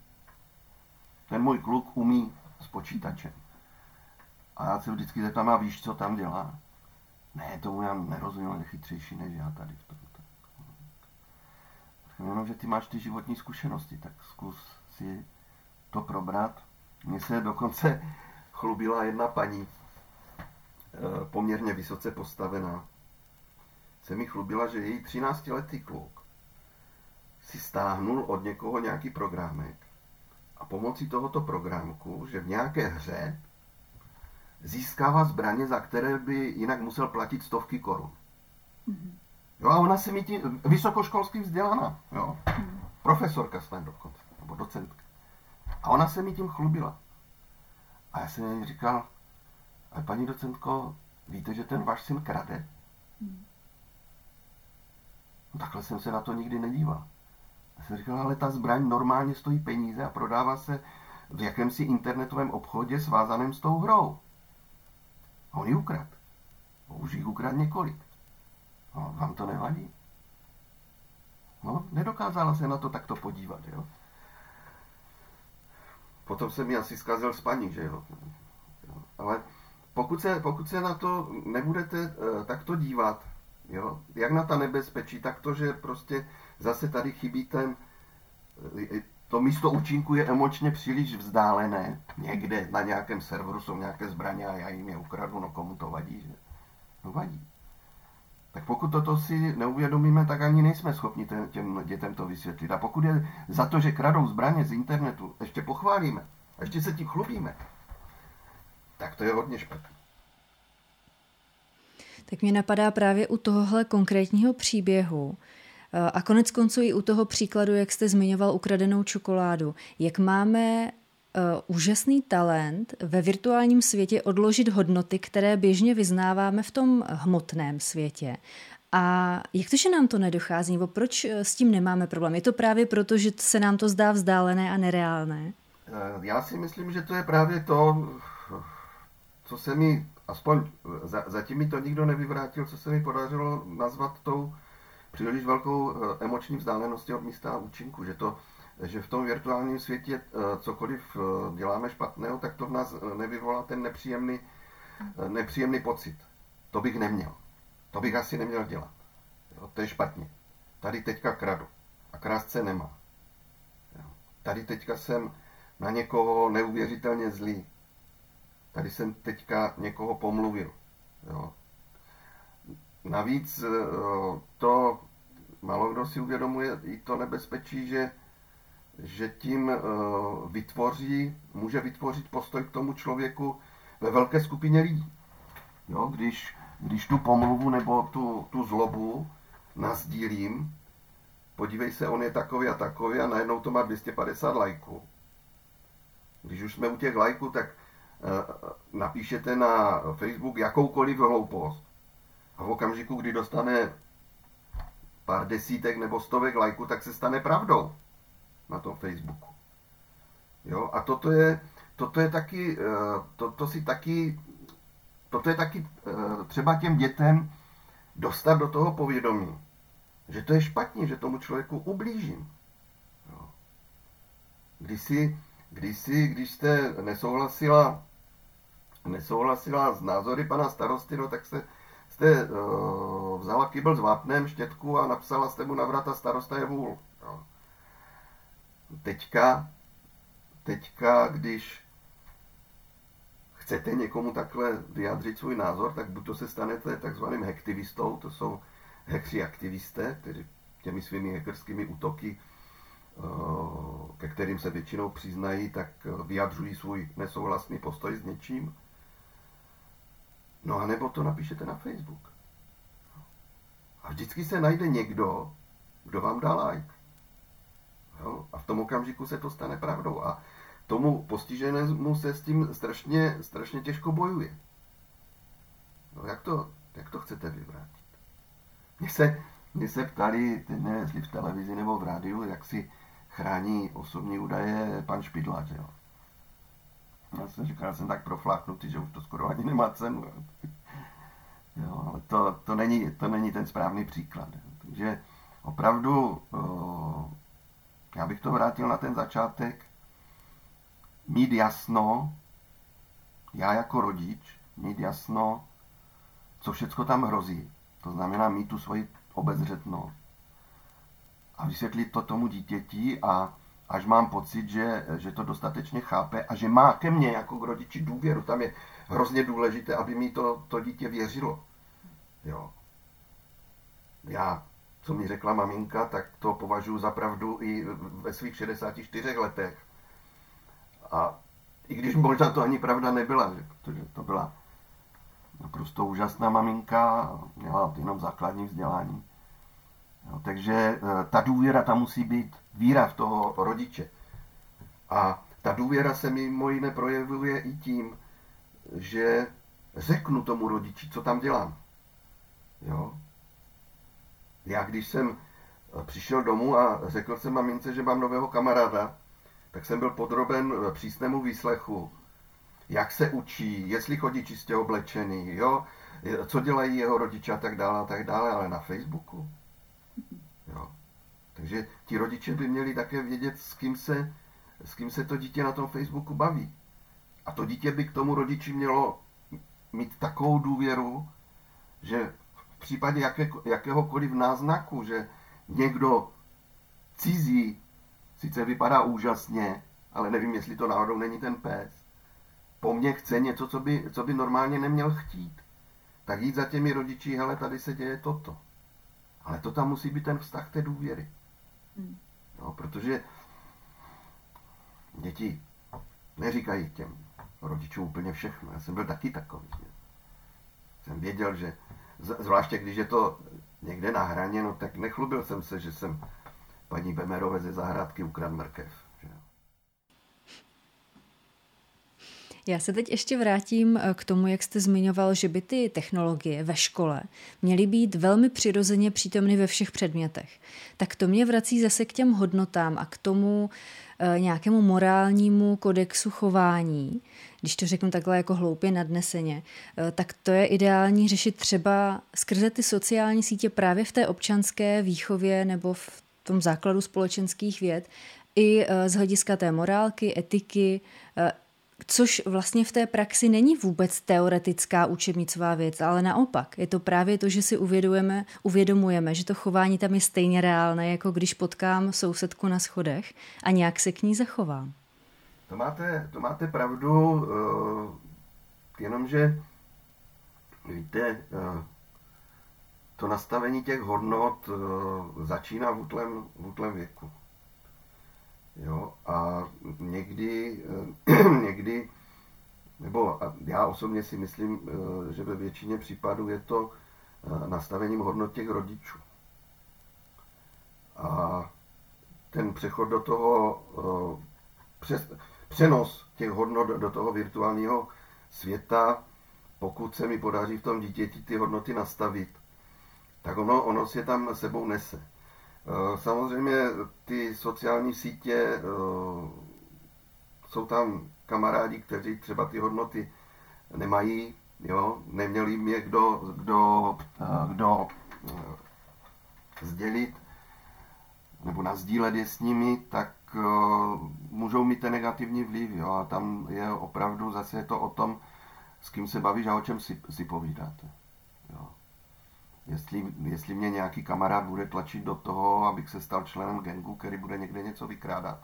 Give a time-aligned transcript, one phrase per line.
[1.28, 3.32] Ten můj kluk umí s počítačem.
[4.56, 6.58] A já se vždycky zeptám, a víš, co tam dělá?
[7.34, 9.98] Ne, tomu já nerozumím, on je chytřejší než já tady v tom.
[12.18, 14.56] Jenom, že ty máš ty životní zkušenosti, tak zkus
[14.90, 15.26] si
[15.94, 16.62] to probrat.
[17.04, 18.02] Mně se dokonce
[18.52, 19.68] chlubila jedna paní,
[20.38, 22.84] eh, poměrně vysoce postavená.
[24.02, 26.22] Se mi chlubila, že její 13-letý kluk
[27.40, 29.76] si stáhnul od někoho nějaký programek
[30.56, 33.40] a pomocí tohoto programku, že v nějaké hře
[34.62, 38.10] získává zbraně, za které by jinak musel platit stovky korun.
[38.88, 39.10] Mm-hmm.
[39.60, 42.78] Jo, a ona se mi tím, vysokoškolsky vzdělaná, jo, mm-hmm.
[43.02, 45.03] profesorka snad dokonce, nebo docentka.
[45.82, 46.98] A ona se mi tím chlubila.
[48.12, 49.06] A já jsem jí říkal,
[49.92, 50.96] ale paní docentko,
[51.28, 52.68] víte, že ten váš syn krade?
[53.20, 53.44] Mm.
[55.54, 57.04] No, takhle jsem se na to nikdy nedíval.
[57.78, 60.80] Já jsem říkal, ale ta zbraň normálně stojí peníze a prodává se
[61.30, 64.18] v jakémsi internetovém obchodě svázaném s tou hrou.
[65.52, 66.06] A on ji ukrad.
[66.88, 67.96] Už jich ukrad několik.
[68.94, 69.90] No, vám to nevadí?
[71.62, 73.86] No, nedokázala se na to takto podívat, jo.
[76.24, 78.04] Potom se mi asi zkazil spaní, že jo.
[79.18, 79.42] Ale
[79.94, 83.24] pokud se, pokud se na to nebudete uh, takto dívat,
[83.68, 87.76] jo, jak na ta nebezpečí, tak to, že prostě zase tady chybí ten,
[88.78, 92.02] eh, to místo účinku je emočně příliš vzdálené.
[92.18, 95.90] Někde na nějakém serveru jsou nějaké zbraně a já jim je ukradu, no komu to
[95.90, 96.32] vadí, že?
[97.04, 97.48] No vadí.
[98.54, 102.70] Tak pokud toto si neuvědomíme, tak ani nejsme schopni těm dětem to vysvětlit.
[102.70, 106.26] A pokud je za to, že kradou zbraně z internetu, ještě pochválíme,
[106.60, 107.56] ještě se tím chlubíme,
[108.96, 109.88] tak to je hodně špatné.
[112.24, 115.36] Tak mě napadá právě u tohohle konkrétního příběhu,
[116.14, 120.90] a konec konců i u toho příkladu, jak jste zmiňoval ukradenou čokoládu, jak máme
[121.66, 128.36] úžasný talent ve virtuálním světě odložit hodnoty, které běžně vyznáváme v tom hmotném světě.
[128.96, 132.34] A jak to, že nám to nedochází, nebo proč eh, s tím nemáme problém?
[132.34, 135.52] Je to právě proto, že se nám to zdá vzdálené a nereálné?
[135.86, 138.08] Eh, já si myslím, že to je právě to,
[139.44, 140.66] co se mi, aspoň
[141.26, 144.54] zatím mi to nikdo nevyvrátil, co se mi podařilo nazvat tou
[145.12, 148.36] příliš velkou emoční vzdáleností od místa a účinku, že to
[148.82, 153.14] že v tom virtuálním světě eh, cokoliv eh, děláme špatného, tak to v nás eh,
[153.14, 154.40] nevyvolá ten nepříjemný,
[155.28, 156.16] nepříjemný pocit.
[156.70, 157.34] To bych neměl.
[157.90, 158.90] To bych asi neměl dělat.
[159.56, 160.30] Jo, to je špatně.
[160.80, 161.66] Tady teďka kradu.
[162.12, 162.98] A krásce nemá.
[163.98, 164.04] Jo.
[164.42, 165.34] Tady teďka jsem
[165.80, 167.66] na někoho neuvěřitelně zlý.
[168.72, 170.72] Tady jsem teďka někoho pomluvil.
[171.30, 171.52] Jo.
[173.04, 173.64] Navíc
[174.58, 175.00] to
[175.64, 178.10] malo kdo si uvědomuje i to nebezpečí, že
[178.98, 179.78] že tím eh,
[180.50, 183.60] vytvoří, může vytvořit postoj k tomu člověku
[184.00, 185.12] ve velké skupině lidí.
[185.88, 189.26] Jo, když, když tu pomluvu nebo tu, tu zlobu
[189.76, 190.74] nazdílím,
[191.56, 195.02] podívej se, on je takový a takový a najednou to má 250 lajků.
[196.42, 201.84] Když už jsme u těch lajků, tak uh, napíšete na Facebook jakoukoliv hloupost.
[202.58, 203.92] A v okamžiku, kdy dostane
[205.24, 207.94] pár desítek nebo stovek lajků, tak se stane pravdou
[208.68, 209.54] na tom Facebooku.
[210.64, 211.60] Jo, a toto je,
[211.96, 214.40] toto je taky, eh, to, to si taky,
[215.30, 217.50] toto je taky eh, třeba těm dětem
[218.16, 219.58] dostat do toho povědomí,
[220.28, 222.52] že to je špatně, že tomu člověku ublížím.
[223.30, 223.48] Jo.
[224.78, 225.38] Když, si,
[225.70, 228.02] když, jste nesouhlasila,
[229.04, 231.62] nesouhlasila s názory pana starosty, no, tak se,
[232.08, 236.64] jste uh, vzala kybl s vápnem, štětku a napsala jste mu na vrata starosta je
[236.64, 236.98] vůl.
[239.02, 239.70] Teďka,
[240.62, 241.84] teďka, když
[243.54, 248.60] chcete někomu takhle vyjádřit svůj názor, tak buď to se stanete takzvaným hektivistou, to jsou
[249.06, 250.46] hekři aktivisté, kteří
[250.82, 252.38] těmi svými hackerskými útoky,
[253.18, 253.20] eh,
[254.18, 255.88] ke kterým se většinou přiznají, tak
[256.26, 258.74] vyjadřují svůj nesouhlasný postoj s něčím.
[260.64, 262.32] No a nebo to napíšete na Facebook.
[264.02, 265.52] A vždycky se najde někdo,
[266.04, 266.93] kdo vám dá like.
[268.20, 268.46] Jo?
[268.52, 270.24] A v tom okamžiku se to stane pravdou.
[270.24, 270.42] A
[270.86, 274.58] tomu postiženému se s tím strašně, strašně těžko bojuje.
[276.16, 278.04] No jak to, jak to chcete vyvrátit?
[279.00, 279.42] mě se,
[279.74, 282.90] mě se ptali, teď nevím, jestli v televizi nebo v rádiu, jak si
[283.28, 285.86] chrání osobní údaje pan Špidla, že jo.
[287.40, 290.24] Já jsem říkal, já jsem tak profláknutý, že už to skoro ani nemá cenu.
[291.76, 294.48] Jo, ale to, to, není, to není ten správný příklad.
[294.78, 295.22] Takže
[295.62, 296.42] opravdu,
[298.14, 299.84] já bych to vrátil na ten začátek,
[301.28, 302.34] mít jasno,
[303.54, 305.64] já jako rodič, mít jasno,
[306.60, 307.70] co všechno tam hrozí.
[308.02, 310.24] To znamená mít tu svoji obezřetnost
[311.58, 313.54] a vysvětlit to tomu dítěti a
[313.88, 317.62] až mám pocit, že, že to dostatečně chápe a že má ke mně jako k
[317.62, 318.42] rodiči důvěru.
[318.42, 318.74] Tam je
[319.08, 321.64] hrozně důležité, aby mi to, to dítě věřilo.
[322.44, 322.72] Jo.
[324.24, 324.62] Já,
[325.04, 329.78] co mi řekla maminka, tak to považuji za pravdu i ve svých 64 letech.
[331.12, 331.38] A
[331.88, 334.52] i když možná to ani pravda nebyla, protože to byla
[335.60, 339.24] naprosto úžasná maminka, měla jenom základní vzdělání.
[340.30, 341.00] Jo, takže e,
[341.30, 344.10] ta důvěra tam musí být víra v toho rodiče.
[345.10, 348.18] A ta důvěra se mimo jiné projevuje i tím,
[348.96, 349.46] že
[349.96, 351.76] řeknu tomu rodiči, co tam dělám.
[352.82, 353.14] Jo?
[354.66, 355.28] Já když jsem
[356.00, 359.16] e, přišel domů a řekl jsem mamince, že mám nového kamaráda,
[359.70, 362.12] tak jsem byl podroben e, přísnému výslechu,
[362.88, 365.84] jak se učí, jestli chodí čistě oblečený, jo?
[366.46, 369.48] co dělají jeho rodiče a tak dále a tak dále, ale na Facebooku.
[370.66, 370.92] Jo.
[371.54, 374.34] Takže ti rodiče by měli také vědět, s kým, se,
[374.84, 376.74] s kým se to dítě na tom Facebooku baví.
[377.46, 379.22] A to dítě by k tomu rodiči mělo
[379.92, 381.28] mít takovou důvěru,
[382.02, 382.34] že
[382.84, 385.28] případě jaké, jakéhokoliv náznaku, že
[385.68, 386.32] někdo
[387.16, 387.82] cizí
[388.36, 389.82] sice vypadá úžasně,
[390.12, 392.04] ale nevím, jestli to náhodou není ten pes,
[392.80, 395.60] po mně chce něco, co by, co by normálně neměl chtít,
[396.24, 398.58] tak jít za těmi rodiči, hele, tady se děje toto.
[399.44, 401.28] Ale to tam musí být ten vztah té důvěry.
[401.96, 402.18] Hmm.
[402.60, 403.24] No, protože
[405.14, 405.62] děti
[406.36, 407.16] neříkají těm
[407.62, 408.72] rodičům úplně všechno.
[408.72, 409.68] Já jsem byl taky takový.
[409.78, 409.86] Že?
[411.02, 411.76] Jsem věděl, že
[412.18, 413.38] zvláště když je to
[413.82, 416.20] někde na hraně, no tak nechlubil jsem se, že jsem
[416.88, 419.04] paní Bemerové ze zahrádky ukradl mrkev.
[422.66, 426.64] Já se teď ještě vrátím eh, k tomu, jak jste zmiňoval, že by ty technologie
[426.64, 427.22] ve škole
[427.62, 430.60] měly být velmi přirozeně přítomny ve všech předmětech.
[430.96, 433.70] Tak to mě vrací zase k těm hodnotám a k tomu
[434.18, 437.20] e, nějakému morálnímu kodexu chování.
[437.64, 439.62] Když to řeknu takhle jako hloupě nadneseně,
[440.08, 445.02] e, tak to je ideální řešit třeba skrze ty sociální sítě právě v té občanské
[445.02, 448.08] výchově nebo v tom základu společenských věd,
[448.56, 451.00] i z hlediska té morálky, etiky,
[452.06, 456.78] Což vlastně v té praxi není vůbec teoretická učebnicová věc, ale naopak.
[456.78, 461.10] Je to právě to, že si uvědomujeme, uvědomujeme, že to chování tam je stejně reálné,
[461.10, 464.92] jako když potkám sousedku na schodech a nějak se k ní zachovám.
[465.68, 468.14] To máte, to máte pravdu, uh,
[468.98, 469.62] jenomže
[470.88, 471.82] víte, uh,
[473.16, 477.30] to nastavení těch hodnot uh, začíná v útlém, v útlém věku.
[478.76, 480.82] Jo, a někdy,
[481.26, 482.10] eh, někdy,
[483.00, 486.90] nebo já osobně si myslím, eh, že ve většině případů je to
[487.44, 489.18] eh, nastavením hodnot těch rodičů.
[491.16, 491.70] A
[492.50, 493.82] ten přechod do toho,
[495.00, 495.32] přes,
[495.74, 498.08] přenos těch hodnot do toho virtuálního
[498.50, 499.22] světa,
[499.78, 502.48] pokud se mi podaří v tom dítěti ty hodnoty nastavit,
[503.42, 505.16] tak ono, ono si je tam sebou nese.
[505.16, 506.76] Eh, samozřejmě
[507.24, 508.82] ty sociální sítě eh,
[510.68, 513.32] jsou tam kamarádi, kteří třeba ty hodnoty
[513.96, 518.08] nemají, jo, neměli jim je kdo, kdo, eh, kdo
[519.82, 520.34] sdělit
[521.64, 523.34] nebo nazdílet je s nimi, tak
[524.50, 525.90] můžou mít ten negativní vliv.
[525.90, 528.40] Jo, a tam je opravdu zase to o tom,
[529.00, 531.10] s kým se bavíš a o čem si, si povídáte.
[531.72, 531.88] Jo
[532.86, 537.36] jestli, jestli mě nějaký kamarád bude tlačit do toho, abych se stal členem gengu, který
[537.36, 538.58] bude někde něco vykrádat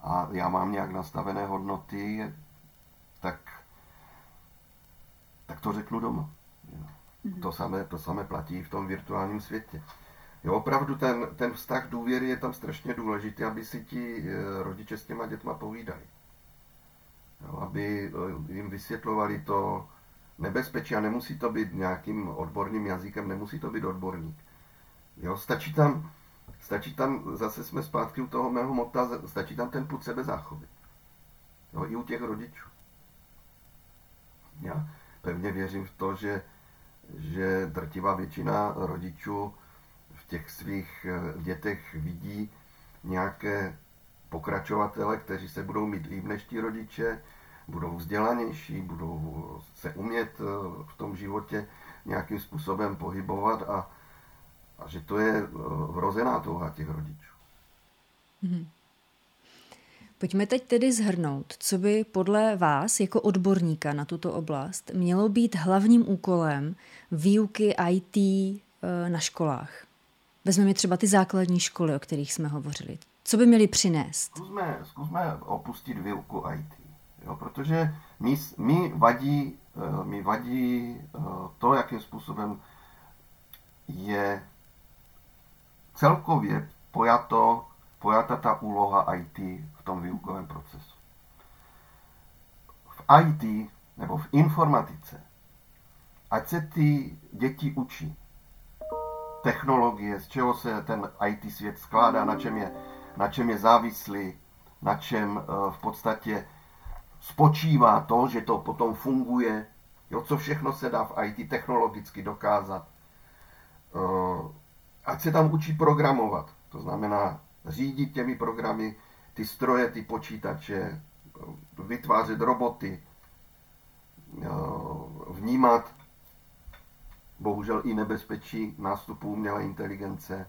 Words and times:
a 0.00 0.28
já 0.32 0.48
mám 0.48 0.72
nějak 0.72 0.90
nastavené 0.90 1.46
hodnoty, 1.46 2.32
tak, 3.20 3.62
tak 5.46 5.60
to 5.60 5.72
řeknu 5.72 6.00
doma. 6.00 6.30
Mm-hmm. 7.26 7.40
To, 7.40 7.52
samé, 7.52 7.84
to 7.84 7.98
samé 7.98 8.24
platí 8.24 8.62
v 8.62 8.70
tom 8.70 8.86
virtuálním 8.86 9.40
světě. 9.40 9.82
Jo, 10.44 10.54
opravdu 10.54 10.96
ten, 10.96 11.26
ten 11.36 11.52
vztah 11.52 11.88
důvěry 11.88 12.28
je 12.28 12.36
tam 12.36 12.52
strašně 12.52 12.94
důležitý, 12.94 13.44
aby 13.44 13.64
si 13.64 13.84
ti 13.84 14.24
eh, 14.28 14.62
rodiče 14.62 14.98
s 14.98 15.04
těma 15.06 15.26
dětma 15.26 15.54
povídali. 15.54 16.02
Jo, 17.46 17.58
aby 17.58 18.12
eh, 18.48 18.52
jim 18.52 18.70
vysvětlovali 18.70 19.40
to, 19.40 19.88
nebezpečí 20.38 20.94
a 20.94 21.00
nemusí 21.00 21.38
to 21.38 21.52
být 21.52 21.74
nějakým 21.74 22.28
odborným 22.28 22.86
jazykem, 22.86 23.28
nemusí 23.28 23.60
to 23.60 23.70
být 23.70 23.84
odborník. 23.84 24.36
Jo, 25.16 25.36
stačí 25.36 25.72
tam, 25.72 26.10
stačí 26.60 26.94
tam, 26.94 27.36
zase 27.36 27.64
jsme 27.64 27.82
zpátky 27.82 28.20
u 28.20 28.26
toho 28.26 28.50
mého 28.50 28.74
mota, 28.74 29.08
stačí 29.26 29.56
tam 29.56 29.70
ten 29.70 29.86
put 29.86 30.04
sebezáchovy. 30.04 30.66
Jo, 31.72 31.86
i 31.86 31.96
u 31.96 32.02
těch 32.02 32.22
rodičů. 32.22 32.68
Já 34.60 34.88
pevně 35.22 35.52
věřím 35.52 35.84
v 35.84 35.90
to, 35.90 36.14
že, 36.14 36.42
že 37.18 37.66
drtivá 37.66 38.14
většina 38.14 38.72
rodičů 38.76 39.54
těch 40.28 40.50
svých 40.50 41.06
eh, 41.08 41.42
dětech 41.42 41.94
vidí 41.94 42.50
nějaké 43.04 43.78
pokračovatele, 44.28 45.16
kteří 45.16 45.48
se 45.48 45.62
budou 45.62 45.86
mít 45.86 46.06
líp 46.06 46.24
než 46.24 46.44
ti 46.44 46.60
rodiče, 46.60 47.22
budou 47.68 47.96
vzdělanější, 47.96 48.80
budou 48.80 49.60
se 49.74 49.94
umět 49.94 50.30
eh, 50.40 50.44
v 50.94 50.96
tom 50.96 51.16
životě 51.16 51.66
nějakým 52.04 52.40
způsobem 52.40 52.96
pohybovat 52.96 53.62
a, 53.62 53.90
a 54.78 54.88
že 54.88 55.00
to 55.00 55.18
je 55.18 55.46
vrozená 55.86 56.40
touha 56.40 56.70
těch 56.70 56.88
rodičů. 56.88 57.32
Mm-hmm. 58.42 58.66
Pojďme 60.18 60.46
teď 60.46 60.64
tedy 60.66 60.92
zhrnout, 60.92 61.54
co 61.58 61.78
by 61.78 62.04
podle 62.04 62.56
vás 62.56 63.00
jako 63.00 63.20
odborníka 63.20 63.92
na 63.92 64.04
tuto 64.04 64.32
oblast 64.32 64.90
mělo 64.94 65.28
být 65.28 65.54
hlavním 65.54 66.08
úkolem 66.08 66.76
výuky 67.12 67.74
IT 67.90 68.16
eh, 68.16 69.08
na 69.08 69.18
školách. 69.18 69.87
Vezmeme 70.48 70.74
třeba 70.74 70.96
ty 70.96 71.06
základní 71.06 71.60
školy, 71.60 71.94
o 71.94 71.98
kterých 71.98 72.32
jsme 72.32 72.48
hovořili. 72.48 72.98
Co 73.24 73.36
by 73.36 73.46
měli 73.46 73.66
přinést? 73.68 74.36
Zkusme, 74.36 74.78
zkusme 74.84 75.36
opustit 75.36 75.98
výuku 75.98 76.44
IT, 76.54 76.74
jo, 77.26 77.36
protože 77.36 77.94
mi, 78.20 78.38
mi, 78.58 78.92
vadí, 78.96 79.58
eh, 79.76 80.04
mi 80.04 80.22
vadí 80.22 80.96
eh, 81.00 81.20
to, 81.58 81.74
jakým 81.74 82.00
způsobem 82.00 82.60
je 83.88 84.48
celkově 85.94 86.70
pojato, 86.90 87.66
pojata 87.98 88.36
ta 88.36 88.62
úloha 88.62 89.14
IT 89.14 89.38
v 89.74 89.82
tom 89.84 90.02
výukovém 90.02 90.46
procesu. 90.46 90.94
V 92.88 93.02
IT 93.20 93.70
nebo 93.96 94.16
v 94.16 94.26
informatice, 94.32 95.22
ať 96.30 96.48
se 96.48 96.60
ty 96.60 97.18
děti 97.32 97.72
učí 97.72 98.16
technologie, 99.42 100.20
z 100.20 100.28
čeho 100.28 100.54
se 100.54 100.82
ten 100.82 101.10
IT 101.26 101.52
svět 101.52 101.78
skládá, 101.78 102.24
na 102.24 102.36
čem 102.36 102.56
je, 102.56 102.72
na 103.16 103.28
čem 103.28 103.50
je 103.50 103.58
závislý, 103.58 104.38
na 104.82 104.96
čem 104.96 105.38
eh, 105.38 105.70
v 105.70 105.78
podstatě 105.78 106.48
spočívá 107.20 108.00
to, 108.00 108.28
že 108.28 108.40
to 108.40 108.58
potom 108.58 108.94
funguje, 108.94 109.66
jo, 110.10 110.22
co 110.22 110.36
všechno 110.36 110.72
se 110.72 110.90
dá 110.90 111.04
v 111.04 111.12
IT 111.24 111.48
technologicky 111.48 112.22
dokázat. 112.22 112.88
Eh, 113.94 114.48
ať 115.04 115.20
se 115.20 115.32
tam 115.32 115.52
učí 115.52 115.72
programovat, 115.72 116.50
to 116.68 116.80
znamená 116.80 117.40
řídit 117.66 118.12
těmi 118.12 118.34
programy 118.34 118.96
ty 119.34 119.46
stroje, 119.46 119.90
ty 119.90 120.02
počítače, 120.02 121.02
vytvářet 121.78 122.40
roboty, 122.40 123.02
eh, 124.42 124.48
vnímat 125.30 125.97
bohužel 127.40 127.82
i 127.84 127.94
nebezpečí 127.94 128.74
nástupu 128.78 129.32
umělé 129.32 129.64
inteligence. 129.64 130.46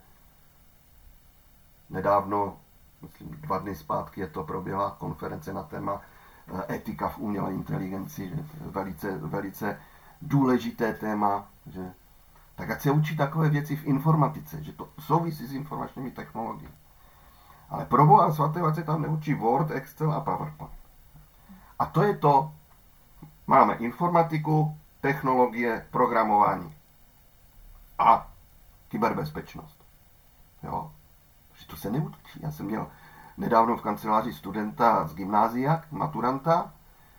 Nedávno, 1.90 2.58
myslím 3.02 3.30
dva 3.30 3.60
dny 3.60 3.76
zpátky, 3.76 4.22
je 4.22 4.28
to 4.28 4.44
proběhla 4.44 4.96
konference 5.00 5.54
na 5.54 5.64
téma 5.64 6.02
eh, 6.48 6.76
etika 6.76 7.10
v 7.10 7.18
umělé 7.18 7.54
inteligenci, 7.54 8.30
že 8.30 8.36
velice, 8.62 9.18
velice 9.18 9.80
důležité 10.22 10.94
téma, 10.94 11.48
že 11.66 11.94
tak 12.56 12.70
ať 12.70 12.82
se 12.82 12.92
učí 12.92 13.18
takové 13.18 13.50
věci 13.50 13.76
v 13.76 13.86
informatice, 13.86 14.64
že 14.64 14.74
to 14.74 14.90
souvisí 15.00 15.48
s 15.48 15.54
informačními 15.54 16.12
technologiemi. 16.12 16.76
Ale 17.70 17.86
pro 17.86 18.06
boha 18.06 18.34
svatého, 18.34 18.76
se 18.76 18.84
tam 18.84 19.02
neučí 19.02 19.34
Word, 19.34 19.72
Excel 19.72 20.12
a 20.12 20.22
PowerPoint. 20.22 20.74
A 21.80 21.86
to 21.86 22.04
je 22.04 22.18
to, 22.18 22.52
máme 23.48 23.74
informatiku, 23.74 24.78
technologie, 25.02 25.88
programování 25.92 26.79
a 28.00 28.32
kyberbezpečnost. 28.88 29.86
Jo? 30.64 30.92
Že 31.54 31.68
to 31.68 31.78
se 31.78 31.92
neučí. 31.92 32.40
Já 32.40 32.52
jsem 32.52 32.66
měl 32.66 32.88
nedávno 33.38 33.78
v 33.78 33.82
kanceláři 33.82 34.34
studenta 34.34 35.08
z 35.08 35.16
gymnázia, 35.16 35.84
maturanta, 35.92 36.74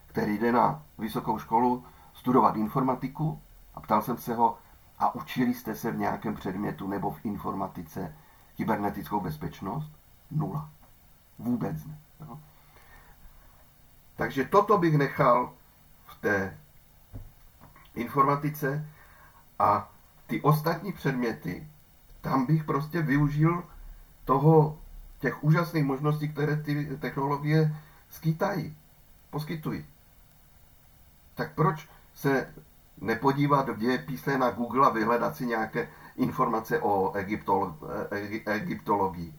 který 0.07 0.39
jde 0.39 0.53
na 0.53 0.83
vysokou 0.99 1.39
školu 1.39 1.85
studovat 2.14 2.57
informatiku 2.57 3.41
a 3.74 3.81
ptal 3.81 4.03
jsem 4.03 4.18
se 4.18 4.35
ho, 4.35 4.59
a 4.99 5.14
učili 5.14 5.55
jste 5.55 5.74
se 5.74 5.91
v 5.91 5.99
nějakém 5.99 6.35
předmětu 6.35 6.89
nebo 6.89 7.11
v 7.11 7.24
informatice 7.24 8.16
kybernetickou 8.57 9.20
bezpečnost? 9.20 9.93
Nula. 10.31 10.70
Vůbec 11.39 11.85
ne. 11.85 11.99
Jo? 12.20 12.39
Takže 14.16 14.45
toto 14.45 14.78
bych 14.78 14.99
nechal 14.99 15.53
v 16.07 16.20
té 16.20 16.59
informatice 17.95 18.89
a 19.59 19.89
ty 20.31 20.41
ostatní 20.43 20.93
předměty, 20.93 21.68
tam 22.20 22.47
bych 22.47 22.64
prostě 22.64 23.03
využil 23.03 23.62
toho, 24.24 24.78
těch 25.18 25.45
úžasných 25.45 25.85
možností, 25.85 26.28
které 26.28 26.57
ty 26.57 26.97
technologie 27.01 27.76
skýtají, 28.11 28.76
poskytují. 29.31 29.85
Tak 31.35 31.55
proč 31.55 31.89
se 32.14 32.55
nepodívat 33.01 33.68
v 33.68 33.78
dějepise 33.78 34.39
na 34.39 34.51
Google 34.51 34.87
a 34.87 34.91
vyhledat 34.91 35.37
si 35.37 35.47
nějaké 35.47 35.89
informace 36.16 36.81
o 36.81 37.12
egyptolo- 37.12 37.74
egyptologii? 38.47 39.35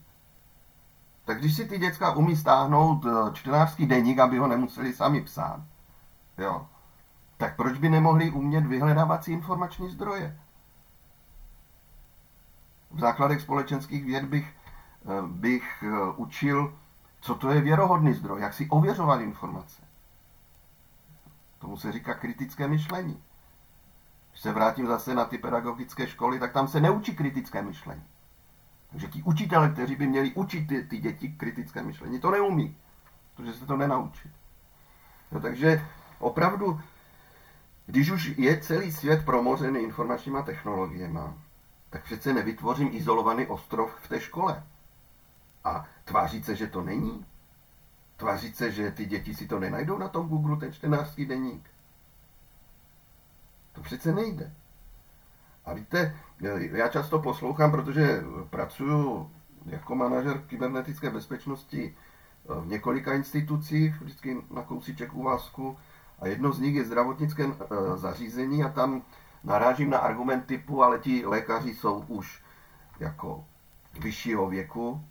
Tak 1.26 1.40
když 1.40 1.56
si 1.56 1.66
ty 1.66 1.78
děcka 1.78 2.16
umí 2.16 2.36
stáhnout 2.36 3.06
eh, 3.06 3.34
čtenářský 3.34 3.86
deník, 3.86 4.20
aby 4.20 4.38
ho 4.38 4.48
nemuseli 4.48 4.94
sami 4.94 5.22
psát, 5.22 5.62
jo, 6.38 6.68
tak 7.38 7.56
proč 7.56 7.78
by 7.78 7.90
nemohli 7.90 8.32
umět 8.32 8.66
vyhledávací 8.66 9.32
informační 9.32 9.90
zdroje? 9.90 10.38
V 12.94 13.00
základech 13.00 13.42
společenských 13.42 14.06
věd 14.06 14.26
bych, 14.26 14.54
eh, 15.06 15.22
bych 15.28 15.84
eh, 15.84 16.12
učil, 16.16 16.78
co 17.22 17.36
to 17.36 17.50
je 17.50 17.62
věrohodný 17.62 18.14
zdroj, 18.14 18.42
jak 18.42 18.54
si 18.54 18.70
ověřovat 18.70 19.22
informace. 19.22 19.82
Tomu 21.60 21.78
se 21.78 21.92
říká 21.92 22.14
kritické 22.14 22.68
myšlení. 22.68 23.24
Když 24.32 24.42
se 24.42 24.52
vrátím 24.52 24.88
zase 24.88 25.16
na 25.16 25.26
ty 25.26 25.38
pedagogické 25.38 26.08
školy, 26.08 26.40
tak 26.40 26.52
tam 26.52 26.68
se 26.68 26.80
neučí 26.80 27.16
kritické 27.16 27.62
myšlení. 27.62 28.04
Takže 28.92 29.08
ti 29.08 29.24
učitele, 29.24 29.70
kteří 29.70 29.96
by 29.96 30.08
měli 30.08 30.34
učit 30.34 30.68
ty, 30.68 30.84
ty 30.84 30.98
děti 30.98 31.30
kritické 31.30 31.84
myšlení, 31.84 32.20
to 32.20 32.32
neumí, 32.32 32.78
protože 33.36 33.54
se 33.54 33.66
to 33.66 33.78
nenaučí. 33.78 34.32
No, 35.32 35.40
takže 35.40 35.86
opravdu, 36.20 36.82
když 37.86 38.12
už 38.12 38.34
je 38.38 38.62
celý 38.62 38.92
svět 38.92 39.26
promořený 39.26 39.80
informačníma 39.80 40.42
technologiemi, 40.42 41.20
tak 41.92 42.04
přece 42.04 42.34
nevytvořím 42.34 42.90
izolovaný 42.92 43.48
ostrov 43.48 43.96
v 44.04 44.08
té 44.08 44.20
škole. 44.20 44.64
A 45.64 45.86
tvářit 46.06 46.46
se, 46.46 46.56
že 46.56 46.68
to 46.68 46.82
není. 46.82 47.26
Tvářit 48.18 48.56
se, 48.56 48.72
že 48.72 48.92
ty 48.92 49.06
děti 49.06 49.36
si 49.36 49.48
to 49.48 49.60
nenajdou 49.60 49.98
na 49.98 50.08
tom 50.08 50.28
Google, 50.28 50.58
ten 50.58 50.74
čtenářský 50.74 51.26
deník. 51.26 51.70
To 53.74 53.82
přece 53.82 54.12
nejde. 54.12 54.54
A 55.66 55.74
víte, 55.74 56.16
já 56.56 56.88
často 56.88 57.20
poslouchám, 57.20 57.72
protože 57.72 58.22
pracuji 58.50 59.30
jako 59.66 59.96
manažer 59.96 60.42
kybernetické 60.48 61.10
bezpečnosti 61.10 61.96
v 62.46 62.68
několika 62.68 63.14
institucích, 63.14 64.02
vždycky 64.02 64.38
na 64.52 64.62
kousíček 64.62 65.14
úvazku, 65.14 65.78
a 66.20 66.28
jedno 66.28 66.52
z 66.52 66.60
nich 66.60 66.76
je 66.76 66.86
zdravotnické 66.86 67.44
eh, 67.44 67.98
zařízení 67.98 68.64
a 68.64 68.70
tam 68.70 69.02
narážím 69.44 69.90
na 69.90 69.98
argument 69.98 70.46
typu, 70.46 70.84
ale 70.84 71.00
ti 71.00 71.26
lékaři 71.26 71.76
jsou 71.76 72.00
už 72.08 72.44
jako 73.00 73.46
vyššího 74.00 74.50
věku. 74.50 75.06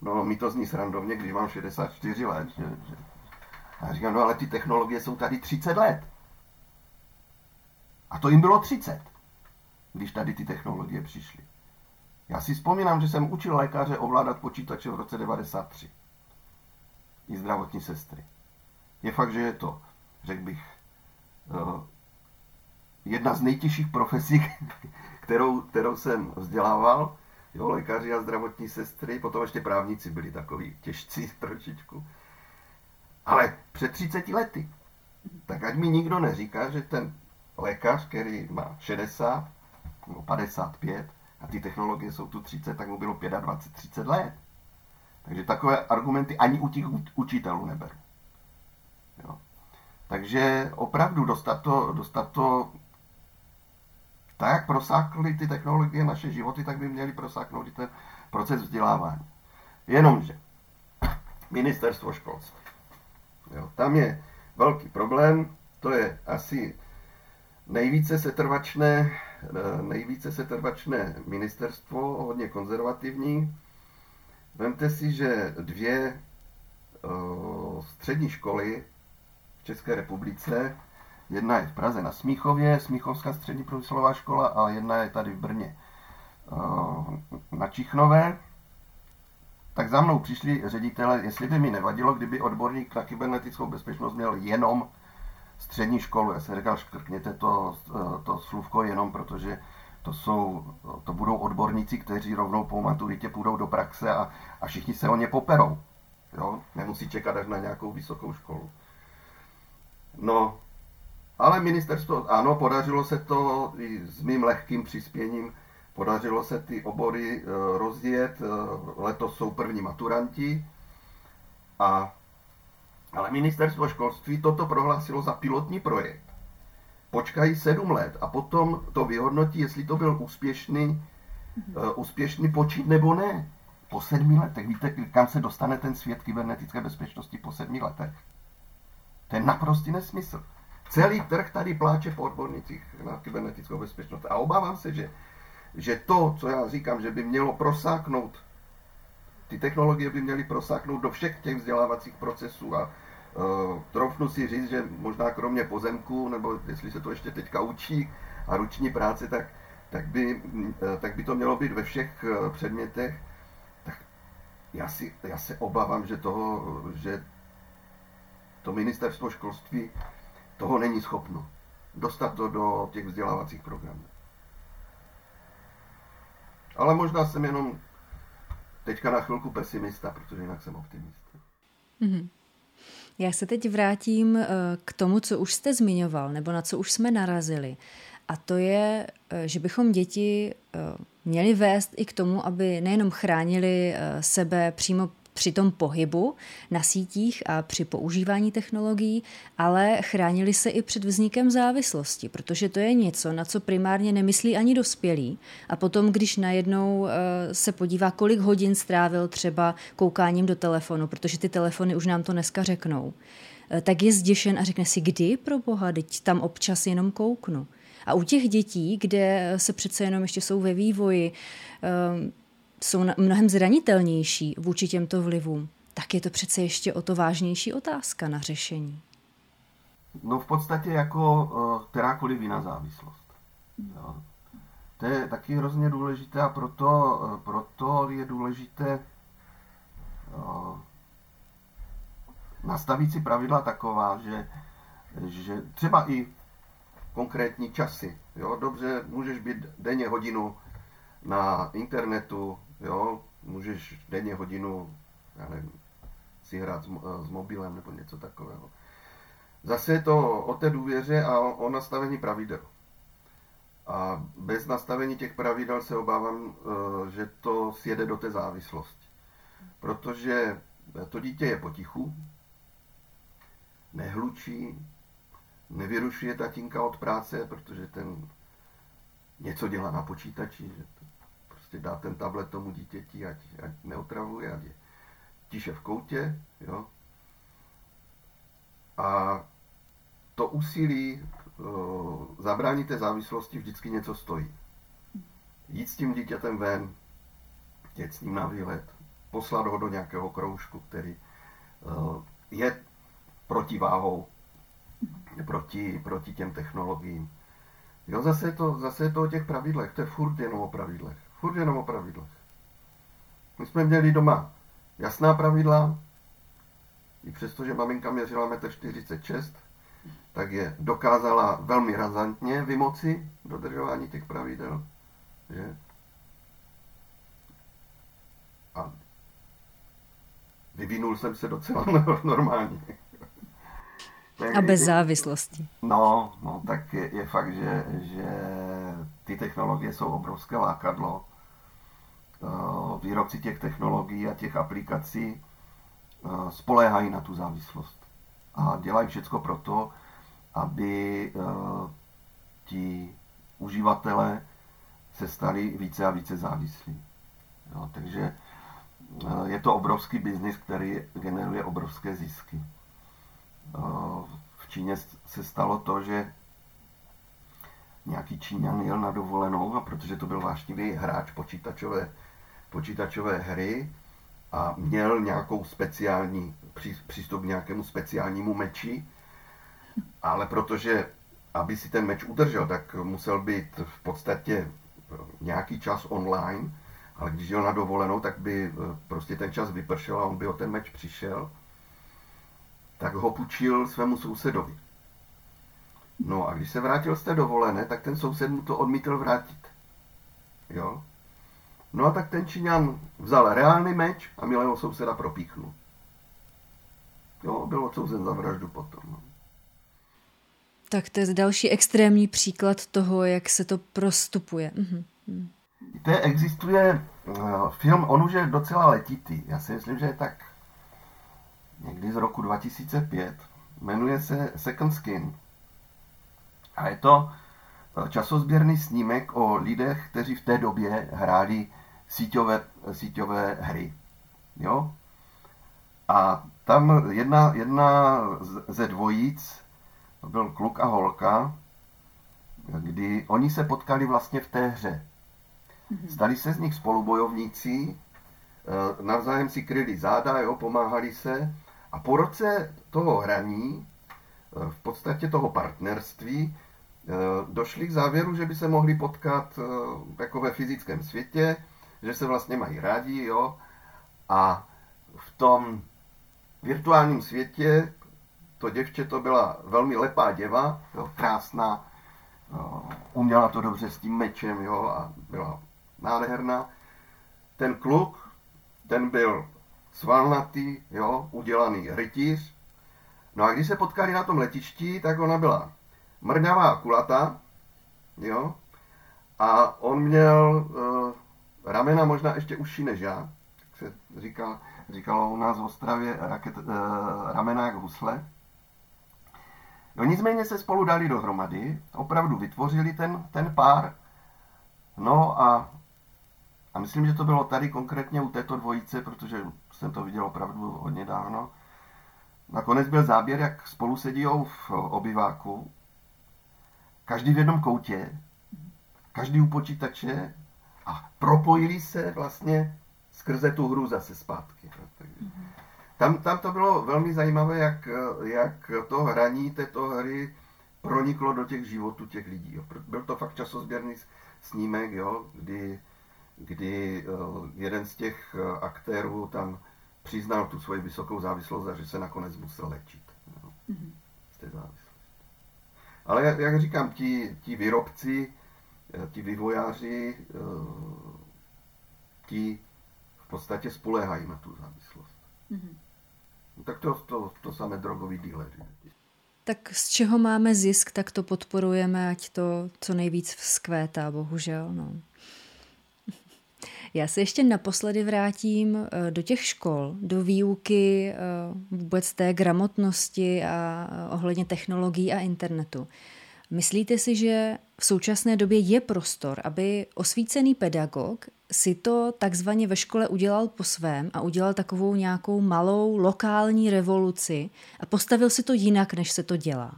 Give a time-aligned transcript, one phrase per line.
[0.00, 2.48] No, mi to zní srandovně, když mám 64 let.
[2.48, 2.96] Že, že.
[3.80, 6.04] A říkám, no ale ty technologie jsou tady 30 let.
[8.10, 9.02] A to jim bylo 30,
[9.92, 11.44] když tady ty technologie přišly.
[12.28, 15.90] Já si vzpomínám, že jsem učil lékaře ovládat počítače v roce 93.
[17.28, 18.24] I zdravotní sestry.
[19.02, 19.82] Je fakt, že je to,
[20.24, 20.62] řekl bych,
[21.50, 21.86] eh,
[23.06, 24.52] jedna z nejtěžších profesí,
[25.20, 27.16] kterou, kterou jsem vzdělával.
[27.54, 32.04] Jo, lékaři a zdravotní sestry, potom ještě právníci byli takový těžcí trošičku.
[33.26, 34.68] Ale před 30 lety.
[35.46, 37.14] Tak ať mi nikdo neříká, že ten
[37.58, 39.48] lékař, který má 60
[40.06, 44.34] nebo 55 a ty technologie jsou tu 30, tak mu bylo 25, 30 let.
[45.22, 46.84] Takže takové argumenty ani u těch
[47.14, 47.94] učitelů neberu.
[49.24, 49.38] Jo.
[50.08, 52.72] Takže opravdu dostat to, dostat to
[54.36, 57.88] tak jak prosákly ty technologie naše životy, tak by měly prosáknout i ten
[58.30, 59.26] proces vzdělávání.
[59.86, 60.38] Jenomže
[61.50, 62.60] ministerstvo školství.
[63.54, 64.22] Jo, tam je
[64.56, 66.74] velký problém, to je asi
[67.66, 73.56] nejvíce setrvačné, eh, nejvíce setrvačné ministerstvo, hodně konzervativní.
[74.54, 76.22] Vemte si, že dvě
[77.04, 78.84] uh, střední školy
[79.60, 80.76] v České republice,
[81.30, 85.38] jedna je v Praze na Smíchově, Smíchovská střední průmyslová škola, a jedna je tady v
[85.38, 85.76] Brně
[86.50, 87.14] uh,
[87.52, 88.38] na Čichnové,
[89.74, 94.34] tak za mnou přišli ředitele, jestli by mi nevadilo, kdyby odborník na kybernetickou bezpečnost měl
[94.34, 94.88] jenom
[95.58, 96.32] střední školu.
[96.32, 97.76] Já jsem říkal, škrkněte to,
[98.24, 99.62] to slůvko jenom, protože
[100.02, 100.74] to, jsou,
[101.04, 105.16] to budou odborníci, kteří rovnou po maturitě půjdou do praxe a, a všichni se o
[105.16, 105.78] ně poperou.
[106.38, 106.60] Jo?
[106.74, 108.70] Nemusí čekat až na nějakou vysokou školu.
[110.20, 110.58] No,
[111.38, 115.52] ale ministerstvo, ano, podařilo se to i s mým lehkým přispěním
[115.96, 118.46] Podařilo se ty obory eh, rozjet, eh,
[118.96, 120.66] letos jsou první maturanti,
[121.78, 122.14] a,
[123.12, 126.22] ale ministerstvo školství toto prohlásilo za pilotní projekt.
[127.10, 131.92] Počkají sedm let a potom to vyhodnotí, jestli to byl úspěšný, mm-hmm.
[131.96, 133.50] úspěšný počít nebo ne.
[133.88, 134.66] Po sedmi letech.
[134.66, 138.12] Víte, kam se dostane ten svět kybernetické bezpečnosti po sedmi letech?
[139.28, 140.42] To je naprostý nesmysl.
[140.88, 144.26] Celý trh tady pláče po odbornicích na kybernetickou bezpečnost.
[144.30, 145.10] A obávám se, že
[145.76, 148.38] že to, co já říkám, že by mělo prosáknout,
[149.48, 152.90] ty technologie by měly prosáknout do všech těch vzdělávacích procesů a
[153.34, 158.10] uh, troufnu si říct, že možná kromě pozemku, nebo jestli se to ještě teďka učí
[158.48, 159.46] a ruční práce, tak,
[159.90, 163.14] tak, by, uh, tak by to mělo být ve všech uh, předmětech,
[163.84, 163.94] tak
[164.74, 167.24] já, si, já se obávám, že, toho, že
[168.62, 169.90] to ministerstvo školství
[170.56, 171.46] toho není schopno
[171.96, 174.04] dostat to do těch vzdělávacích programů.
[176.76, 177.78] Ale možná jsem jenom
[178.84, 181.38] teďka na chvilku pesimista, protože jinak jsem optimista.
[182.00, 182.28] Mm-hmm.
[183.18, 184.48] Já se teď vrátím eh,
[184.84, 187.76] k tomu, co už jste zmiňoval, nebo na co už jsme narazili.
[188.28, 190.78] A to je, eh, že bychom děti eh,
[191.24, 196.34] měli vést i k tomu, aby nejenom chránili sebe přímo při tom pohybu
[196.70, 199.22] na sítích a při používání technologií,
[199.58, 204.56] ale chránili se i před vznikem závislosti, protože to je něco, na co primárně nemyslí
[204.56, 205.38] ani dospělí.
[205.68, 211.38] A potom, když najednou eh, se podívá, kolik hodin strávil třeba koukáním do telefonu, protože
[211.38, 213.12] ty telefony už nám to dneska řeknou,
[213.70, 217.66] eh, tak je zděšen a řekne si, kdy pro boha, teď tam občas jenom kouknu.
[218.06, 221.32] A u těch dětí, kde se přece jenom ještě jsou ve vývoji,
[221.82, 222.45] eh,
[222.84, 228.28] jsou mnohem zranitelnější vůči těmto vlivům, tak je to přece ještě o to vážnější otázka
[228.28, 229.02] na řešení.
[230.22, 233.24] No v podstatě jako uh, kterákoliv jiná závislost.
[233.96, 234.16] Jo.
[234.96, 238.98] To je taky hrozně důležité a proto, uh, proto je důležité
[240.36, 240.78] uh,
[242.64, 244.48] nastavit si pravidla taková, že,
[245.26, 246.26] že třeba i
[247.12, 248.18] konkrétní časy.
[248.36, 248.56] Jo?
[248.60, 250.56] Dobře, můžeš být denně hodinu
[251.22, 254.96] na internetu, Jo, můžeš denně hodinu,
[255.36, 255.72] já nevím,
[256.42, 256.88] si hrát s,
[257.26, 258.70] s mobilem nebo něco takového.
[259.62, 262.60] Zase je to o té důvěře a o, o nastavení pravidel.
[263.86, 269.06] A bez nastavení těch pravidel se obávám, eh, že to sjede do té závislosti.
[269.80, 270.60] Protože
[271.08, 272.14] to dítě je potichu,
[273.92, 274.86] nehlučí,
[275.70, 278.28] nevyrušuje tatínka od práce, protože ten
[279.40, 280.84] něco dělá na počítači, že
[281.76, 284.72] prostě dá ten tablet tomu dítěti, ať, ať neotravuje, ať je
[285.48, 286.86] tiše v koutě, jo.
[288.96, 289.40] A
[290.34, 291.20] to úsilí
[291.58, 294.54] o, zabránit té závislosti vždycky něco stojí.
[295.68, 296.94] Jít s tím dítětem ven,
[297.96, 298.84] jít s ním na výlet,
[299.30, 301.16] poslat ho do nějakého kroužku, který
[301.82, 302.82] o, je
[303.46, 304.26] protiváhou
[305.46, 307.30] proti, proti těm technologiím.
[308.08, 310.68] Jo, zase je, to, zase je to o těch pravidlech, to je furt jenom o
[310.68, 311.25] pravidlech.
[311.46, 312.28] Furt jenom o pravidlech.
[313.58, 314.50] My jsme měli doma
[314.98, 315.98] jasná pravidla,
[317.24, 319.52] i přesto, že maminka měřila 1,46 m,
[320.32, 324.82] tak je dokázala velmi razantně vymoci dodržování těch pravidel.
[325.50, 325.76] Že?
[328.74, 328.92] A
[330.74, 331.84] vyvinul jsem se docela
[332.24, 332.80] normálně.
[334.58, 335.68] A bez závislosti.
[335.82, 338.26] No, no tak je, je fakt, že, že
[339.24, 341.24] ty technologie jsou obrovské lákadlo.
[342.46, 345.42] Eh, výrobci těch technologií a těch aplikací
[346.24, 348.06] eh, spoléhají na tu závislost.
[348.54, 349.90] A dělají všechno proto,
[350.54, 351.40] aby eh,
[352.64, 353.14] ti
[353.58, 354.46] uživatelé
[355.14, 357.02] se stali více a více závislí.
[357.74, 358.36] Jo, takže
[359.44, 362.62] je to obrovský biznis, který generuje obrovské zisky.
[364.56, 366.32] V Číně se stalo to, že
[368.06, 372.10] nějaký Číňan jel na dovolenou, a protože to byl vášnivý hráč počítačové,
[372.76, 373.88] počítačové hry
[374.52, 376.56] a měl nějakou speciální
[377.06, 379.04] přístup k nějakému speciálnímu meči,
[380.22, 381.08] ale protože,
[381.54, 384.68] aby si ten meč udržel, tak musel být v podstatě
[385.40, 386.70] nějaký čas online,
[387.16, 390.46] ale když jel na dovolenou, tak by eh, prostě ten čas vypršel a on by
[390.46, 391.50] o ten meč přišel,
[392.98, 394.76] tak ho půjčil svému sousedovi.
[396.26, 399.66] No a když se vrátil z té dovolené, tak ten soused mu to odmítl vrátit.
[400.70, 401.02] Jo?
[401.92, 405.74] No a tak ten Číňan vzal reálný meč a milého souseda propíchnul.
[407.42, 409.00] Jo, byl odsouzen za vraždu potom.
[409.10, 409.20] No.
[410.88, 414.70] Tak to je další extrémní příklad toho, jak se to prostupuje.
[414.74, 415.04] Mhm.
[415.92, 419.42] Víte, existuje uh, film, on už je docela letitý.
[419.46, 420.44] Já si myslím, že je tak
[421.84, 423.34] někdy z roku 2005.
[423.80, 425.34] Jmenuje se Second Skin.
[426.76, 427.45] A je to eh,
[428.08, 431.66] časozběrný snímek o lidech, kteří v té době hráli
[432.08, 433.92] síťové, síťové hry.
[434.56, 434.94] Jo?
[436.08, 438.20] A tam jedna, jedna
[438.68, 439.60] ze dvojic,
[440.28, 441.54] byl kluk a holka,
[442.66, 445.06] kdy oni se potkali vlastně v té hře.
[445.90, 446.08] Mhm.
[446.08, 451.54] Stali se z nich spolubojovníci, eh, navzájem si kryli záda, jo, pomáhali se
[451.92, 456.56] a po roce toho hraní, eh, v podstatě toho partnerství,
[457.48, 459.58] došli k závěru, že by se mohli potkat
[460.18, 461.56] jako ve fyzickém světě,
[462.02, 463.58] že se vlastně mají rádi, jo,
[464.28, 464.68] a
[465.16, 465.82] v tom
[466.62, 467.92] virtuálním světě
[468.58, 471.92] to děvče to byla velmi lepá děva, jo, krásná,
[472.52, 472.82] jo,
[473.12, 475.62] uměla to dobře s tím mečem, jo, a byla
[475.98, 476.70] nádherná.
[477.56, 478.30] Ten kluk,
[478.86, 479.48] ten byl
[479.92, 482.54] svalnatý, jo, udělaný rytíř.
[483.36, 485.72] No a když se potkali na tom letišti, tak ona byla
[486.20, 487.40] mrňavá a kulatá,
[488.16, 488.54] jo,
[489.38, 491.12] a on měl uh,
[491.72, 493.28] ramena možná ještě užší než já,
[493.60, 494.58] jak se říkal,
[494.88, 496.64] říkalo u nás v Ostravě raket, uh,
[497.32, 498.28] ramena jak husle.
[499.96, 503.94] No nicméně se spolu dali dohromady, opravdu vytvořili ten, ten pár,
[504.96, 505.70] no a
[506.76, 510.70] a myslím, že to bylo tady konkrétně u této dvojice, protože jsem to viděl opravdu
[510.70, 511.50] hodně dávno.
[512.48, 515.72] Nakonec byl záběr, jak spolu sedí v obyváku,
[517.06, 518.18] každý v jednom koutě,
[519.12, 520.34] každý u počítače
[520.86, 522.78] a propojili se vlastně
[523.12, 524.70] skrze tu hru zase zpátky.
[525.98, 527.88] Tam, tam to bylo velmi zajímavé, jak,
[528.24, 530.34] jak to hraní této hry
[530.82, 532.60] proniklo do těch životů těch lidí.
[532.88, 533.94] Byl to fakt časozběrný
[534.42, 535.80] snímek, jo, kdy
[536.36, 539.58] kdy eh, jeden z těch eh, aktérů tam
[540.02, 543.02] přiznal tu svoji vysokou závislost a že se nakonec musel léčit
[543.42, 543.90] no, mm-hmm.
[544.32, 544.85] z té závislosti.
[546.06, 548.32] Ale jak, jak říkám, ti, ti výrobci,
[548.94, 550.16] eh, ti vývojáři,
[552.26, 552.58] ti
[553.16, 555.16] v podstatě spolehají na tu závislost.
[555.50, 555.76] Mm-hmm.
[556.56, 558.62] No, tak to, to, to samé drogový díleři.
[559.44, 564.72] Tak z čeho máme zisk, tak to podporujeme, ať to co nejvíc vzkvétá, bohužel.
[564.72, 564.92] No.
[566.96, 571.16] Já se ještě naposledy vrátím eh, do těch škol, do výuky eh,
[571.70, 575.88] vůbec té gramotnosti a eh, ohledně technologií a internetu.
[576.50, 582.76] Myslíte si, že v současné době je prostor, aby osvícený pedagog si to takzvaně ve
[582.76, 588.52] škole udělal po svém a udělal takovou nějakou malou lokální revoluci a postavil si to
[588.52, 589.72] jinak, než se to dělá?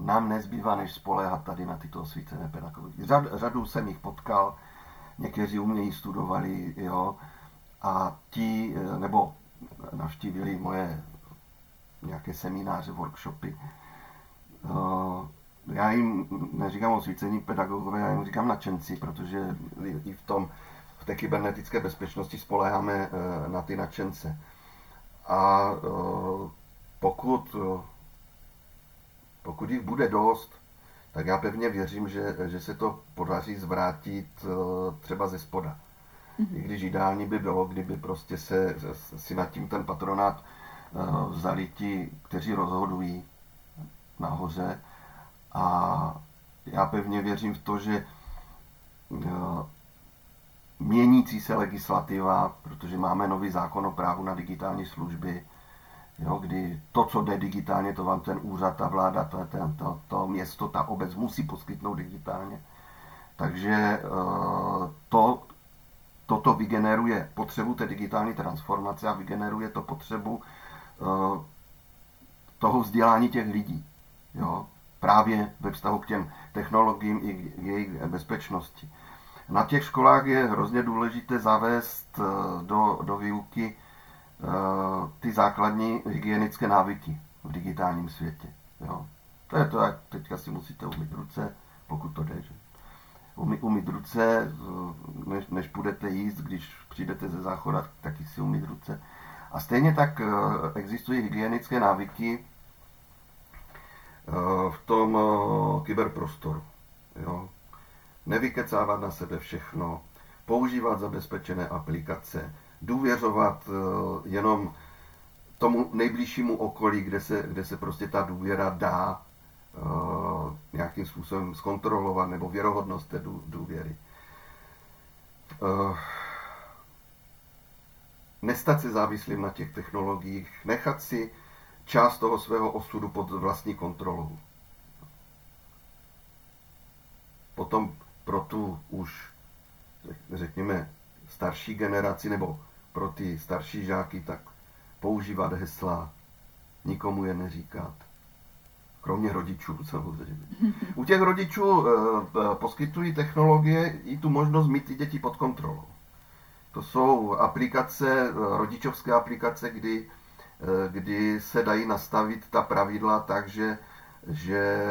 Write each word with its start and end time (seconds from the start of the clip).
Nám 0.00 0.28
nezbývá, 0.28 0.76
než 0.76 0.92
spoléhat 0.92 1.44
tady 1.44 1.66
na 1.66 1.76
tyto 1.76 2.00
osvícené 2.00 2.48
pedagogy. 2.52 3.04
Řad, 3.04 3.24
řadu 3.34 3.66
jsem 3.66 3.88
jich 3.88 3.98
potkal, 3.98 4.56
někteří 5.18 5.58
u 5.58 5.66
mě 5.66 5.92
studovali, 5.92 6.74
jo, 6.76 7.16
a 7.82 8.16
ti, 8.30 8.74
eh, 8.76 8.98
nebo 8.98 9.34
navštívili 9.92 10.58
moje 10.58 11.02
nějaké 12.02 12.34
semináře, 12.34 12.92
workshopy. 12.92 13.56
Eh, 14.64 15.28
já 15.72 15.90
jim 15.90 16.28
neříkám 16.52 16.92
osvícení 16.92 17.40
pedagogové, 17.40 18.00
já 18.00 18.12
jim 18.12 18.24
říkám 18.24 18.48
nadšenci, 18.48 18.96
protože 18.96 19.56
i 20.04 20.12
v 20.12 20.22
tom, 20.22 20.50
v 20.98 21.04
té 21.04 21.14
kybernetické 21.14 21.80
bezpečnosti 21.80 22.38
spoléháme 22.38 22.92
eh, 22.92 23.48
na 23.48 23.62
ty 23.62 23.76
nadšence. 23.76 24.38
A 25.28 25.70
pokud, 27.00 27.56
pokud 29.42 29.70
jich 29.70 29.80
bude 29.80 30.08
dost, 30.08 30.52
tak 31.12 31.26
já 31.26 31.38
pevně 31.38 31.68
věřím, 31.68 32.08
že, 32.08 32.36
že 32.46 32.60
se 32.60 32.74
to 32.74 33.00
podaří 33.14 33.56
zvrátit 33.56 34.28
eh, 34.44 34.48
třeba 35.00 35.28
ze 35.28 35.38
spoda. 35.38 35.76
Mm-hmm. 36.40 36.56
I 36.56 36.60
když 36.62 36.82
ideální 36.82 37.26
by 37.26 37.38
bylo, 37.38 37.64
kdyby 37.64 37.96
prostě 37.96 38.38
se 38.38 38.76
si 39.16 39.34
nad 39.34 39.50
tím 39.50 39.68
ten 39.68 39.84
patronát 39.84 40.44
eh, 40.44 40.98
vzali 41.30 41.68
ti, 41.74 42.10
kteří 42.22 42.54
rozhodují 42.54 43.24
nahoře. 44.18 44.80
A 45.52 46.22
já 46.66 46.86
pevně 46.86 47.22
věřím 47.22 47.54
v 47.54 47.58
to, 47.58 47.78
že 47.78 48.06
eh, 49.26 49.28
měnící 50.78 51.40
se 51.40 51.54
legislativa, 51.54 52.56
protože 52.62 52.96
máme 52.96 53.28
nový 53.28 53.50
zákon 53.50 53.86
o 53.86 53.92
právu 53.92 54.24
na 54.24 54.34
digitální 54.34 54.86
služby, 54.86 55.44
Jo, 56.18 56.38
kdy 56.38 56.80
to, 56.92 57.04
co 57.04 57.22
jde 57.22 57.38
digitálně, 57.38 57.92
to 57.92 58.04
vám 58.04 58.20
ten 58.20 58.38
úřad, 58.42 58.76
ta 58.76 58.88
vláda, 58.88 59.24
to, 59.24 59.46
to, 59.46 59.72
to, 59.78 60.00
to 60.08 60.28
město, 60.28 60.68
ta 60.68 60.88
obec 60.88 61.14
musí 61.14 61.42
poskytnout 61.42 61.94
digitálně. 61.94 62.60
Takže 63.36 63.74
eh, 63.74 64.00
to, 65.08 65.42
toto 66.26 66.54
vygeneruje 66.54 67.30
potřebu 67.34 67.74
té 67.74 67.86
digitální 67.86 68.34
transformace 68.34 69.08
a 69.08 69.12
vygeneruje 69.12 69.68
to 69.68 69.82
potřebu 69.82 70.42
eh, 70.42 71.40
toho 72.58 72.80
vzdělání 72.80 73.28
těch 73.28 73.52
lidí. 73.52 73.84
Jo? 74.34 74.66
Právě 75.00 75.52
ve 75.60 75.70
vztahu 75.70 75.98
k 75.98 76.06
těm 76.06 76.32
technologiím 76.52 77.20
i 77.22 77.34
k 77.34 77.62
jejich 77.62 77.90
bezpečnosti. 78.06 78.90
Na 79.48 79.64
těch 79.64 79.84
školách 79.84 80.26
je 80.26 80.46
hrozně 80.46 80.82
důležité 80.82 81.38
zavést 81.38 82.20
eh, 82.20 82.22
do, 82.64 82.98
do 83.02 83.16
výuky 83.16 83.76
ty 85.20 85.32
základní 85.32 86.02
hygienické 86.06 86.68
návyky 86.68 87.20
v 87.44 87.52
digitálním 87.52 88.08
světě. 88.08 88.48
Jo? 88.80 89.06
To 89.46 89.56
je 89.56 89.64
to, 89.64 89.78
jak 89.80 89.96
teďka 90.08 90.38
si 90.38 90.50
musíte 90.50 90.86
umít 90.86 91.12
ruce, 91.12 91.54
pokud 91.86 92.08
to 92.08 92.22
jde. 92.22 92.42
Že? 92.42 92.54
umí, 93.38 93.58
umít 93.58 93.88
ruce, 93.88 94.52
než, 95.26 95.46
než 95.46 95.68
půjdete 95.68 96.08
jíst, 96.08 96.36
když 96.36 96.70
přijdete 96.88 97.28
ze 97.28 97.42
záchoda, 97.42 97.88
taky 98.00 98.24
si 98.24 98.40
umít 98.40 98.64
ruce. 98.64 99.00
A 99.52 99.60
stejně 99.60 99.94
tak 99.94 100.20
eh, 100.20 100.24
existují 100.74 101.22
hygienické 101.22 101.80
návyky 101.80 102.38
eh, 104.28 104.32
v 104.70 104.78
tom 104.86 105.18
eh, 105.18 105.86
kyberprostoru. 105.86 106.62
Jo? 107.22 107.48
Nevykecávat 108.26 109.00
na 109.00 109.10
sebe 109.10 109.38
všechno, 109.38 110.02
používat 110.46 111.00
zabezpečené 111.00 111.68
aplikace, 111.68 112.54
důvěřovat 112.82 113.68
jenom 114.24 114.74
tomu 115.58 115.90
nejbližšímu 115.92 116.56
okolí, 116.56 117.00
kde 117.00 117.20
se, 117.20 117.42
kde 117.42 117.64
se 117.64 117.76
prostě 117.76 118.08
ta 118.08 118.22
důvěra 118.22 118.70
dá 118.70 119.22
uh, 119.76 120.56
nějakým 120.72 121.06
způsobem 121.06 121.54
zkontrolovat 121.54 122.28
nebo 122.28 122.48
věrohodnost 122.48 123.08
té 123.08 123.22
důvěry. 123.46 123.96
Uh, 125.60 125.98
nestat 128.42 128.80
se 128.80 128.90
závislým 128.90 129.42
na 129.42 129.50
těch 129.50 129.74
technologiích, 129.74 130.48
nechat 130.64 131.02
si 131.02 131.30
část 131.84 132.18
toho 132.18 132.38
svého 132.38 132.70
osudu 132.70 133.08
pod 133.08 133.30
vlastní 133.30 133.74
kontrolou. 133.74 134.38
Potom 137.54 137.96
pro 138.24 138.40
tu 138.40 138.80
už, 138.88 139.28
řekněme, 140.32 140.90
starší 141.28 141.74
generaci 141.74 142.28
nebo 142.28 142.60
pro 142.98 143.08
ty 143.08 143.38
starší 143.38 143.84
žáky, 143.84 144.20
tak 144.20 144.40
používat 145.00 145.52
hesla, 145.52 146.10
nikomu 146.84 147.24
je 147.24 147.34
neříkat, 147.34 147.94
Kromě 149.00 149.32
rodičů 149.32 149.84
samozřejmě. 149.84 150.46
U 150.94 151.04
těch 151.04 151.20
rodičů 151.20 151.86
e, 151.86 152.54
poskytují 152.54 153.14
technologie 153.14 154.00
i 154.04 154.18
tu 154.18 154.28
možnost 154.28 154.68
mít 154.68 154.84
ty 154.84 154.94
děti 154.94 155.18
pod 155.18 155.36
kontrolou. 155.36 155.84
To 156.72 156.82
jsou 156.82 157.34
aplikace, 157.34 158.32
rodičovské 158.34 159.12
aplikace, 159.12 159.70
kdy, 159.70 160.10
kdy 160.88 161.40
se 161.40 161.62
dají 161.62 161.86
nastavit 161.86 162.50
ta 162.50 162.62
pravidla 162.62 163.20
tak, 163.20 163.48
že, 163.48 163.78
že 164.26 164.84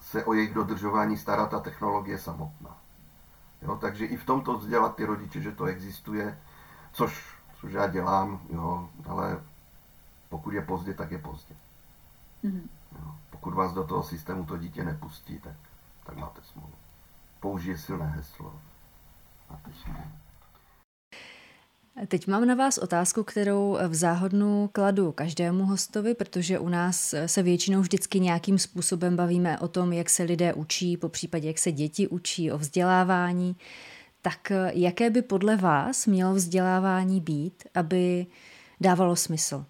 se 0.00 0.24
o 0.24 0.32
jejich 0.34 0.54
dodržování 0.54 1.16
stará 1.16 1.46
ta 1.46 1.60
technologie 1.60 2.18
samotná. 2.18 2.76
Jo, 3.62 3.78
takže 3.80 4.06
i 4.06 4.16
v 4.16 4.24
tomto 4.24 4.58
vzdělat 4.58 4.96
ty 4.96 5.04
rodiče, 5.04 5.40
že 5.40 5.52
to 5.52 5.64
existuje, 5.64 6.38
což, 6.94 7.36
což 7.60 7.72
já 7.72 7.86
dělám, 7.86 8.40
jo, 8.52 8.88
ale 9.06 9.40
pokud 10.28 10.50
je 10.50 10.62
pozdě, 10.62 10.94
tak 10.94 11.10
je 11.10 11.18
pozdě. 11.18 11.54
Mm-hmm. 12.44 12.68
Jo. 12.92 13.14
Pokud 13.30 13.54
vás 13.54 13.72
do 13.72 13.84
toho 13.84 14.02
systému 14.02 14.44
to 14.44 14.58
dítě 14.58 14.84
nepustí, 14.84 15.38
tak, 15.38 15.56
tak 16.06 16.16
máte 16.16 16.42
smůlu. 16.52 16.72
Použije 17.40 17.78
silné 17.78 18.06
heslo. 18.06 18.60
Máte 19.50 19.70
smůlu. 19.82 20.04
Teď 22.08 22.26
mám 22.26 22.46
na 22.46 22.54
vás 22.54 22.78
otázku, 22.78 23.24
kterou 23.24 23.78
v 23.88 23.94
záhodnu 23.94 24.70
kladu 24.72 25.12
každému 25.12 25.66
hostovi, 25.66 26.14
protože 26.14 26.58
u 26.58 26.68
nás 26.68 27.14
se 27.26 27.42
většinou 27.42 27.80
vždycky 27.80 28.20
nějakým 28.20 28.58
způsobem 28.58 29.16
bavíme 29.16 29.58
o 29.58 29.68
tom, 29.68 29.92
jak 29.92 30.10
se 30.10 30.22
lidé 30.22 30.54
učí, 30.54 30.96
po 30.96 31.08
případě 31.08 31.48
jak 31.48 31.58
se 31.58 31.72
děti 31.72 32.08
učí, 32.08 32.52
o 32.52 32.58
vzdělávání. 32.58 33.56
Tak 34.24 34.52
jaké 34.72 35.10
by 35.10 35.22
podle 35.22 35.56
vás 35.56 36.06
mělo 36.06 36.34
vzdělávání 36.34 37.20
být, 37.20 37.64
aby 37.74 38.26
dávalo 38.80 39.16
smysl? 39.16 39.64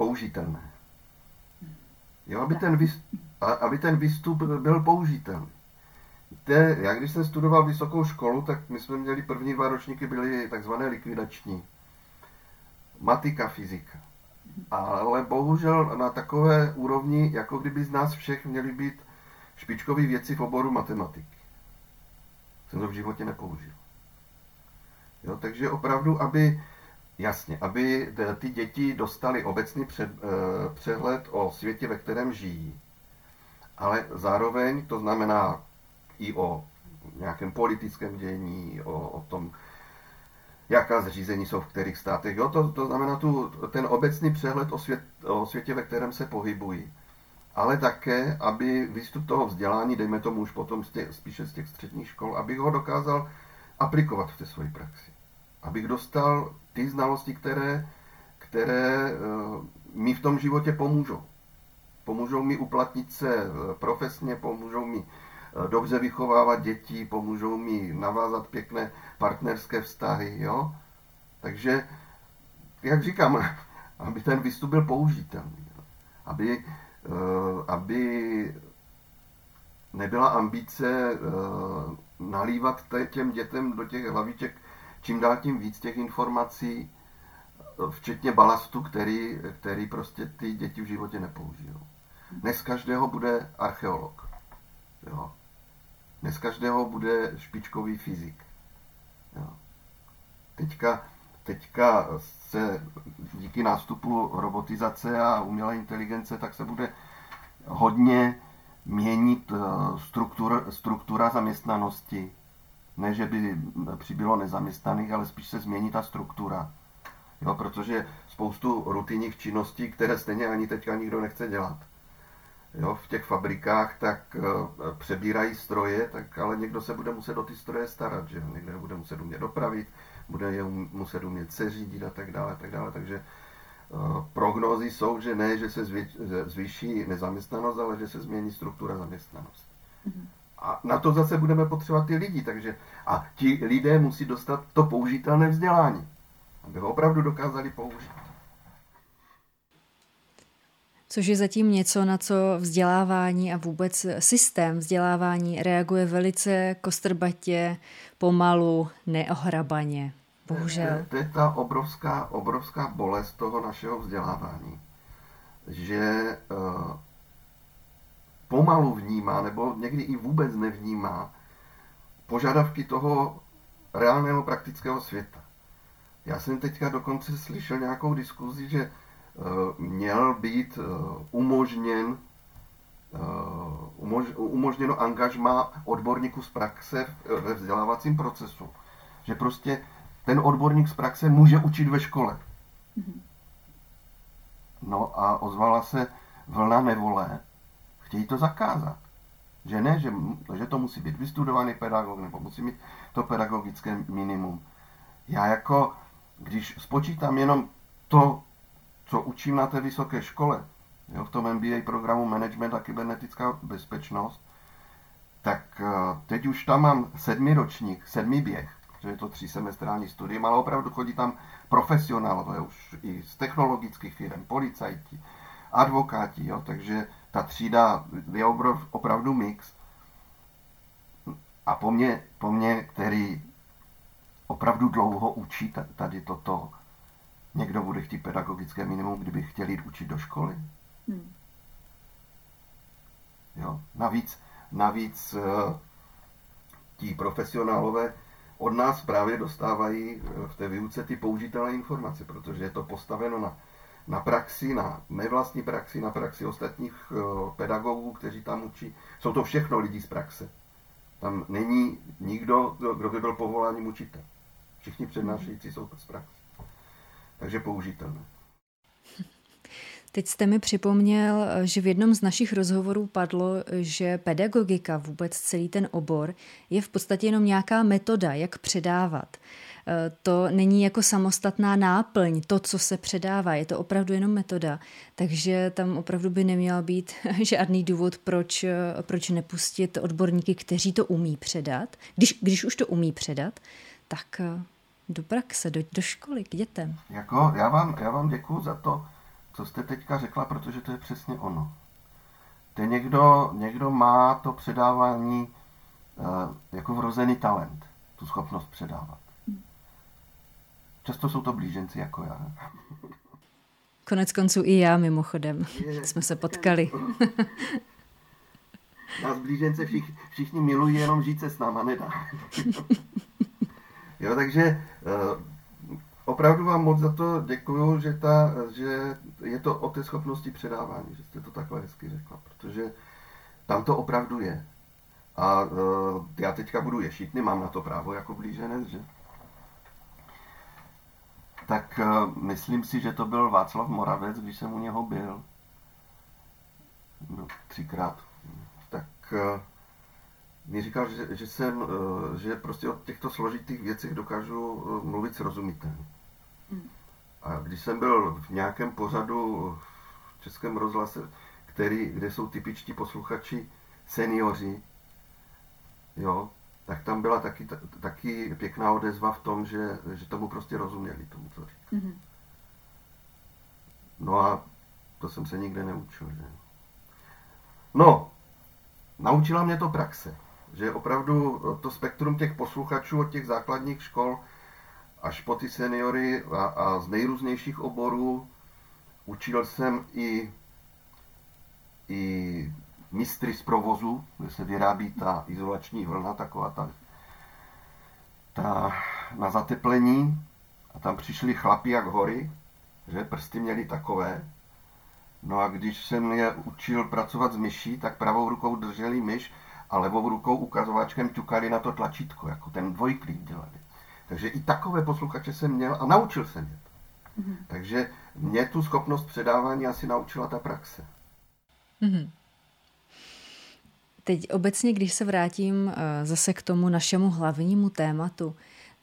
použitelné. 0.00 0.70
Jo, 2.26 2.40
aby, 2.40 2.54
ten 2.54 2.76
výstup, 2.76 3.04
aby 3.60 3.78
ten 3.78 3.96
výstup 3.96 4.42
byl 4.42 4.80
použitelný. 4.80 5.52
Víte, 6.30 6.76
já 6.80 6.94
když 6.94 7.10
jsem 7.12 7.24
studoval 7.24 7.66
vysokou 7.66 8.04
školu, 8.04 8.42
tak 8.42 8.58
my 8.68 8.80
jsme 8.80 8.96
měli 8.96 9.22
první 9.22 9.52
dva 9.54 9.68
ročníky, 9.68 10.06
byly 10.06 10.48
takzvané 10.48 10.86
likvidační. 10.86 11.62
Matika, 13.00 13.48
fyzika. 13.48 13.98
Ale 14.70 15.24
bohužel 15.24 15.98
na 15.98 16.10
takové 16.10 16.72
úrovni, 16.72 17.30
jako 17.32 17.58
kdyby 17.58 17.84
z 17.84 17.90
nás 17.90 18.14
všech 18.14 18.46
měli 18.46 18.72
být 18.72 18.94
špičkoví 19.56 20.06
věci 20.06 20.34
v 20.34 20.40
oboru 20.40 20.70
matematiky. 20.70 21.39
Jsem 22.70 22.80
to 22.80 22.88
v 22.88 22.92
životě 22.92 23.24
nepoužil. 23.24 23.72
Jo, 25.24 25.36
takže 25.36 25.70
opravdu, 25.70 26.22
aby 26.22 26.60
Jasně, 27.20 27.58
aby 27.60 28.14
ty 28.38 28.48
děti 28.50 28.94
dostali 28.94 29.44
obecný 29.44 29.86
eh, 30.00 30.08
přehled 30.74 31.28
o 31.30 31.50
světě, 31.50 31.88
ve 31.88 31.98
kterém 31.98 32.32
žijí, 32.32 32.80
ale 33.78 34.06
zároveň 34.14 34.86
to 34.86 34.98
znamená 34.98 35.62
i 36.18 36.32
o 36.34 36.64
nějakém 37.16 37.52
politickém 37.52 38.18
dění, 38.18 38.80
o, 38.84 39.08
o 39.08 39.20
tom, 39.20 39.52
jaká 40.68 41.00
zřízení 41.00 41.46
jsou 41.46 41.60
v 41.60 41.66
kterých 41.66 41.96
státech. 41.96 42.36
Jo, 42.36 42.48
to, 42.48 42.72
to 42.72 42.86
znamená 42.86 43.16
tu, 43.16 43.52
ten 43.70 43.86
obecný 43.86 44.32
přehled 44.32 44.72
o, 44.72 44.78
svět, 44.78 45.00
o 45.24 45.46
světě, 45.46 45.74
ve 45.74 45.82
kterém 45.82 46.12
se 46.12 46.26
pohybují. 46.26 46.92
Ale 47.54 47.76
také, 47.76 48.36
aby 48.40 48.86
výstup 48.86 49.26
toho 49.26 49.46
vzdělání, 49.46 49.96
dejme 49.96 50.20
tomu 50.20 50.40
už 50.40 50.50
potom 50.50 50.84
z 50.84 50.90
těch, 50.90 51.14
spíše 51.14 51.46
z 51.46 51.52
těch 51.52 51.68
středních 51.68 52.08
škol, 52.08 52.36
abych 52.36 52.58
ho 52.58 52.70
dokázal 52.70 53.30
aplikovat 53.78 54.30
v 54.30 54.38
té 54.38 54.46
své 54.46 54.70
praxi. 54.70 55.10
Abych 55.62 55.88
dostal 55.88 56.54
ty 56.72 56.90
znalosti, 56.90 57.34
které, 57.34 57.88
které 58.38 59.10
eh, 59.10 59.16
mi 59.94 60.14
v 60.14 60.22
tom 60.22 60.38
životě 60.38 60.72
pomůžou. 60.72 61.22
Pomůžou 62.04 62.42
mi 62.42 62.56
uplatnit 62.56 63.12
se 63.12 63.36
eh, 63.36 63.74
profesně, 63.78 64.36
pomůžou 64.36 64.84
mi 64.86 65.04
eh, 65.04 65.68
dobře 65.68 65.98
vychovávat 65.98 66.62
děti, 66.62 67.04
pomůžou 67.04 67.56
mi 67.56 67.92
navázat 67.94 68.46
pěkné 68.46 68.92
partnerské 69.18 69.82
vztahy. 69.82 70.36
Jo? 70.38 70.74
Takže, 71.40 71.88
jak 72.82 73.02
říkám, 73.02 73.44
aby 73.98 74.20
ten 74.20 74.40
výstup 74.40 74.70
byl 74.70 74.82
použitelný. 74.82 75.66
Aby, 76.26 76.64
aby 77.68 78.54
nebyla 79.92 80.28
ambice 80.28 81.18
nalívat 82.18 82.84
těm 83.10 83.32
dětem 83.32 83.72
do 83.72 83.84
těch 83.84 84.06
hlaviček 84.06 84.54
čím 85.02 85.20
dál 85.20 85.36
tím 85.36 85.58
víc 85.58 85.80
těch 85.80 85.96
informací, 85.96 86.90
včetně 87.90 88.32
balastu, 88.32 88.82
který, 88.82 89.38
který 89.60 89.86
prostě 89.86 90.26
ty 90.26 90.52
děti 90.52 90.82
v 90.82 90.86
životě 90.86 91.20
nepoužijou. 91.20 91.80
Dnes 92.30 92.62
každého 92.62 93.08
bude 93.08 93.52
archeolog. 93.58 94.28
Jo. 95.06 95.32
Dnes 96.22 96.38
každého 96.38 96.90
bude 96.90 97.32
špičkový 97.38 97.98
fyzik. 97.98 98.44
Jo. 99.36 99.56
Teďka, 100.54 101.04
teďka 101.54 102.08
se 102.20 102.86
díky 103.32 103.62
nástupu 103.62 104.30
robotizace 104.32 105.20
a 105.20 105.40
umělé 105.40 105.76
inteligence, 105.76 106.38
tak 106.38 106.54
se 106.54 106.64
bude 106.64 106.92
hodně 107.66 108.40
měnit 108.86 109.52
eh, 109.54 109.98
struktura, 109.98 110.64
struktura 110.70 111.30
zaměstnanosti 111.30 112.32
ne, 112.96 113.14
že 113.14 113.26
by 113.26 113.56
přibylo 113.96 114.36
nezaměstnaných, 114.36 115.12
ale 115.12 115.26
spíš 115.26 115.48
se 115.48 115.58
změní 115.58 115.90
ta 115.90 116.02
struktura. 116.02 116.72
Jo, 117.40 117.54
protože 117.54 118.06
spoustu 118.28 118.84
rutinních 118.86 119.38
činností, 119.38 119.92
které 119.92 120.18
stejně 120.18 120.46
ani 120.46 120.66
teďka 120.66 120.94
nikdo 120.96 121.20
nechce 121.20 121.48
dělat. 121.48 121.76
Jo, 122.74 122.94
v 122.94 123.08
těch 123.08 123.24
fabrikách 123.24 123.98
tak 123.98 124.36
e, 124.36 124.40
přebírají 124.98 125.54
stroje, 125.54 126.08
tak 126.12 126.38
ale 126.38 126.56
někdo 126.56 126.80
se 126.80 126.94
bude 126.94 127.12
muset 127.12 127.38
o 127.38 127.42
ty 127.42 127.56
stroje 127.56 127.88
starat, 127.88 128.28
že 128.28 128.42
někdo 128.52 128.78
bude 128.78 128.94
muset 128.94 129.20
umět 129.20 129.38
dopravit, 129.38 129.88
bude 130.30 130.52
je 130.52 130.62
um, 130.62 130.88
muset 130.92 131.24
umět 131.24 131.52
seřídit 131.52 132.02
a 132.02 132.10
tak 132.10 132.32
dále, 132.32 132.56
tak 132.60 132.70
dále. 132.70 132.92
Takže 132.92 133.16
e, 133.16 133.22
prognózy 134.32 134.90
jsou, 134.90 135.20
že 135.20 135.34
ne, 135.34 135.58
že 135.58 135.70
se 135.70 135.84
zvýší 136.46 137.04
nezaměstnanost, 137.08 137.78
ale 137.78 137.98
že 137.98 138.08
se 138.08 138.20
změní 138.20 138.52
struktura 138.52 138.98
zaměstnanosti. 138.98 139.72
Mm-hmm. 140.08 140.26
A 140.58 140.80
na 140.84 140.98
to 140.98 141.12
zase 141.12 141.38
budeme 141.38 141.66
potřebovat 141.66 142.06
ty 142.06 142.16
lidi. 142.16 142.42
Takže, 142.42 142.76
a 143.06 143.26
ti 143.34 143.58
lidé 143.62 143.98
musí 143.98 144.24
dostat 144.24 144.64
to 144.72 144.82
použitelné 144.82 145.48
vzdělání. 145.48 146.08
aby 146.64 146.78
ho 146.78 146.88
opravdu 146.88 147.22
dokázali 147.22 147.70
použít. 147.70 148.10
Což 151.12 151.26
je 151.26 151.36
zatím 151.36 151.72
něco, 151.72 152.04
na 152.04 152.18
co 152.18 152.34
vzdělávání 152.58 153.52
a 153.52 153.56
vůbec 153.56 154.06
systém 154.18 154.78
vzdělávání 154.78 155.62
reaguje 155.62 156.06
velice 156.06 156.76
kostrbatě, 156.80 157.76
pomalu, 158.18 158.88
neohrabaně. 159.06 160.12
Bohužel. 160.54 161.06
To, 161.08 161.16
je 161.16 161.30
ta 161.34 161.50
obrovská, 161.50 162.26
obrovská 162.30 162.88
bolest 162.88 163.32
toho 163.32 163.60
našeho 163.60 163.98
vzdělávání, 163.98 164.80
že 165.66 166.38
uh, 166.50 166.96
pomalu 168.48 168.94
vnímá, 168.94 169.42
nebo 169.42 169.74
někdy 169.76 170.02
i 170.02 170.16
vůbec 170.16 170.56
nevnímá 170.56 171.30
požadavky 172.26 172.84
toho 172.84 173.40
reálného 173.94 174.42
praktického 174.42 175.00
světa. 175.00 175.40
Já 176.26 176.40
jsem 176.40 176.58
teďka 176.58 176.88
dokonce 176.88 177.38
slyšel 177.38 177.78
nějakou 177.78 178.14
diskuzi, 178.14 178.68
že 178.68 178.80
eh, 178.80 179.42
měl 179.78 180.34
být 180.34 180.78
eh, 180.78 180.84
umožněn 181.30 182.18
eh, 183.14 183.18
umožněno 184.36 185.00
angažma 185.00 185.72
odborníků 185.84 186.42
z 186.42 186.48
praxe 186.48 187.06
ve 187.40 187.54
vzdělávacím 187.54 188.16
procesu. 188.16 188.68
Že 189.24 189.34
prostě 189.34 189.82
ten 190.30 190.40
odborník 190.40 190.88
z 190.88 190.94
praxe 190.94 191.28
může 191.28 191.58
učit 191.58 191.88
ve 191.88 192.00
škole. 192.00 192.38
No 194.82 195.20
a 195.20 195.42
ozvala 195.42 195.82
se 195.82 196.06
vlna 196.48 196.80
nevole, 196.80 197.40
chtějí 198.00 198.26
to 198.26 198.38
zakázat. 198.38 198.96
Že 199.64 199.80
ne, 199.80 200.00
že, 200.00 200.12
že 200.54 200.66
to 200.66 200.78
musí 200.78 201.00
být 201.00 201.18
vystudovaný 201.18 201.74
pedagog, 201.74 202.20
nebo 202.20 202.40
musí 202.40 202.62
mít 202.62 202.74
to 203.12 203.22
pedagogické 203.22 204.04
minimum. 204.08 204.62
Já 205.28 205.46
jako, 205.46 205.92
když 206.38 206.74
spočítám 206.78 207.38
jenom 207.38 207.68
to, 208.08 208.42
co 209.06 209.20
učím 209.20 209.56
na 209.56 209.66
té 209.66 209.80
vysoké 209.80 210.22
škole, 210.22 210.64
jo, 211.14 211.24
v 211.24 211.30
tom 211.30 211.54
MBA 211.54 211.82
programu 211.84 212.26
Management 212.26 212.74
a 212.74 212.80
kybernetická 212.80 213.58
bezpečnost, 213.62 214.40
tak 215.42 215.80
eh, 215.80 216.20
teď 216.26 216.46
už 216.46 216.64
tam 216.64 216.82
mám 216.82 217.10
sedmi 217.16 217.54
ročník, 217.54 218.06
sedmi 218.06 218.42
běh, 218.42 218.79
že 219.00 219.08
je 219.08 219.16
to 219.16 219.28
tři 219.28 219.48
semestrální 219.48 220.08
studium, 220.08 220.44
ale 220.44 220.56
opravdu 220.56 220.90
chodí 220.90 221.12
tam 221.12 221.32
profesionálové 221.68 222.60
už 222.60 222.94
i 223.02 223.22
z 223.22 223.36
technologických 223.36 224.14
firm, 224.14 224.44
policajti, 224.44 225.20
advokáti, 225.72 226.46
jo, 226.46 226.62
takže 226.66 227.06
ta 227.30 227.42
třída 227.42 228.04
je 228.32 228.44
opravdu 228.90 229.34
mix. 229.34 229.72
A 231.66 231.74
po 231.74 231.90
mně, 231.90 232.22
po 232.38 232.52
mně, 232.52 232.82
který 232.82 233.42
opravdu 234.46 234.88
dlouho 234.88 235.32
učí 235.32 235.74
tady 235.96 236.20
toto, 236.20 236.72
někdo 237.54 237.82
bude 237.82 238.02
chtít 238.02 238.22
pedagogické 238.22 238.84
minimum, 238.84 239.20
kdyby 239.20 239.42
chtěl 239.42 239.68
jít 239.68 239.86
učit 239.86 240.08
do 240.08 240.18
školy. 240.18 240.58
Hmm. 241.08 241.32
Jo. 243.56 243.80
Navíc, 243.94 244.38
navíc 244.72 245.34
uh, 245.34 245.76
ti 246.96 247.14
profesionálové 247.14 248.14
od 248.60 248.70
nás 248.70 249.00
právě 249.00 249.38
dostávají 249.38 250.22
eh, 250.24 250.48
v 250.48 250.56
té 250.56 250.68
výuce 250.68 251.04
ty 251.04 251.16
použitelné 251.16 251.72
informace, 251.72 252.24
protože 252.24 252.64
je 252.64 252.70
to 252.70 252.82
postaveno 252.82 253.38
na 253.38 253.56
na 254.08 254.20
praxi, 254.20 254.74
na 254.74 255.02
mé 255.08 255.28
vlastní 255.28 255.62
praxi, 255.62 256.00
na 256.00 256.10
praxi 256.10 256.46
ostatních 256.46 257.12
uh, 257.12 257.50
pedagogů, 257.54 258.12
kteří 258.12 258.42
tam 258.42 258.62
učí. 258.62 258.94
Jsou 259.20 259.32
to 259.32 259.44
všechno 259.44 259.78
lidi 259.78 260.00
z 260.00 260.06
praxe. 260.06 260.50
Tam 261.20 261.44
není 261.48 261.98
nikdo, 262.20 262.76
kdo 262.96 263.08
by 263.08 263.20
byl 263.20 263.32
povoláním 263.32 263.86
učitel. 263.86 264.22
Všichni 264.80 265.06
přednášející 265.06 265.72
jsou 265.72 265.88
z 265.96 266.04
praxe. 266.04 266.34
Takže 267.38 267.60
použitelné. 267.60 268.20
Teď 270.12 270.26
jste 270.26 270.46
mi 270.46 270.58
připomněl, 270.58 271.46
že 271.62 271.80
v 271.80 271.86
jednom 271.86 272.14
z 272.14 272.20
našich 272.20 272.52
rozhovorů 272.52 273.06
padlo, 273.06 273.54
že 273.72 274.18
pedagogika, 274.18 274.96
vůbec 274.96 275.38
celý 275.38 275.68
ten 275.68 275.88
obor, 275.90 276.34
je 276.70 276.82
v 276.82 276.88
podstatě 276.88 277.26
jenom 277.26 277.44
nějaká 277.44 277.82
metoda, 277.82 278.34
jak 278.34 278.58
předávat. 278.58 279.36
Eh, 279.86 280.12
to 280.22 280.48
není 280.50 280.82
jako 280.82 281.02
samostatná 281.02 281.76
náplň, 281.76 282.40
to, 282.46 282.58
co 282.58 282.78
se 282.78 282.96
předává, 282.96 283.54
je 283.54 283.66
to 283.66 283.78
opravdu 283.78 284.14
jenom 284.14 284.30
metoda. 284.30 284.80
Takže 285.14 285.72
tam 285.74 285.96
opravdu 285.96 286.30
by 286.30 286.44
neměl 286.44 286.82
být 286.82 287.12
žádný 287.42 287.84
důvod, 287.84 288.18
proč, 288.18 288.64
eh, 288.64 288.74
proč 289.02 289.28
nepustit 289.28 289.98
odborníky, 290.02 290.54
kteří 290.54 290.92
to 290.92 291.06
umí 291.06 291.36
předat. 291.36 291.96
Když, 292.16 292.38
když 292.42 292.64
už 292.64 292.76
to 292.76 292.86
umí 292.86 293.12
předat, 293.12 293.60
tak 294.08 294.40
eh, 294.40 294.62
do 295.08 295.22
praxe, 295.22 295.70
do, 295.70 295.80
do 295.92 296.02
školy, 296.02 296.44
k 296.44 296.56
dětem. 296.56 296.96
Jako, 297.10 297.52
já 297.56 297.68
vám, 297.68 297.96
já 298.00 298.10
vám 298.10 298.28
děkuju 298.28 298.60
za 298.60 298.74
to, 298.74 299.06
co 299.60 299.66
jste 299.66 299.82
teďka 299.82 300.18
řekla, 300.18 300.44
protože 300.44 300.80
to 300.80 300.92
je 300.92 300.98
přesně 300.98 301.34
ono. 301.34 301.72
Te 302.74 302.86
někdo, 302.86 303.50
někdo 303.52 303.90
má 303.90 304.34
to 304.34 304.52
předávání 304.52 305.48
uh, 306.16 306.26
jako 306.72 306.94
vrozený 306.94 307.36
talent, 307.36 307.86
tu 308.18 308.26
schopnost 308.26 308.70
předávat. 308.70 309.18
Často 311.02 311.28
jsou 311.28 311.40
to 311.40 311.52
blíženci 311.52 311.98
jako 311.98 312.22
já. 312.22 312.40
Konec 314.08 314.32
konců 314.32 314.62
i 314.64 314.78
já 314.78 314.96
mimochodem. 314.96 315.66
Je, 315.86 316.06
Jsme 316.06 316.22
se 316.22 316.36
potkali. 316.36 316.90
Nás 319.22 319.38
blížence 319.38 319.86
všich, 319.86 320.12
všichni 320.30 320.60
milují, 320.60 320.96
jenom 320.96 321.22
žít 321.22 321.40
se 321.40 321.50
s 321.50 321.58
náma 321.58 321.82
nedá. 321.82 322.10
jo, 324.20 324.34
takže 324.34 324.86
uh, 325.36 325.42
opravdu 326.30 326.64
vám 326.64 326.84
moc 326.84 326.98
za 326.98 327.12
to 327.12 327.42
děkuju, 327.46 328.00
že, 328.00 328.12
ta, 328.12 328.54
že 328.74 329.18
je 329.44 329.58
to 329.58 329.78
o 329.78 329.90
té 329.90 330.04
schopnosti 330.04 330.50
předávání, 330.50 331.14
že 331.16 331.22
jste 331.24 331.40
to 331.40 331.50
takhle 331.50 331.80
hezky 331.80 332.08
řekla, 332.08 332.40
protože 332.44 332.92
tam 333.66 333.84
to 333.84 333.96
opravdu 333.96 334.40
je. 334.40 334.66
A 335.36 335.62
uh, 335.62 336.26
já 336.38 336.52
teďka 336.52 336.80
budu 336.80 337.00
ješitný, 337.00 337.40
mám 337.42 337.60
na 337.60 337.68
to 337.68 337.82
právo 337.82 338.12
jako 338.12 338.34
blíženec, 338.34 338.88
že? 338.88 339.00
tak 341.70 341.98
eh, 342.02 342.06
myslím 342.42 342.84
si, 342.84 343.00
že 343.00 343.12
to 343.12 343.24
byl 343.26 343.50
Václav 343.50 343.88
Moravec, 343.88 344.38
když 344.38 344.58
jsem 344.58 344.72
u 344.72 344.78
něho 344.78 345.02
byl. 345.02 345.42
Byl 347.20 347.46
třikrát. 347.68 348.18
Tak 348.88 349.04
eh, 349.32 349.60
mi 350.66 350.82
říkal, 350.82 351.08
že, 351.08 351.36
že, 351.36 351.46
jsem, 351.46 351.82
že 352.38 352.56
prostě 352.56 352.88
o 352.88 352.98
těchto 353.04 353.30
složitých 353.30 353.82
věcech 353.82 354.14
dokážu 354.14 354.84
mluvit 355.04 355.34
srozumitelně. 355.34 356.04
A 357.42 357.56
když 357.56 357.80
jsem 357.80 357.98
byl 357.98 358.34
v 358.34 358.50
nějakém 358.50 358.92
pořadu 358.92 359.78
v 360.38 360.42
Českém 360.42 360.76
rozhlase, 360.76 361.30
který, 361.66 362.06
kde 362.06 362.30
jsou 362.30 362.48
typičtí 362.48 362.92
posluchači 362.92 363.68
seniori, 364.08 364.82
jo, 366.16 366.50
tak 366.86 367.04
tam 367.04 367.22
byla 367.22 367.40
taky, 367.40 367.68
taky 368.00 368.54
pěkná 368.54 368.92
odezva 368.92 369.32
v 369.32 369.40
tom, 369.40 369.66
že, 369.66 369.98
že 370.14 370.26
tomu 370.26 370.48
prostě 370.48 370.76
rozuměli, 370.76 371.26
tomu, 371.26 371.50
co 371.54 371.60
říká. 371.60 371.90
Mm-hmm. 371.92 372.14
No 374.20 374.40
a 374.40 374.64
to 375.18 375.28
jsem 375.28 375.46
se 375.46 375.58
nikde 375.58 375.84
neučil. 375.84 376.30
Že? 376.30 376.44
No, 377.94 378.30
naučila 379.18 379.64
mě 379.64 379.76
to 379.76 379.88
praxe, 379.88 380.36
že 380.74 380.92
opravdu 380.92 381.58
to 381.80 381.90
spektrum 381.90 382.38
těch 382.38 382.54
posluchačů 382.54 383.20
od 383.20 383.30
těch 383.30 383.46
základních 383.46 384.02
škol 384.02 384.38
až 385.22 385.40
po 385.40 385.54
ty 385.54 385.70
seniory 385.70 386.44
a, 386.44 386.64
a 386.64 386.98
z 387.00 387.08
nejrůznějších 387.08 387.80
oborů 387.80 388.48
učil 389.26 389.64
jsem 389.64 390.06
i, 390.12 390.52
i 392.08 392.72
mistry 393.12 393.54
z 393.54 393.62
provozu, 393.62 394.24
kde 394.38 394.50
se 394.50 394.64
vyrábí 394.64 395.12
ta 395.12 395.44
izolační 395.46 396.06
vlna, 396.06 396.34
taková 396.34 396.70
ta, 396.70 396.90
ta 398.52 398.92
na 399.38 399.50
zateplení. 399.50 400.46
A 400.94 400.98
tam 400.98 401.16
přišli 401.16 401.54
chlapi 401.54 401.90
jak 401.90 402.06
hory, 402.06 402.50
že 403.08 403.24
prsty 403.24 403.60
měli 403.60 403.84
takové. 403.84 404.44
No 405.42 405.58
a 405.58 405.68
když 405.68 406.06
jsem 406.06 406.32
je 406.32 406.54
učil 406.54 407.04
pracovat 407.04 407.52
s 407.52 407.56
myší, 407.56 407.98
tak 407.98 408.18
pravou 408.18 408.48
rukou 408.48 408.76
drželi 408.76 409.20
myš 409.20 409.52
a 409.90 409.98
levou 409.98 410.28
rukou 410.28 410.56
ukazováčkem 410.56 411.28
ťukali 411.28 411.70
na 411.70 411.78
to 411.78 411.92
tlačítko, 411.92 412.48
jako 412.48 412.70
ten 412.70 412.92
dvojklík 412.92 413.42
dělali. 413.42 413.79
Takže 414.30 414.48
i 414.48 414.60
takové 414.60 415.02
posluchače 415.02 415.52
jsem 415.52 415.72
měl 415.72 415.96
a 416.00 416.06
naučil 416.06 416.44
jsem 416.44 416.64
je 416.64 416.78
to. 416.82 416.90
Mm-hmm. 417.42 417.56
Takže 417.66 418.10
mě 418.34 418.66
tu 418.66 418.82
schopnost 418.82 419.26
předávání 419.26 419.86
asi 419.86 420.06
naučila 420.06 420.46
ta 420.46 420.58
praxe. 420.58 421.04
Mm-hmm. 422.02 422.30
Teď 424.24 424.52
obecně, 424.52 424.92
když 424.92 425.12
se 425.12 425.24
vrátím 425.24 425.92
eh, 425.96 426.26
zase 426.26 426.52
k 426.52 426.62
tomu 426.62 426.88
našemu 426.88 427.30
hlavnímu 427.30 427.90
tématu, 427.90 428.56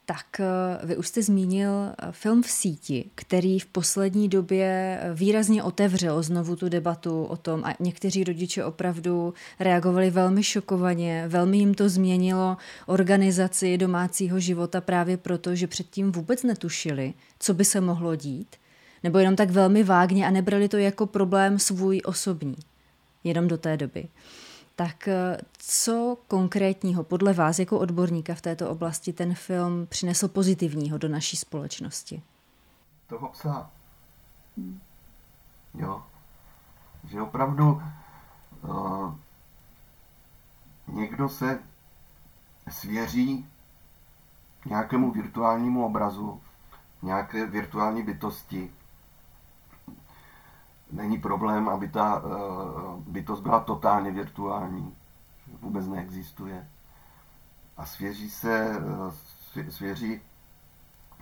tak 0.08 0.40
eh, 0.40 0.86
vy 0.86 0.96
už 0.96 1.08
jste 1.08 1.22
zmínil 1.22 1.70
eh, 1.70 2.06
film 2.10 2.42
v 2.42 2.50
síti, 2.50 3.10
který 3.14 3.58
v 3.58 3.66
poslední 3.66 4.28
době 4.28 4.98
eh, 5.00 5.14
výrazně 5.14 5.62
otevřel 5.62 6.22
znovu 6.22 6.56
tu 6.56 6.68
debatu 6.68 7.24
o 7.24 7.36
tom 7.36 7.64
a 7.64 7.74
někteří 7.80 8.24
rodiče 8.24 8.64
opravdu 8.64 9.34
reagovali 9.60 10.10
velmi 10.10 10.42
šokovaně, 10.42 11.24
velmi 11.28 11.58
jim 11.58 11.74
to 11.74 11.88
změnilo 11.88 12.56
organizaci 12.86 13.78
domácího 13.78 14.40
života 14.40 14.80
právě 14.80 15.16
proto, 15.16 15.54
že 15.54 15.66
předtím 15.66 16.12
vůbec 16.12 16.42
netušili, 16.42 17.14
co 17.38 17.54
by 17.54 17.64
se 17.64 17.80
mohlo 17.80 18.16
dít, 18.16 18.56
nebo 19.04 19.18
jenom 19.18 19.36
tak 19.36 19.50
velmi 19.50 19.84
vágně 19.84 20.26
a 20.26 20.30
nebrali 20.30 20.68
to 20.68 20.76
jako 20.76 21.06
problém 21.06 21.58
svůj 21.58 22.00
osobní, 22.04 22.56
jenom 23.24 23.48
do 23.48 23.58
té 23.58 23.76
doby. 23.76 24.08
Tak 24.78 25.08
eh, 25.08 25.38
co 25.58 26.16
konkrétního 26.28 27.04
podle 27.04 27.32
vás 27.32 27.58
jako 27.58 27.78
odborníka 27.78 28.34
v 28.34 28.40
této 28.40 28.70
oblasti 28.70 29.12
ten 29.12 29.34
film 29.34 29.86
přinesl 29.86 30.28
pozitivního 30.28 30.98
do 30.98 31.08
naší 31.08 31.36
společnosti? 31.36 32.22
Toho 33.06 33.28
psa. 33.28 33.70
Jo. 35.74 36.02
Že 37.04 37.22
opravdu 37.22 37.82
uh, 38.62 39.14
někdo 40.88 41.28
se 41.28 41.58
svěří 42.68 43.46
nějakému 44.66 45.10
virtuálnímu 45.10 45.86
obrazu, 45.86 46.40
nějaké 47.02 47.46
virtuální 47.46 48.02
bytosti, 48.02 48.70
není 50.92 51.18
problém, 51.18 51.68
aby 51.68 51.88
ta 51.88 52.22
uh, 52.22 53.02
bytost 53.06 53.42
byla 53.42 53.60
totálně 53.60 54.10
virtuální, 54.10 54.96
vůbec 55.60 55.86
neexistuje. 55.86 56.68
A 57.76 57.86
svěří 57.86 58.30
se, 58.30 58.76
uh, 59.56 59.68
svěří 59.68 60.20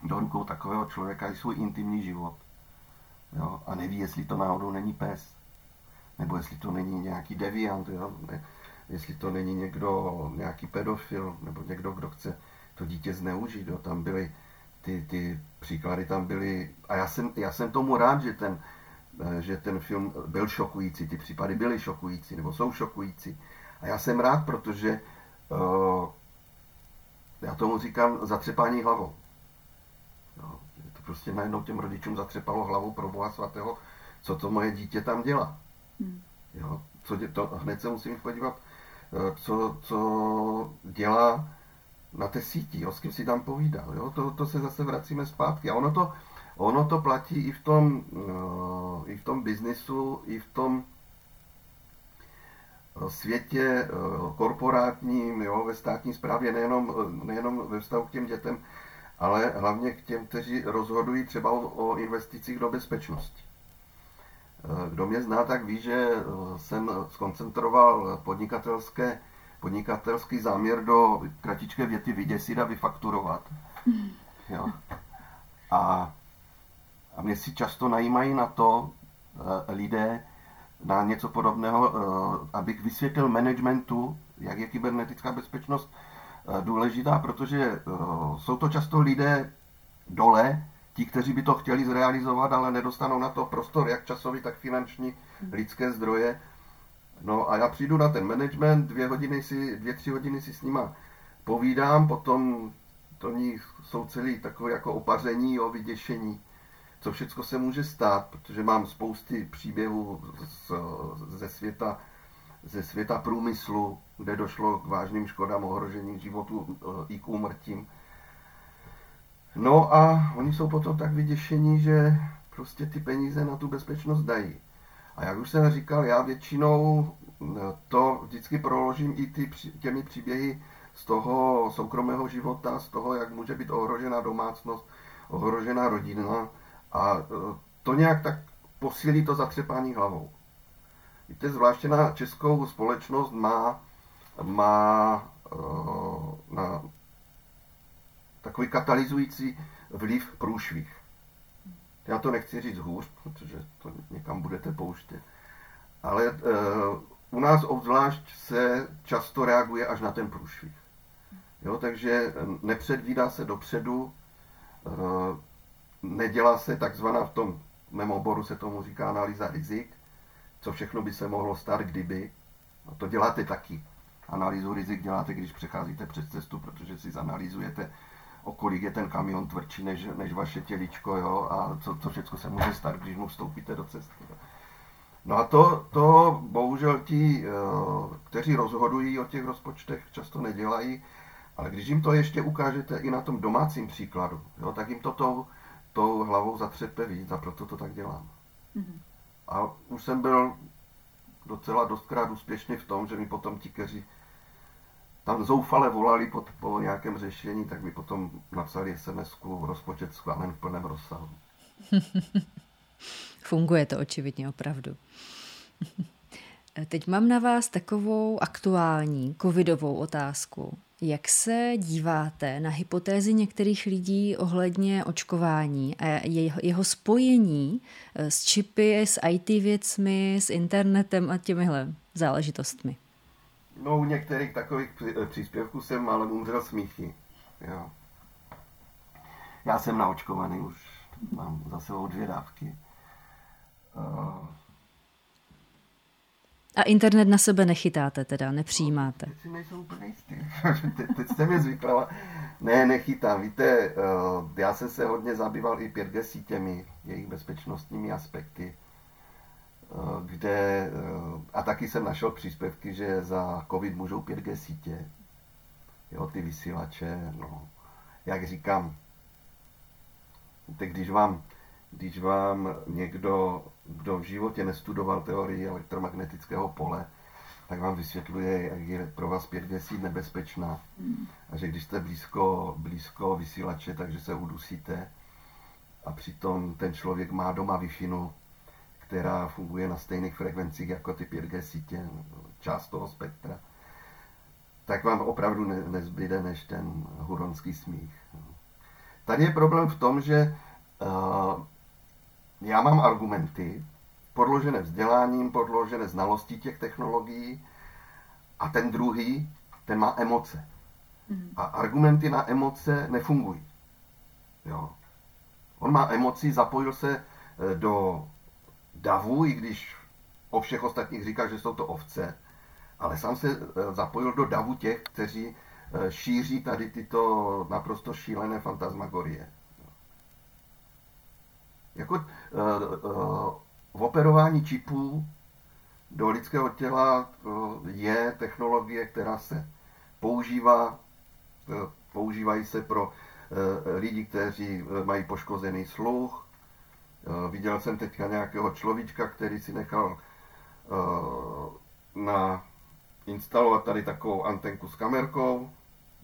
do 0.02 0.20
rukou 0.20 0.44
takového 0.44 0.86
člověka 0.86 1.32
i 1.32 1.36
svůj 1.36 1.56
intimní 1.56 2.02
život. 2.02 2.34
Jo? 3.32 3.62
A 3.66 3.74
neví, 3.74 3.98
jestli 3.98 4.24
to 4.24 4.36
náhodou 4.36 4.70
není 4.70 4.92
pes, 4.92 5.34
nebo 6.18 6.36
jestli 6.36 6.56
to 6.56 6.70
není 6.70 7.00
nějaký 7.00 7.34
deviant, 7.34 7.88
jo? 7.88 8.12
Jestli 8.88 9.14
to 9.14 9.30
není 9.30 9.54
někdo, 9.54 10.32
nějaký 10.36 10.66
pedofil, 10.66 11.36
nebo 11.42 11.62
někdo, 11.62 11.92
kdo 11.92 12.10
chce 12.10 12.38
to 12.74 12.86
dítě 12.86 13.14
zneužít. 13.14 13.68
Jo? 13.68 13.78
Tam 13.78 14.02
byly 14.02 14.32
ty, 14.82 15.06
ty 15.10 15.40
příklady, 15.58 16.06
tam 16.06 16.26
byly, 16.26 16.70
a 16.88 16.96
já 16.96 17.08
jsem, 17.08 17.32
já 17.36 17.52
jsem 17.52 17.70
tomu 17.70 17.96
rád, 17.96 18.22
že 18.22 18.32
ten, 18.32 18.58
Eh, 18.58 18.75
že 19.40 19.56
ten 19.56 19.78
film 19.78 20.14
byl 20.26 20.48
šokující, 20.48 21.08
ty 21.08 21.16
případy 21.16 21.54
byly 21.54 21.80
šokující, 21.80 22.36
nebo 22.36 22.52
jsou 22.52 22.72
šokující. 22.72 23.40
A 23.80 23.86
já 23.86 23.98
jsem 23.98 24.20
rád, 24.20 24.46
protože 24.46 25.00
uh, 25.48 26.08
já 27.42 27.54
tomu 27.54 27.78
říkám 27.78 28.26
zatřepání 28.26 28.82
hlavou. 28.82 29.14
No, 30.36 30.60
to 30.92 31.02
prostě 31.04 31.32
najednou 31.32 31.62
těm 31.62 31.78
rodičům 31.78 32.16
zatřepalo 32.16 32.64
hlavou 32.64 32.92
pro 32.92 33.08
Boha 33.08 33.30
svatého, 33.30 33.78
co 34.22 34.36
to 34.36 34.50
moje 34.50 34.72
dítě 34.72 35.00
tam 35.00 35.22
dělá. 35.22 35.58
Hmm. 36.00 36.22
Jo, 36.54 36.82
co 37.02 37.16
dě, 37.16 37.28
to, 37.28 37.46
hned 37.46 37.80
se 37.80 37.88
musím 37.88 38.20
podívat, 38.20 38.60
eh, 39.12 39.34
co, 39.36 39.78
co 39.82 40.74
dělá 40.82 41.48
na 42.12 42.28
té 42.28 42.42
síti, 42.42 42.80
jo, 42.80 42.92
s 42.92 43.00
kým 43.00 43.12
si 43.12 43.24
tam 43.24 43.40
povídal. 43.40 43.94
Jo, 43.94 44.10
to, 44.10 44.30
to 44.30 44.46
se 44.46 44.58
zase 44.58 44.84
vracíme 44.84 45.26
zpátky. 45.26 45.70
A 45.70 45.74
ono 45.74 45.90
to, 45.90 46.12
Ono 46.56 46.84
to 46.84 47.00
platí 47.00 47.46
i 47.48 47.52
v 47.52 47.60
tom, 47.60 48.04
uh, 48.10 49.10
i 49.10 49.16
v 49.16 49.24
tom 49.24 49.42
biznisu, 49.42 50.22
i 50.26 50.38
v 50.38 50.46
tom 50.52 50.84
eh, 52.96 53.10
světě 53.10 53.88
uh, 53.92 54.36
korporátním, 54.36 55.42
jo, 55.42 55.64
ve 55.64 55.74
státní 55.74 56.14
správě, 56.14 56.52
nejenom, 56.52 56.94
nejenom 57.22 57.68
ve 57.68 57.80
vztahu 57.80 58.06
k 58.06 58.10
těm 58.10 58.26
dětem, 58.26 58.58
ale 59.18 59.46
hlavně 59.46 59.92
k 59.92 60.02
těm, 60.02 60.26
kteří 60.26 60.62
rozhodují 60.62 61.26
třeba 61.26 61.50
o, 61.50 61.68
o 61.68 61.96
investicích 61.96 62.58
do 62.58 62.70
bezpečnosti. 62.70 63.42
Kdo 64.90 65.06
mě 65.06 65.22
zná, 65.22 65.44
tak 65.44 65.64
ví, 65.64 65.80
že 65.80 66.10
jsem 66.56 66.90
skoncentroval 67.10 68.20
podnikatelské, 68.24 69.18
podnikatelský 69.60 70.38
záměr 70.38 70.84
do 70.84 71.22
kratičké 71.40 71.86
věty 71.86 72.12
vyděsit 72.12 72.58
a 72.58 72.64
vyfakturovat. 72.64 73.42
Hmm. 73.86 74.10
Jo. 74.48 74.66
A 75.70 76.12
a 77.16 77.22
mě 77.22 77.36
si 77.36 77.54
často 77.54 77.88
najímají 77.88 78.34
na 78.34 78.46
to 78.46 78.80
uh, 78.80 79.42
lidé, 79.68 80.24
na 80.84 81.04
něco 81.04 81.28
podobného, 81.28 81.90
uh, 81.90 82.48
abych 82.52 82.80
vysvětlil 82.80 83.28
managementu, 83.28 84.16
jak 84.38 84.58
je 84.58 84.66
kybernetická 84.66 85.32
bezpečnost 85.32 85.90
uh, 86.44 86.64
důležitá, 86.64 87.18
protože 87.18 87.82
jsou 88.38 88.56
to 88.56 88.68
často 88.68 89.00
lidé 89.00 89.52
dole, 90.08 90.66
ti, 90.94 91.06
kteří 91.06 91.32
by 91.32 91.42
to 91.42 91.54
chtěli 91.54 91.84
zrealizovat, 91.84 92.52
ale 92.52 92.72
nedostanou 92.72 93.18
na 93.18 93.28
to 93.28 93.44
prostor, 93.46 93.88
jak 93.88 94.04
časový, 94.04 94.40
tak 94.40 94.54
finanční, 94.54 95.14
lidské 95.52 95.92
zdroje. 95.92 96.40
No 97.22 97.50
a 97.50 97.56
já 97.56 97.68
přijdu 97.68 97.96
na 97.96 98.08
ten 98.08 98.26
management, 98.26 98.86
dvě 98.86 99.08
hodiny 99.08 99.42
si, 99.42 99.76
dvě, 99.76 99.94
tři 99.94 100.10
hodiny 100.10 100.40
si 100.40 100.52
s 100.52 100.62
nima 100.62 100.92
povídám, 101.44 102.08
potom 102.08 102.72
to 103.18 103.30
ní 103.30 103.56
jsou 103.82 104.04
celý 104.04 104.38
takové 104.38 104.72
jako 104.72 104.92
opaření 104.92 105.60
o 105.60 105.68
vyděšení 105.68 106.40
co 107.00 107.12
všechno 107.12 107.42
se 107.42 107.58
může 107.58 107.84
stát, 107.84 108.26
protože 108.26 108.62
mám 108.62 108.86
spousty 108.86 109.48
příběhů 109.52 110.20
z, 110.44 110.72
ze 111.28 111.48
světa 111.48 111.98
ze 112.66 112.82
světa 112.82 113.18
průmyslu, 113.18 113.98
kde 114.18 114.36
došlo 114.36 114.78
k 114.78 114.86
vážným 114.86 115.26
škodám, 115.26 115.64
ohrožení 115.64 116.18
životu 116.18 116.66
eh, 116.70 116.86
i 117.08 117.18
k 117.18 117.28
úmrtím. 117.28 117.86
No 119.54 119.94
a 119.94 120.32
oni 120.36 120.52
jsou 120.52 120.68
potom 120.68 120.96
tak 120.96 121.12
vyděšení, 121.12 121.80
že 121.80 122.20
prostě 122.56 122.86
ty 122.86 123.00
peníze 123.00 123.44
na 123.44 123.56
tu 123.56 123.68
bezpečnost 123.68 124.22
dají. 124.22 124.54
A 125.16 125.24
jak 125.24 125.38
už 125.38 125.50
jsem 125.50 125.70
říkal, 125.70 126.04
já 126.04 126.22
většinou 126.22 127.12
eh, 127.42 127.60
to 127.88 128.20
vždycky 128.22 128.58
proložím 128.58 129.14
i 129.16 129.26
ty, 129.26 129.50
těmi 129.80 130.02
příběhy 130.02 130.62
z 130.94 131.04
toho 131.04 131.70
soukromého 131.74 132.28
života, 132.28 132.78
z 132.78 132.88
toho, 132.88 133.14
jak 133.14 133.30
může 133.30 133.54
být 133.54 133.70
ohrožena 133.70 134.20
domácnost, 134.20 134.88
ohrožena 135.28 135.88
rodina, 135.88 136.48
a 136.96 137.18
e, 137.18 137.24
to 137.82 137.94
nějak 137.94 138.22
tak 138.22 138.38
posílí 138.78 139.24
to 139.24 139.34
zatřepání 139.34 139.94
hlavou. 139.94 140.30
Víte, 141.28 141.48
zvláště 141.48 141.88
na 141.88 142.12
českou 142.12 142.66
společnost 142.66 143.32
má, 143.32 143.80
má 144.42 145.22
uh, 145.52 146.34
na 146.50 146.82
takový 148.40 148.68
katalyzující 148.68 149.58
vliv 149.90 150.36
průšvih. 150.38 150.96
Já 152.06 152.18
to 152.18 152.30
nechci 152.30 152.60
říct 152.60 152.78
hůř, 152.78 153.08
protože 153.22 153.64
to 153.82 153.92
někam 154.10 154.42
budete 154.42 154.72
pouštět. 154.72 155.22
Ale 156.02 156.30
uh, 156.30 156.38
u 157.30 157.40
nás 157.40 157.64
obzvlášť 157.64 158.36
se 158.36 158.88
často 159.04 159.44
reaguje 159.44 159.86
až 159.86 160.00
na 160.00 160.12
ten 160.12 160.30
průšvih. 160.30 160.72
Jo, 161.62 161.78
takže 161.78 162.34
nepředvídá 162.62 163.30
se 163.30 163.44
dopředu, 163.44 164.12
uh, 164.84 165.36
nedělá 166.02 166.58
se 166.58 166.76
takzvaná 166.76 167.24
v 167.24 167.30
tom 167.30 167.60
mém 167.90 168.10
oboru 168.10 168.44
se 168.44 168.56
tomu 168.56 168.82
říká 168.82 169.10
analýza 169.10 169.48
rizik, 169.48 169.90
co 170.60 170.72
všechno 170.72 171.02
by 171.02 171.12
se 171.12 171.28
mohlo 171.28 171.56
stát, 171.56 171.80
kdyby. 171.80 172.32
No 172.86 172.94
to 172.94 173.08
děláte 173.08 173.44
taky. 173.44 173.84
Analýzu 174.28 174.74
rizik 174.74 175.02
děláte, 175.02 175.34
když 175.34 175.52
přecházíte 175.52 176.06
přes 176.06 176.28
cestu, 176.28 176.58
protože 176.58 176.98
si 176.98 177.10
zanalýzujete, 177.10 177.90
o 178.44 178.52
kolik 178.52 178.82
je 178.82 178.90
ten 178.90 179.10
kamion 179.10 179.46
tvrdší 179.46 179.84
než, 179.84 180.06
než 180.16 180.32
vaše 180.32 180.60
těličko, 180.60 181.16
jo, 181.16 181.48
a 181.50 181.78
co, 181.80 181.96
co 181.96 182.10
všechno 182.10 182.38
se 182.38 182.50
může 182.50 182.74
stát, 182.74 182.96
když 182.96 183.16
mu 183.16 183.26
vstoupíte 183.26 183.74
do 183.74 183.84
cesty. 183.84 184.24
Jo. 184.30 184.36
No 185.24 185.36
a 185.36 185.44
to, 185.44 185.86
to 185.90 186.38
bohužel 186.50 186.98
ti, 186.98 187.44
eh, 187.46 188.16
kteří 188.24 188.56
rozhodují 188.56 189.18
o 189.18 189.24
těch 189.24 189.44
rozpočtech, 189.44 190.04
často 190.12 190.40
nedělají, 190.40 191.02
ale 191.56 191.70
když 191.70 191.88
jim 191.88 192.02
to 192.02 192.12
ještě 192.12 192.42
ukážete 192.42 192.98
i 192.98 193.10
na 193.10 193.20
tom 193.20 193.40
domácím 193.40 193.86
příkladu, 193.86 194.40
jo, 194.58 194.72
tak 194.72 194.88
jim 194.88 195.00
to 195.00 195.12
tou 195.12 195.46
tou 195.96 196.24
hlavou 196.24 196.58
zatřepe 196.58 197.06
víc 197.06 197.30
a 197.30 197.38
proto 197.38 197.66
to 197.66 197.76
tak 197.76 197.94
dělám. 197.94 198.28
Mm-hmm. 198.76 199.00
A 199.48 199.70
už 199.88 200.04
jsem 200.04 200.22
byl 200.22 200.56
docela 201.46 201.84
dostkrát 201.84 202.30
úspěšný 202.30 202.76
v 202.76 202.84
tom, 202.84 203.06
že 203.06 203.16
mi 203.16 203.26
potom 203.26 203.58
ti, 203.58 203.68
kteří 203.68 204.04
tam 205.24 205.44
zoufale 205.44 205.90
volali 205.90 206.26
po, 206.26 206.44
po 206.60 206.80
nějakém 206.80 207.18
řešení, 207.18 207.64
tak 207.64 207.82
mi 207.82 207.90
potom 207.90 208.30
napsali 208.52 208.98
SMS-ku 208.98 209.66
rozpočet 209.66 210.14
schválen 210.14 210.52
v 210.52 210.58
plném 210.58 210.84
rozsahu. 210.84 211.28
Funguje 213.42 213.86
to 213.86 213.98
očividně 213.98 214.48
opravdu. 214.48 214.96
Teď 216.88 217.06
mám 217.06 217.28
na 217.28 217.38
vás 217.38 217.68
takovou 217.68 218.42
aktuální 218.42 219.36
covidovou 219.42 219.94
otázku. 219.94 220.78
Jak 221.00 221.28
se 221.28 221.72
díváte 221.76 222.60
na 222.60 222.70
hypotézy 222.70 223.34
některých 223.34 223.86
lidí 223.86 224.36
ohledně 224.36 225.04
očkování 225.04 225.96
a 225.96 226.26
jeho 226.62 226.84
spojení 226.84 227.82
eh, 228.14 228.30
s 228.30 228.44
čipy, 228.44 229.02
s 229.02 229.20
IT 229.28 229.48
věcmi, 229.48 230.36
s 230.40 230.50
internetem 230.50 231.30
a 231.30 231.38
těmihle 231.38 231.94
záležitostmi? 232.14 232.96
No 233.82 233.98
u 233.98 234.04
některých 234.04 234.54
takových 234.54 234.90
příspěvků 235.30 235.80
jsem 235.80 236.08
ale 236.08 236.26
umřel 236.26 236.62
smíchy. 236.62 237.14
Jo. 237.60 237.90
Já 239.64 239.78
jsem 239.78 239.98
naočkovaný, 239.98 240.60
už 240.60 240.74
mám 241.32 241.64
za 241.70 241.80
sebou 241.80 242.06
dvě 242.06 242.26
dávky. 242.26 242.74
Uh, 243.94 244.46
a 246.76 246.82
internet 246.82 247.28
na 247.28 247.38
sebe 247.38 247.66
nechytáte 247.66 248.24
teda, 248.24 248.52
nepřijímáte? 248.52 249.26
Jistý. 250.06 250.34
teď, 251.16 251.28
jste 251.28 251.46
mě 251.46 251.60
zvykla. 251.60 252.08
Ne, 252.60 252.86
nechytám. 252.86 253.42
Víte, 253.42 253.64
eh, 253.64 253.92
já 254.56 254.74
jsem 254.74 254.88
se 254.88 255.06
hodně 255.06 255.36
zabýval 255.36 255.82
i 255.82 255.88
5G 255.88 256.22
sítěmi, 256.22 256.86
jejich 257.04 257.26
bezpečnostními 257.26 258.12
aspekty, 258.12 258.74
eh, 258.74 259.94
kde, 260.24 260.50
eh, 260.50 260.90
a 261.54 261.62
taky 261.62 261.88
jsem 261.88 262.04
našel 262.04 262.30
příspěvky, 262.30 262.94
že 262.94 263.24
za 263.24 263.66
COVID 263.70 263.96
můžou 263.96 264.20
5G 264.20 264.56
sítě, 264.56 265.06
jo, 266.12 266.26
ty 266.32 266.42
vysílače, 266.42 267.32
no, 267.38 267.68
jak 268.26 268.46
říkám, 268.46 268.96
víte, 270.68 270.86
když 270.86 271.10
vám, 271.10 271.42
když 271.96 272.18
vám 272.18 272.74
někdo 272.86 273.64
kdo 273.88 274.18
v 274.18 274.22
životě 274.22 274.64
nestudoval 274.64 275.20
teorii 275.20 275.66
elektromagnetického 275.66 276.68
pole, 276.68 277.06
tak 277.68 277.80
vám 277.80 277.96
vysvětluje, 277.96 278.68
jak 278.68 278.80
je 278.80 279.12
pro 279.14 279.28
vás 279.28 279.50
5G 279.50 279.78
síť 279.78 280.02
nebezpečná. 280.02 280.80
A 281.50 281.56
že 281.56 281.68
když 281.68 281.84
jste 281.84 282.00
blízko, 282.00 282.74
blízko 282.78 283.36
vysílače, 283.36 283.94
takže 283.94 284.20
se 284.20 284.34
udusíte. 284.34 285.08
A 286.04 286.12
přitom 286.12 286.74
ten 286.74 286.94
člověk 286.94 287.30
má 287.32 287.52
doma 287.52 287.76
wi 287.76 287.90
která 288.98 289.48
funguje 289.48 289.88
na 289.88 289.96
stejných 289.96 290.34
frekvencích 290.34 290.88
jako 290.88 291.14
ty 291.14 291.24
5G 291.24 291.60
sítě, 291.60 292.08
část 292.60 292.88
toho 292.88 293.08
spektra. 293.08 293.60
Tak 294.84 295.04
vám 295.04 295.20
opravdu 295.20 295.64
ne, 295.64 295.80
nezbyde 295.88 296.42
než 296.42 296.64
ten 296.64 297.04
huronský 297.18 297.74
smích. 297.74 298.14
Tady 299.24 299.44
je 299.44 299.50
problém 299.50 299.88
v 299.88 299.98
tom, 299.98 300.20
že 300.20 300.56
uh, 301.00 301.64
já 302.60 302.82
mám 302.82 303.00
argumenty, 303.00 303.84
podložené 304.34 304.80
vzděláním, 304.80 305.52
podložené 305.52 306.08
znalostí 306.08 306.60
těch 306.60 306.78
technologií 306.78 307.66
a 308.58 308.68
ten 308.68 308.90
druhý, 308.90 309.50
ten 309.84 309.98
má 309.98 310.14
emoce. 310.18 310.68
Mm. 311.28 311.52
A 311.56 311.62
argumenty 311.62 312.30
na 312.30 312.50
emoce 312.50 313.08
nefungují. 313.10 313.66
Jo. 314.64 314.90
On 315.78 315.92
má 315.92 316.08
emoci, 316.10 316.52
zapojil 316.52 316.92
se 316.92 317.16
eh, 317.16 317.74
do 317.74 318.26
davu, 318.94 319.46
i 319.46 319.52
když 319.52 319.96
o 320.50 320.60
všech 320.60 320.84
ostatních 320.84 321.24
říká, 321.24 321.46
že 321.46 321.58
jsou 321.58 321.74
to 321.74 321.86
ovce, 321.86 322.38
ale 322.98 323.18
sám 323.18 323.36
se 323.36 323.48
eh, 323.50 323.94
zapojil 323.94 324.32
do 324.32 324.44
davu 324.44 324.74
těch, 324.74 325.02
kteří 325.02 325.56
eh, 325.56 326.12
šíří 326.12 326.62
tady 326.62 326.90
tyto 326.90 327.66
naprosto 327.70 328.14
šílené 328.14 328.60
fantasmagorie. 328.60 329.48
Jako 331.96 332.14
uh, 332.14 332.20
uh, 333.04 333.54
v 333.94 334.02
operování 334.02 334.64
čipů 334.64 335.26
do 336.10 336.30
lidského 336.30 336.68
těla 336.68 337.28
uh, 337.42 337.88
je 337.88 338.34
technologie, 338.38 339.06
která 339.06 339.38
se 339.38 339.68
používá, 340.20 340.98
používají 342.12 342.64
se 342.64 342.82
pro 342.82 343.12
lidi, 343.98 344.24
kteří 344.24 344.84
mají 345.04 345.24
poškozený 345.24 345.84
sluch. 345.84 346.46
Viděl 347.50 347.80
jsem 347.80 347.98
teďka 347.98 348.26
nějakého 348.26 348.70
človíčka, 348.70 349.28
který 349.28 349.60
si 349.60 349.72
nechal 349.72 350.18
na 352.14 352.64
instalovat 353.26 353.84
tady 353.84 354.02
takovou 354.02 354.44
antenku 354.44 354.88
s 354.88 354.96
kamerkou, 354.96 355.70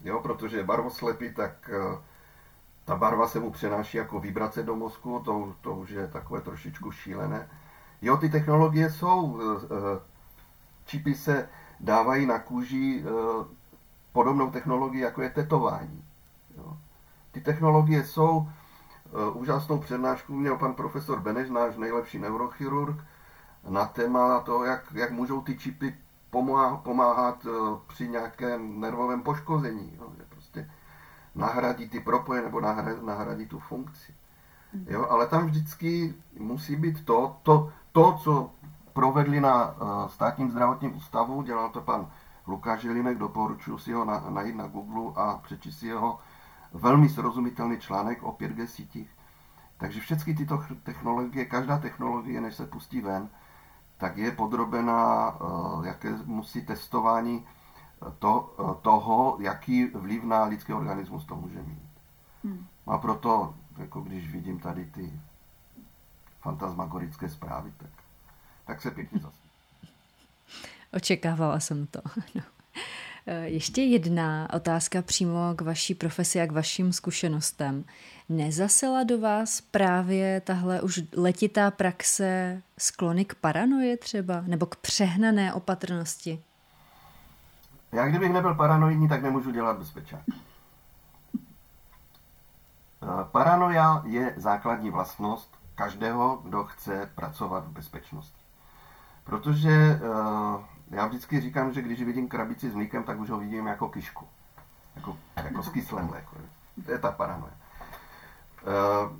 jo, 0.04 0.20
protože 0.20 0.56
je 0.56 0.64
barvoslepý, 0.64 1.34
tak 1.34 1.70
ta 2.84 2.96
barva 2.96 3.28
se 3.28 3.40
mu 3.40 3.50
přenáší 3.50 3.96
jako 3.96 4.20
vibrace 4.20 4.62
do 4.62 4.76
mozku, 4.76 5.22
to, 5.24 5.54
to 5.60 5.74
už 5.74 5.90
je 5.90 6.08
takové 6.08 6.40
trošičku 6.40 6.90
šílené. 6.90 7.48
Jo, 8.02 8.16
ty 8.16 8.28
technologie 8.28 8.90
jsou, 8.90 9.40
eh, 9.40 9.66
eh, 9.66 10.00
čipy 10.84 11.14
se 11.14 11.48
dávají 11.80 12.26
na 12.26 12.38
kůži 12.38 13.04
eh, 13.06 13.44
podobnou 14.12 14.50
technologii, 14.50 15.00
jako 15.00 15.22
je 15.22 15.30
tetování. 15.30 16.04
Jo. 16.56 16.76
Ty 17.32 17.40
technologie 17.40 18.04
jsou, 18.04 18.48
úžasnou 19.32 19.78
přednášku 19.78 20.34
měl 20.34 20.56
pan 20.56 20.74
profesor 20.74 21.20
Beneš, 21.20 21.50
náš 21.50 21.76
nejlepší 21.76 22.18
neurochirurg, 22.18 23.04
na 23.68 23.86
téma 23.86 24.40
toho, 24.40 24.64
jak, 24.64 24.92
jak 24.92 25.10
můžou 25.10 25.42
ty 25.42 25.58
čipy 25.58 25.96
pomáhat 26.82 27.46
při 27.86 28.08
nějakém 28.08 28.80
nervovém 28.80 29.22
poškození. 29.22 29.98
Jo 30.00 30.12
nahradí 31.34 31.88
ty 31.88 32.00
propoje 32.00 32.42
nebo 32.42 32.60
nahradí, 32.60 33.06
nahradí 33.06 33.46
tu 33.46 33.58
funkci. 33.58 34.14
Jo, 34.86 35.06
ale 35.10 35.26
tam 35.26 35.46
vždycky 35.46 36.14
musí 36.38 36.76
být 36.76 37.04
to, 37.04 37.36
to, 37.42 37.72
to 37.92 38.18
co 38.22 38.50
provedli 38.92 39.40
na 39.40 39.70
uh, 39.70 40.08
státním 40.08 40.50
zdravotním 40.50 40.96
ústavu, 40.96 41.42
dělal 41.42 41.70
to 41.70 41.80
pan 41.80 42.06
Lukáš 42.46 42.84
Jelinek, 42.84 43.18
doporučuji 43.18 43.78
si 43.78 43.92
ho 43.92 44.04
na, 44.04 44.24
najít 44.30 44.56
na 44.56 44.66
Google 44.66 45.12
a 45.16 45.38
přečíst 45.42 45.78
si 45.78 45.86
jeho 45.86 46.18
velmi 46.72 47.08
srozumitelný 47.08 47.78
článek 47.78 48.22
o 48.22 48.32
5G 48.32 48.64
sítích. 48.64 49.10
Takže 49.76 50.00
všechny 50.00 50.34
tyto 50.34 50.64
technologie, 50.82 51.44
každá 51.44 51.78
technologie, 51.78 52.40
než 52.40 52.54
se 52.54 52.66
pustí 52.66 53.00
ven, 53.00 53.28
tak 53.98 54.16
je 54.16 54.30
podrobená 54.30 55.30
uh, 55.30 55.86
jaké 55.86 56.10
musí 56.24 56.66
testování 56.66 57.46
to, 58.18 58.54
toho, 58.82 59.36
jaký 59.40 59.86
vliv 59.86 60.24
na 60.24 60.44
lidský 60.44 60.72
organismus 60.72 61.24
to 61.24 61.36
může 61.36 61.62
mít. 61.62 61.82
Hmm. 62.44 62.66
A 62.86 62.98
proto, 62.98 63.54
jako 63.78 64.00
když 64.00 64.30
vidím 64.30 64.60
tady 64.60 64.84
ty 64.84 65.12
fantasmagorické 66.40 67.28
zprávy, 67.28 67.72
tak, 67.76 67.90
tak 68.66 68.82
se 68.82 68.90
pěkně 68.90 69.20
zase. 69.20 69.36
Očekávala 70.92 71.60
jsem 71.60 71.86
to. 71.86 72.00
No. 72.34 72.42
E, 73.26 73.48
ještě 73.48 73.82
jedna 73.82 74.48
otázka 74.52 75.02
přímo 75.02 75.54
k 75.56 75.60
vaší 75.60 75.94
profesi 75.94 76.40
a 76.40 76.46
k 76.46 76.52
vašim 76.52 76.92
zkušenostem. 76.92 77.84
Nezasela 78.28 79.02
do 79.02 79.20
vás 79.20 79.60
právě 79.60 80.40
tahle 80.40 80.82
už 80.82 81.00
letitá 81.16 81.70
praxe 81.70 82.62
sklony 82.78 83.24
k 83.24 83.34
paranoje 83.34 83.96
třeba, 83.96 84.40
nebo 84.46 84.66
k 84.66 84.76
přehnané 84.76 85.54
opatrnosti? 85.54 86.42
Já 87.92 88.08
kdybych 88.08 88.32
nebyl 88.32 88.54
paranoidní, 88.54 89.08
tak 89.08 89.22
nemůžu 89.22 89.50
dělat 89.50 89.78
bezpečák. 89.78 90.20
Eh, 93.02 93.06
paranoia 93.32 94.02
je 94.04 94.34
základní 94.36 94.90
vlastnost 94.90 95.56
každého, 95.74 96.36
kdo 96.36 96.64
chce 96.64 97.10
pracovat 97.14 97.64
v 97.64 97.70
bezpečnosti. 97.70 98.42
Protože 99.24 99.70
eh, 99.70 100.00
já 100.90 101.06
vždycky 101.06 101.40
říkám, 101.40 101.72
že 101.72 101.82
když 101.82 102.02
vidím 102.02 102.28
krabici 102.28 102.70
s 102.70 102.74
mlíkem, 102.74 103.04
tak 103.04 103.20
už 103.20 103.30
ho 103.30 103.38
vidím 103.38 103.66
jako 103.66 103.88
kyšku. 103.88 104.28
Jako, 104.96 105.16
jako 105.36 105.62
s 105.62 105.68
kyslem 105.68 106.06
mléko. 106.06 106.36
To 106.84 106.92
je 106.92 106.98
ta 106.98 107.10
paranoia. 107.10 107.52
Eh, 108.60 109.16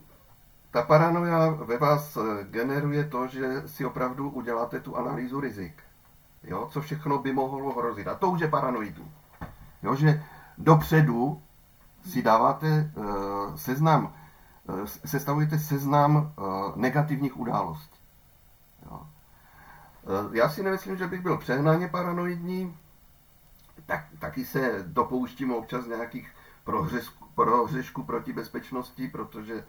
ta 0.71 0.83
paranoia 0.83 1.51
ve 1.51 1.79
vás 1.79 2.19
generuje 2.43 3.05
to, 3.05 3.27
že 3.27 3.69
si 3.69 3.85
opravdu 3.85 4.31
uděláte 4.31 4.81
tu 4.81 4.97
analýzu 4.97 5.41
rizik 5.41 5.83
jo, 6.45 6.69
co 6.73 6.81
všechno 6.81 7.19
by 7.19 7.33
mohlo 7.33 7.73
hrozit. 7.73 8.09
A 8.09 8.15
to 8.15 8.31
už 8.31 8.41
je 8.41 8.49
paranoidní. 8.49 9.13
Jo, 9.83 9.95
že 9.95 10.25
dopředu 10.59 11.43
si 12.11 12.23
dáváte 12.23 12.93
uh, 12.95 13.05
seznam, 13.57 14.15
uh, 14.69 14.85
sestavujete 14.85 15.59
seznam 15.59 16.17
uh, 16.17 16.77
negativních 16.77 17.37
událostí. 17.37 17.99
Jo. 18.87 19.01
Uh, 20.27 20.37
já 20.37 20.49
si 20.49 20.63
nemyslím, 20.63 20.97
že 20.97 21.07
bych 21.07 21.21
byl 21.21 21.39
přehnáně 21.39 21.89
paranoidní, 21.89 22.77
tak, 23.87 24.05
taky 24.19 24.45
se 24.45 24.85
dopouštím 24.87 25.55
občas 25.55 25.87
nějakých 25.87 26.31
prohřešků, 27.35 28.03
proti 28.03 28.33
bezpečnosti, 28.33 29.09
protože 29.09 29.65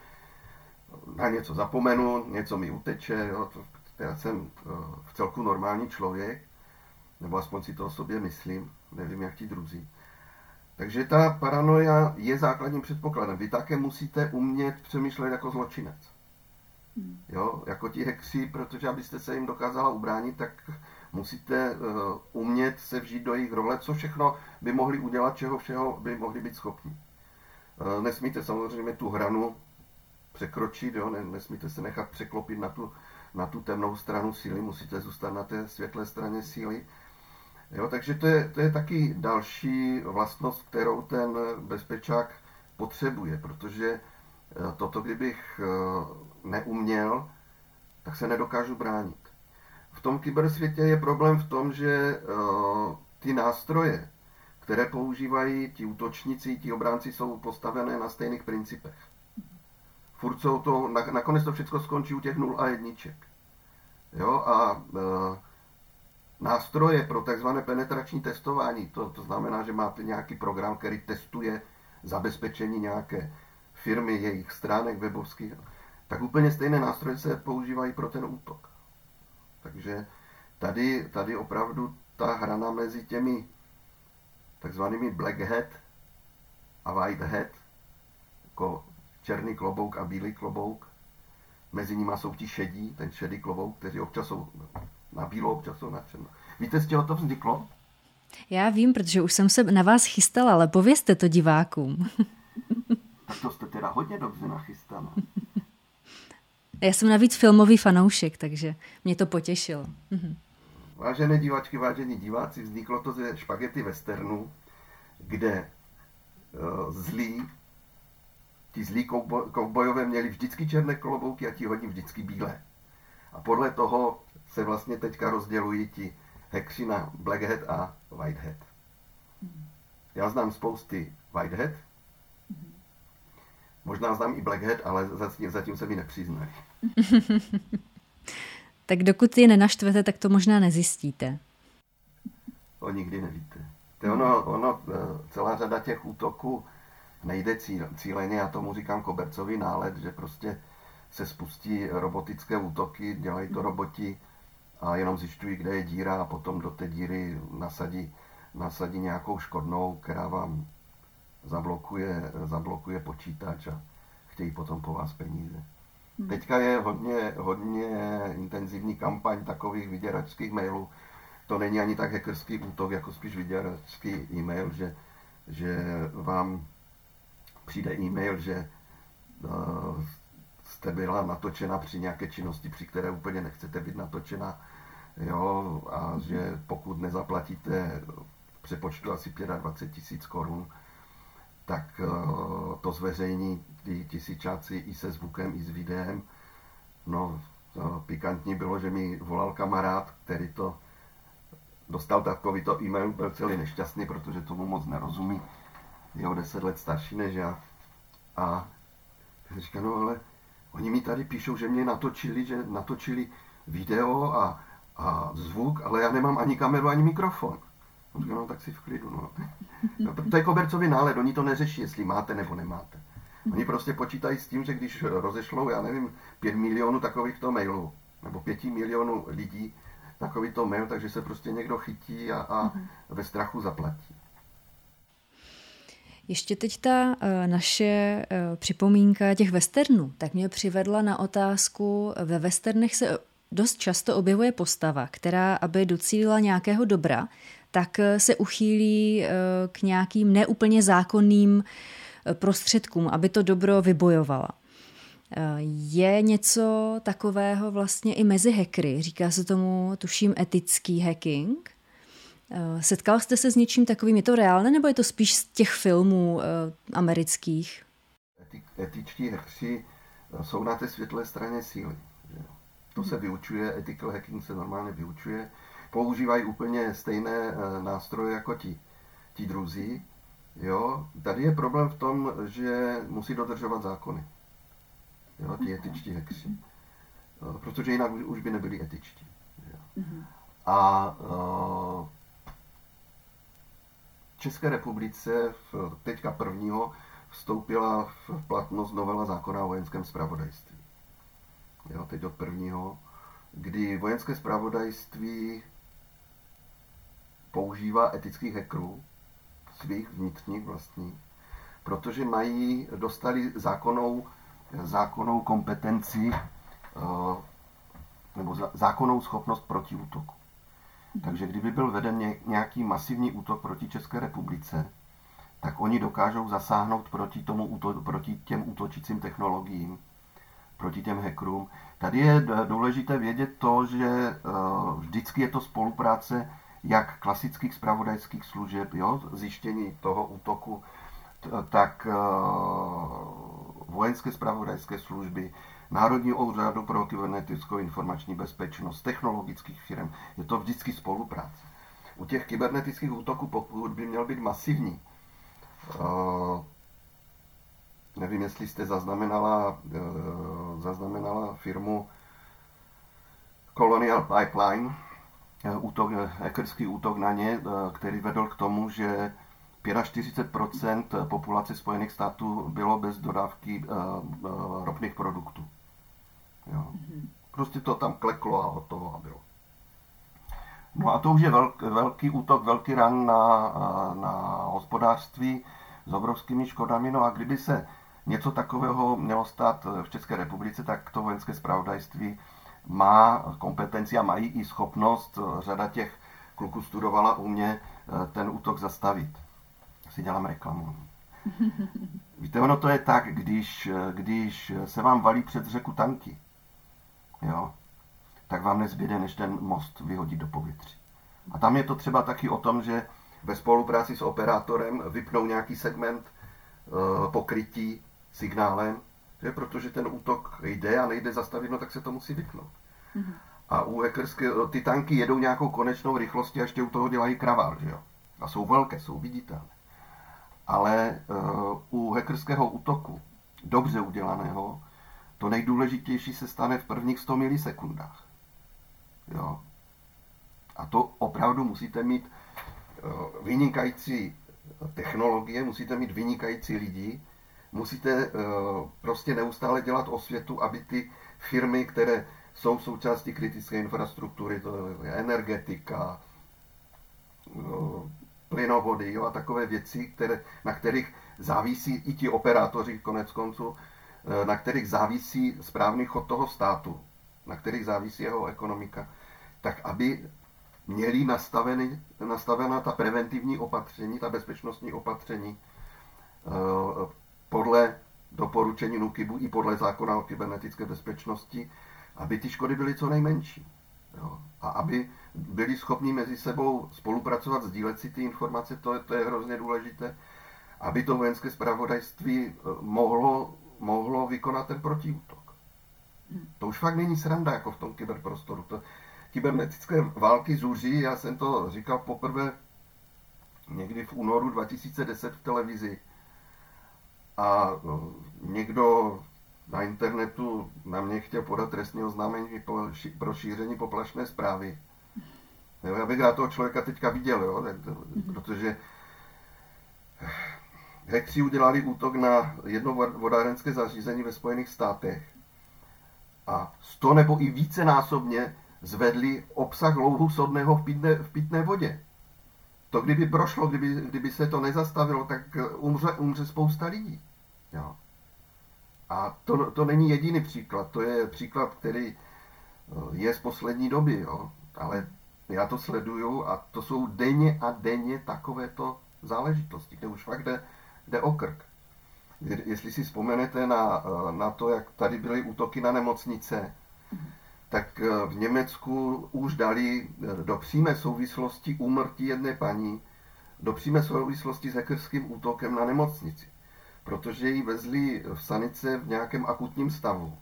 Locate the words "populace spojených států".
371.27-372.69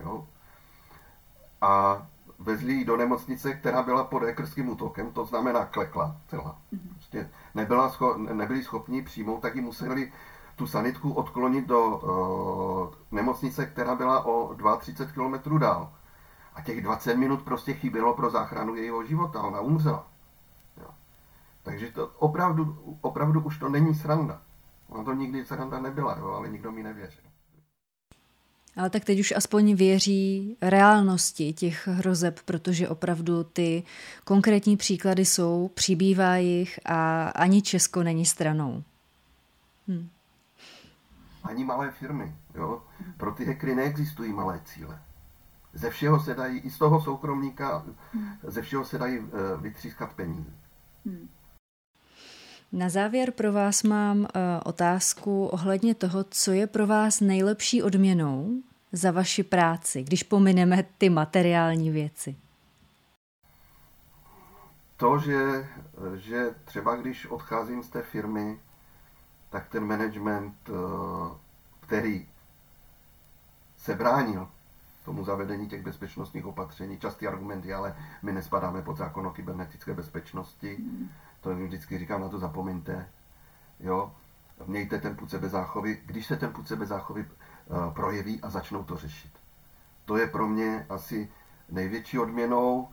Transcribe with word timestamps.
Jo? 0.00 0.28
A 1.60 2.06
vezli 2.38 2.72
ji 2.72 2.84
do 2.84 2.96
nemocnice, 2.96 3.54
která 3.54 3.82
byla 3.82 4.04
pod 4.04 4.22
hackerským 4.22 4.68
útokem, 4.68 5.12
to 5.12 5.24
znamená 5.24 5.66
klekla 5.66 6.16
celá. 6.28 6.58
Mhm. 6.72 6.88
Prostě 6.94 7.30
nebyla 7.54 7.90
scho- 7.90 8.34
nebyli 8.34 8.64
schopni 8.64 9.02
přijmout, 9.02 9.40
tak 9.40 9.54
ji 9.54 9.60
museli 9.60 10.12
tu 10.56 10.66
sanitku 10.66 11.12
odklonit 11.12 11.66
do 11.66 11.86
uh, 11.86 12.94
nemocnice, 13.10 13.66
která 13.66 13.94
byla 13.94 14.26
o 14.26 14.56
32 14.78 15.38
km 15.38 15.58
dál. 15.58 15.92
A 16.54 16.62
těch 16.62 16.82
20 16.82 17.16
minut 17.16 17.42
prostě 17.42 17.74
chybělo 17.74 18.14
pro 18.14 18.30
záchranu 18.30 18.74
jejího 18.74 19.06
života, 19.06 19.42
ona 19.42 19.60
umřela. 19.60 20.06
Jo. 20.80 20.88
Takže 21.62 21.92
to 21.92 22.06
opravdu, 22.06 22.96
opravdu 23.00 23.40
už 23.40 23.58
to 23.58 23.68
není 23.68 23.94
sranda. 23.94 24.42
Ona 24.88 25.04
to 25.04 25.12
nikdy 25.12 25.44
sranda 25.44 25.80
nebyla, 25.80 26.16
jo, 26.18 26.28
ale 26.28 26.48
nikdo 26.48 26.72
mi 26.72 26.82
nevěřil. 26.82 27.22
Ale 28.76 28.90
tak 28.90 29.04
teď 29.04 29.20
už 29.20 29.32
aspoň 29.36 29.74
věří 29.74 30.56
reálnosti 30.62 31.52
těch 31.52 31.88
hrozeb, 31.88 32.40
protože 32.44 32.88
opravdu 32.88 33.44
ty 33.44 33.82
konkrétní 34.24 34.76
příklady 34.76 35.24
jsou, 35.24 35.70
přibývá 35.74 36.36
jich 36.36 36.80
a 36.84 37.28
ani 37.28 37.62
Česko 37.62 38.02
není 38.02 38.26
stranou. 38.26 38.84
Hm. 39.88 40.08
Ani 41.44 41.64
malé 41.64 41.90
firmy. 41.90 42.34
Jo? 42.54 42.82
Pro 43.16 43.32
ty 43.32 43.44
hekry 43.44 43.74
neexistují 43.74 44.32
malé 44.32 44.60
cíle. 44.64 45.00
Ze 45.72 45.90
všeho 45.90 46.20
se 46.20 46.34
dají, 46.34 46.58
i 46.58 46.70
z 46.70 46.78
toho 46.78 47.00
soukromníka, 47.00 47.86
ze 48.42 48.62
všeho 48.62 48.84
se 48.84 48.98
dají 48.98 49.18
eh, 49.18 49.56
vytřískat 49.60 50.12
peníze. 50.12 50.50
Hm. 51.06 51.28
Na 52.72 52.88
závěr 52.88 53.30
pro 53.30 53.52
vás 53.52 53.82
mám 53.82 54.18
uh, 54.18 54.26
otázku 54.64 55.46
ohledně 55.46 55.94
toho, 55.94 56.24
co 56.30 56.52
je 56.52 56.66
pro 56.66 56.86
vás 56.86 57.20
nejlepší 57.20 57.82
odměnou 57.82 58.62
za 58.92 59.10
vaši 59.10 59.42
práci, 59.42 60.02
když 60.02 60.22
pomineme 60.22 60.84
ty 60.98 61.10
materiální 61.10 61.90
věci. 61.90 62.36
To, 64.96 65.18
že, 65.18 65.68
že 66.16 66.54
třeba 66.64 66.96
když 66.96 67.26
odcházím 67.26 67.82
z 67.82 67.88
té 67.88 68.02
firmy, 68.02 68.60
tak 69.50 69.68
ten 69.68 69.84
management, 69.84 70.68
uh, 70.68 70.76
který 71.80 72.28
se 73.76 73.94
bránil 73.94 74.48
tomu 75.04 75.24
zavedení 75.24 75.68
těch 75.68 75.82
bezpečnostních 75.82 76.46
opatření. 76.46 76.98
Častý 76.98 77.26
argument 77.26 77.64
je, 77.64 77.74
ale 77.74 77.96
my 78.22 78.32
nespadáme 78.32 78.82
pod 78.82 78.96
zákon 78.96 79.26
o 79.26 79.30
kybernetické 79.30 79.94
bezpečnosti. 79.94 80.78
To 81.40 81.54
vždycky 81.54 81.98
říkám, 81.98 82.20
na 82.20 82.28
to 82.28 82.38
zapomeňte. 82.38 83.08
Jo? 83.80 84.12
Mějte 84.66 84.98
ten 84.98 85.16
půd 85.16 85.30
sebezáchovy. 85.30 86.00
Když 86.06 86.26
se 86.26 86.36
ten 86.36 86.52
půd 86.52 86.68
sebezáchovy 86.68 87.26
uh, 87.26 87.94
projeví 87.94 88.40
a 88.40 88.50
začnou 88.50 88.84
to 88.84 88.96
řešit. 88.96 89.30
To 90.04 90.16
je 90.16 90.26
pro 90.26 90.48
mě 90.48 90.86
asi 90.88 91.28
největší 91.70 92.18
odměnou. 92.18 92.88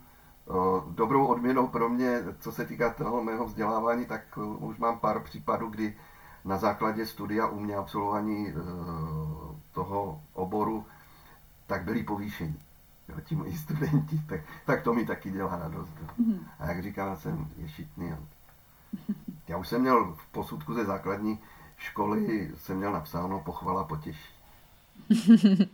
Uh, 0.45 0.93
dobrou 0.93 1.25
odměnou 1.25 1.67
pro 1.67 1.89
mě, 1.89 2.23
co 2.39 2.51
se 2.51 2.65
týká 2.65 2.89
toho 2.89 3.23
mého 3.23 3.45
vzdělávání, 3.45 4.05
tak 4.05 4.21
uh, 4.37 4.63
už 4.63 4.77
mám 4.77 4.99
pár 4.99 5.23
případů, 5.23 5.67
kdy 5.67 5.97
na 6.45 6.57
základě 6.57 7.05
studia 7.05 7.47
u 7.47 7.59
mě 7.59 7.75
absolvování 7.75 8.53
toho 9.71 10.21
oboru 10.33 10.85
tak 11.67 11.83
byli 11.83 12.03
povýšení. 12.03 12.59
Jo, 13.09 13.21
ti 13.21 13.35
moji 13.35 13.57
studenti, 13.57 14.21
tak, 14.27 14.41
tak 14.65 14.83
to 14.83 14.93
mi 14.93 15.05
taky 15.05 15.31
dělá 15.31 15.55
radost. 15.55 15.91
Mm-hmm. 16.19 16.39
A 16.59 16.67
jak 16.67 16.83
říkám, 16.83 17.17
jsem 17.17 17.47
ješitný. 17.57 18.13
Já 19.47 19.57
už 19.57 19.67
jsem 19.67 19.81
měl 19.81 20.13
v 20.13 20.25
posudku 20.31 20.73
ze 20.73 20.85
základní 20.85 21.39
školy, 21.77 22.51
jsem 22.57 22.77
měl 22.77 22.91
napsáno 22.91 23.39
pochvala 23.39 23.83
potěší. 23.83 24.33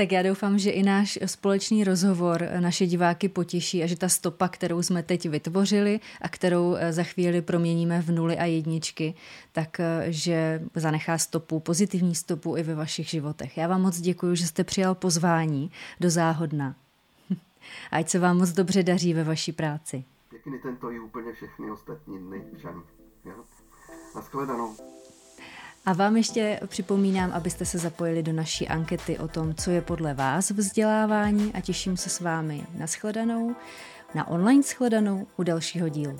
Tak 0.00 0.12
já 0.12 0.22
doufám, 0.22 0.58
že 0.58 0.70
i 0.70 0.82
náš 0.82 1.18
společný 1.26 1.84
rozhovor 1.84 2.48
naše 2.60 2.86
diváky 2.86 3.28
potěší 3.28 3.82
a 3.82 3.86
že 3.86 3.96
ta 3.96 4.08
stopa, 4.08 4.48
kterou 4.48 4.82
jsme 4.82 5.02
teď 5.02 5.28
vytvořili 5.28 6.00
a 6.20 6.28
kterou 6.28 6.74
eh, 6.74 6.92
za 6.92 7.02
chvíli 7.02 7.42
proměníme 7.42 8.02
v 8.02 8.10
nuly 8.10 8.38
a 8.38 8.44
jedničky, 8.44 9.14
tak 9.52 9.80
eh, 9.80 10.04
že 10.08 10.62
zanechá 10.74 11.18
stopu, 11.18 11.60
pozitivní 11.60 12.14
stopu 12.14 12.56
i 12.56 12.62
ve 12.62 12.74
vašich 12.74 13.08
životech. 13.08 13.56
Já 13.56 13.68
vám 13.68 13.82
moc 13.82 14.00
děkuji, 14.00 14.34
že 14.34 14.46
jste 14.46 14.64
přijal 14.64 14.94
pozvání 14.94 15.70
do 16.00 16.10
Záhodna. 16.10 16.76
Ať 17.90 18.08
se 18.08 18.18
vám 18.18 18.38
moc 18.38 18.50
dobře 18.50 18.82
daří 18.82 19.14
ve 19.14 19.24
vaší 19.24 19.52
práci. 19.52 20.04
Pěkný 20.30 20.58
tento 20.62 20.90
i 20.90 21.00
úplně 21.00 21.32
všechny 21.32 21.70
ostatní 21.70 22.18
dny, 22.18 22.42
Žany. 22.56 22.80
Naschledanou. 24.14 24.99
A 25.86 25.92
vám 25.92 26.16
ještě 26.16 26.60
připomínám, 26.66 27.32
abyste 27.32 27.64
se 27.64 27.78
zapojili 27.78 28.22
do 28.22 28.32
naší 28.32 28.68
ankety 28.68 29.18
o 29.18 29.28
tom, 29.28 29.54
co 29.54 29.70
je 29.70 29.80
podle 29.80 30.14
vás 30.14 30.50
vzdělávání 30.50 31.52
a 31.54 31.60
těším 31.60 31.96
se 31.96 32.10
s 32.10 32.20
vámi 32.20 32.66
na 32.78 32.86
shledanou, 32.86 33.56
na 34.14 34.28
online 34.28 34.62
shledanou 34.62 35.26
u 35.36 35.42
dalšího 35.42 35.88
dílu. 35.88 36.18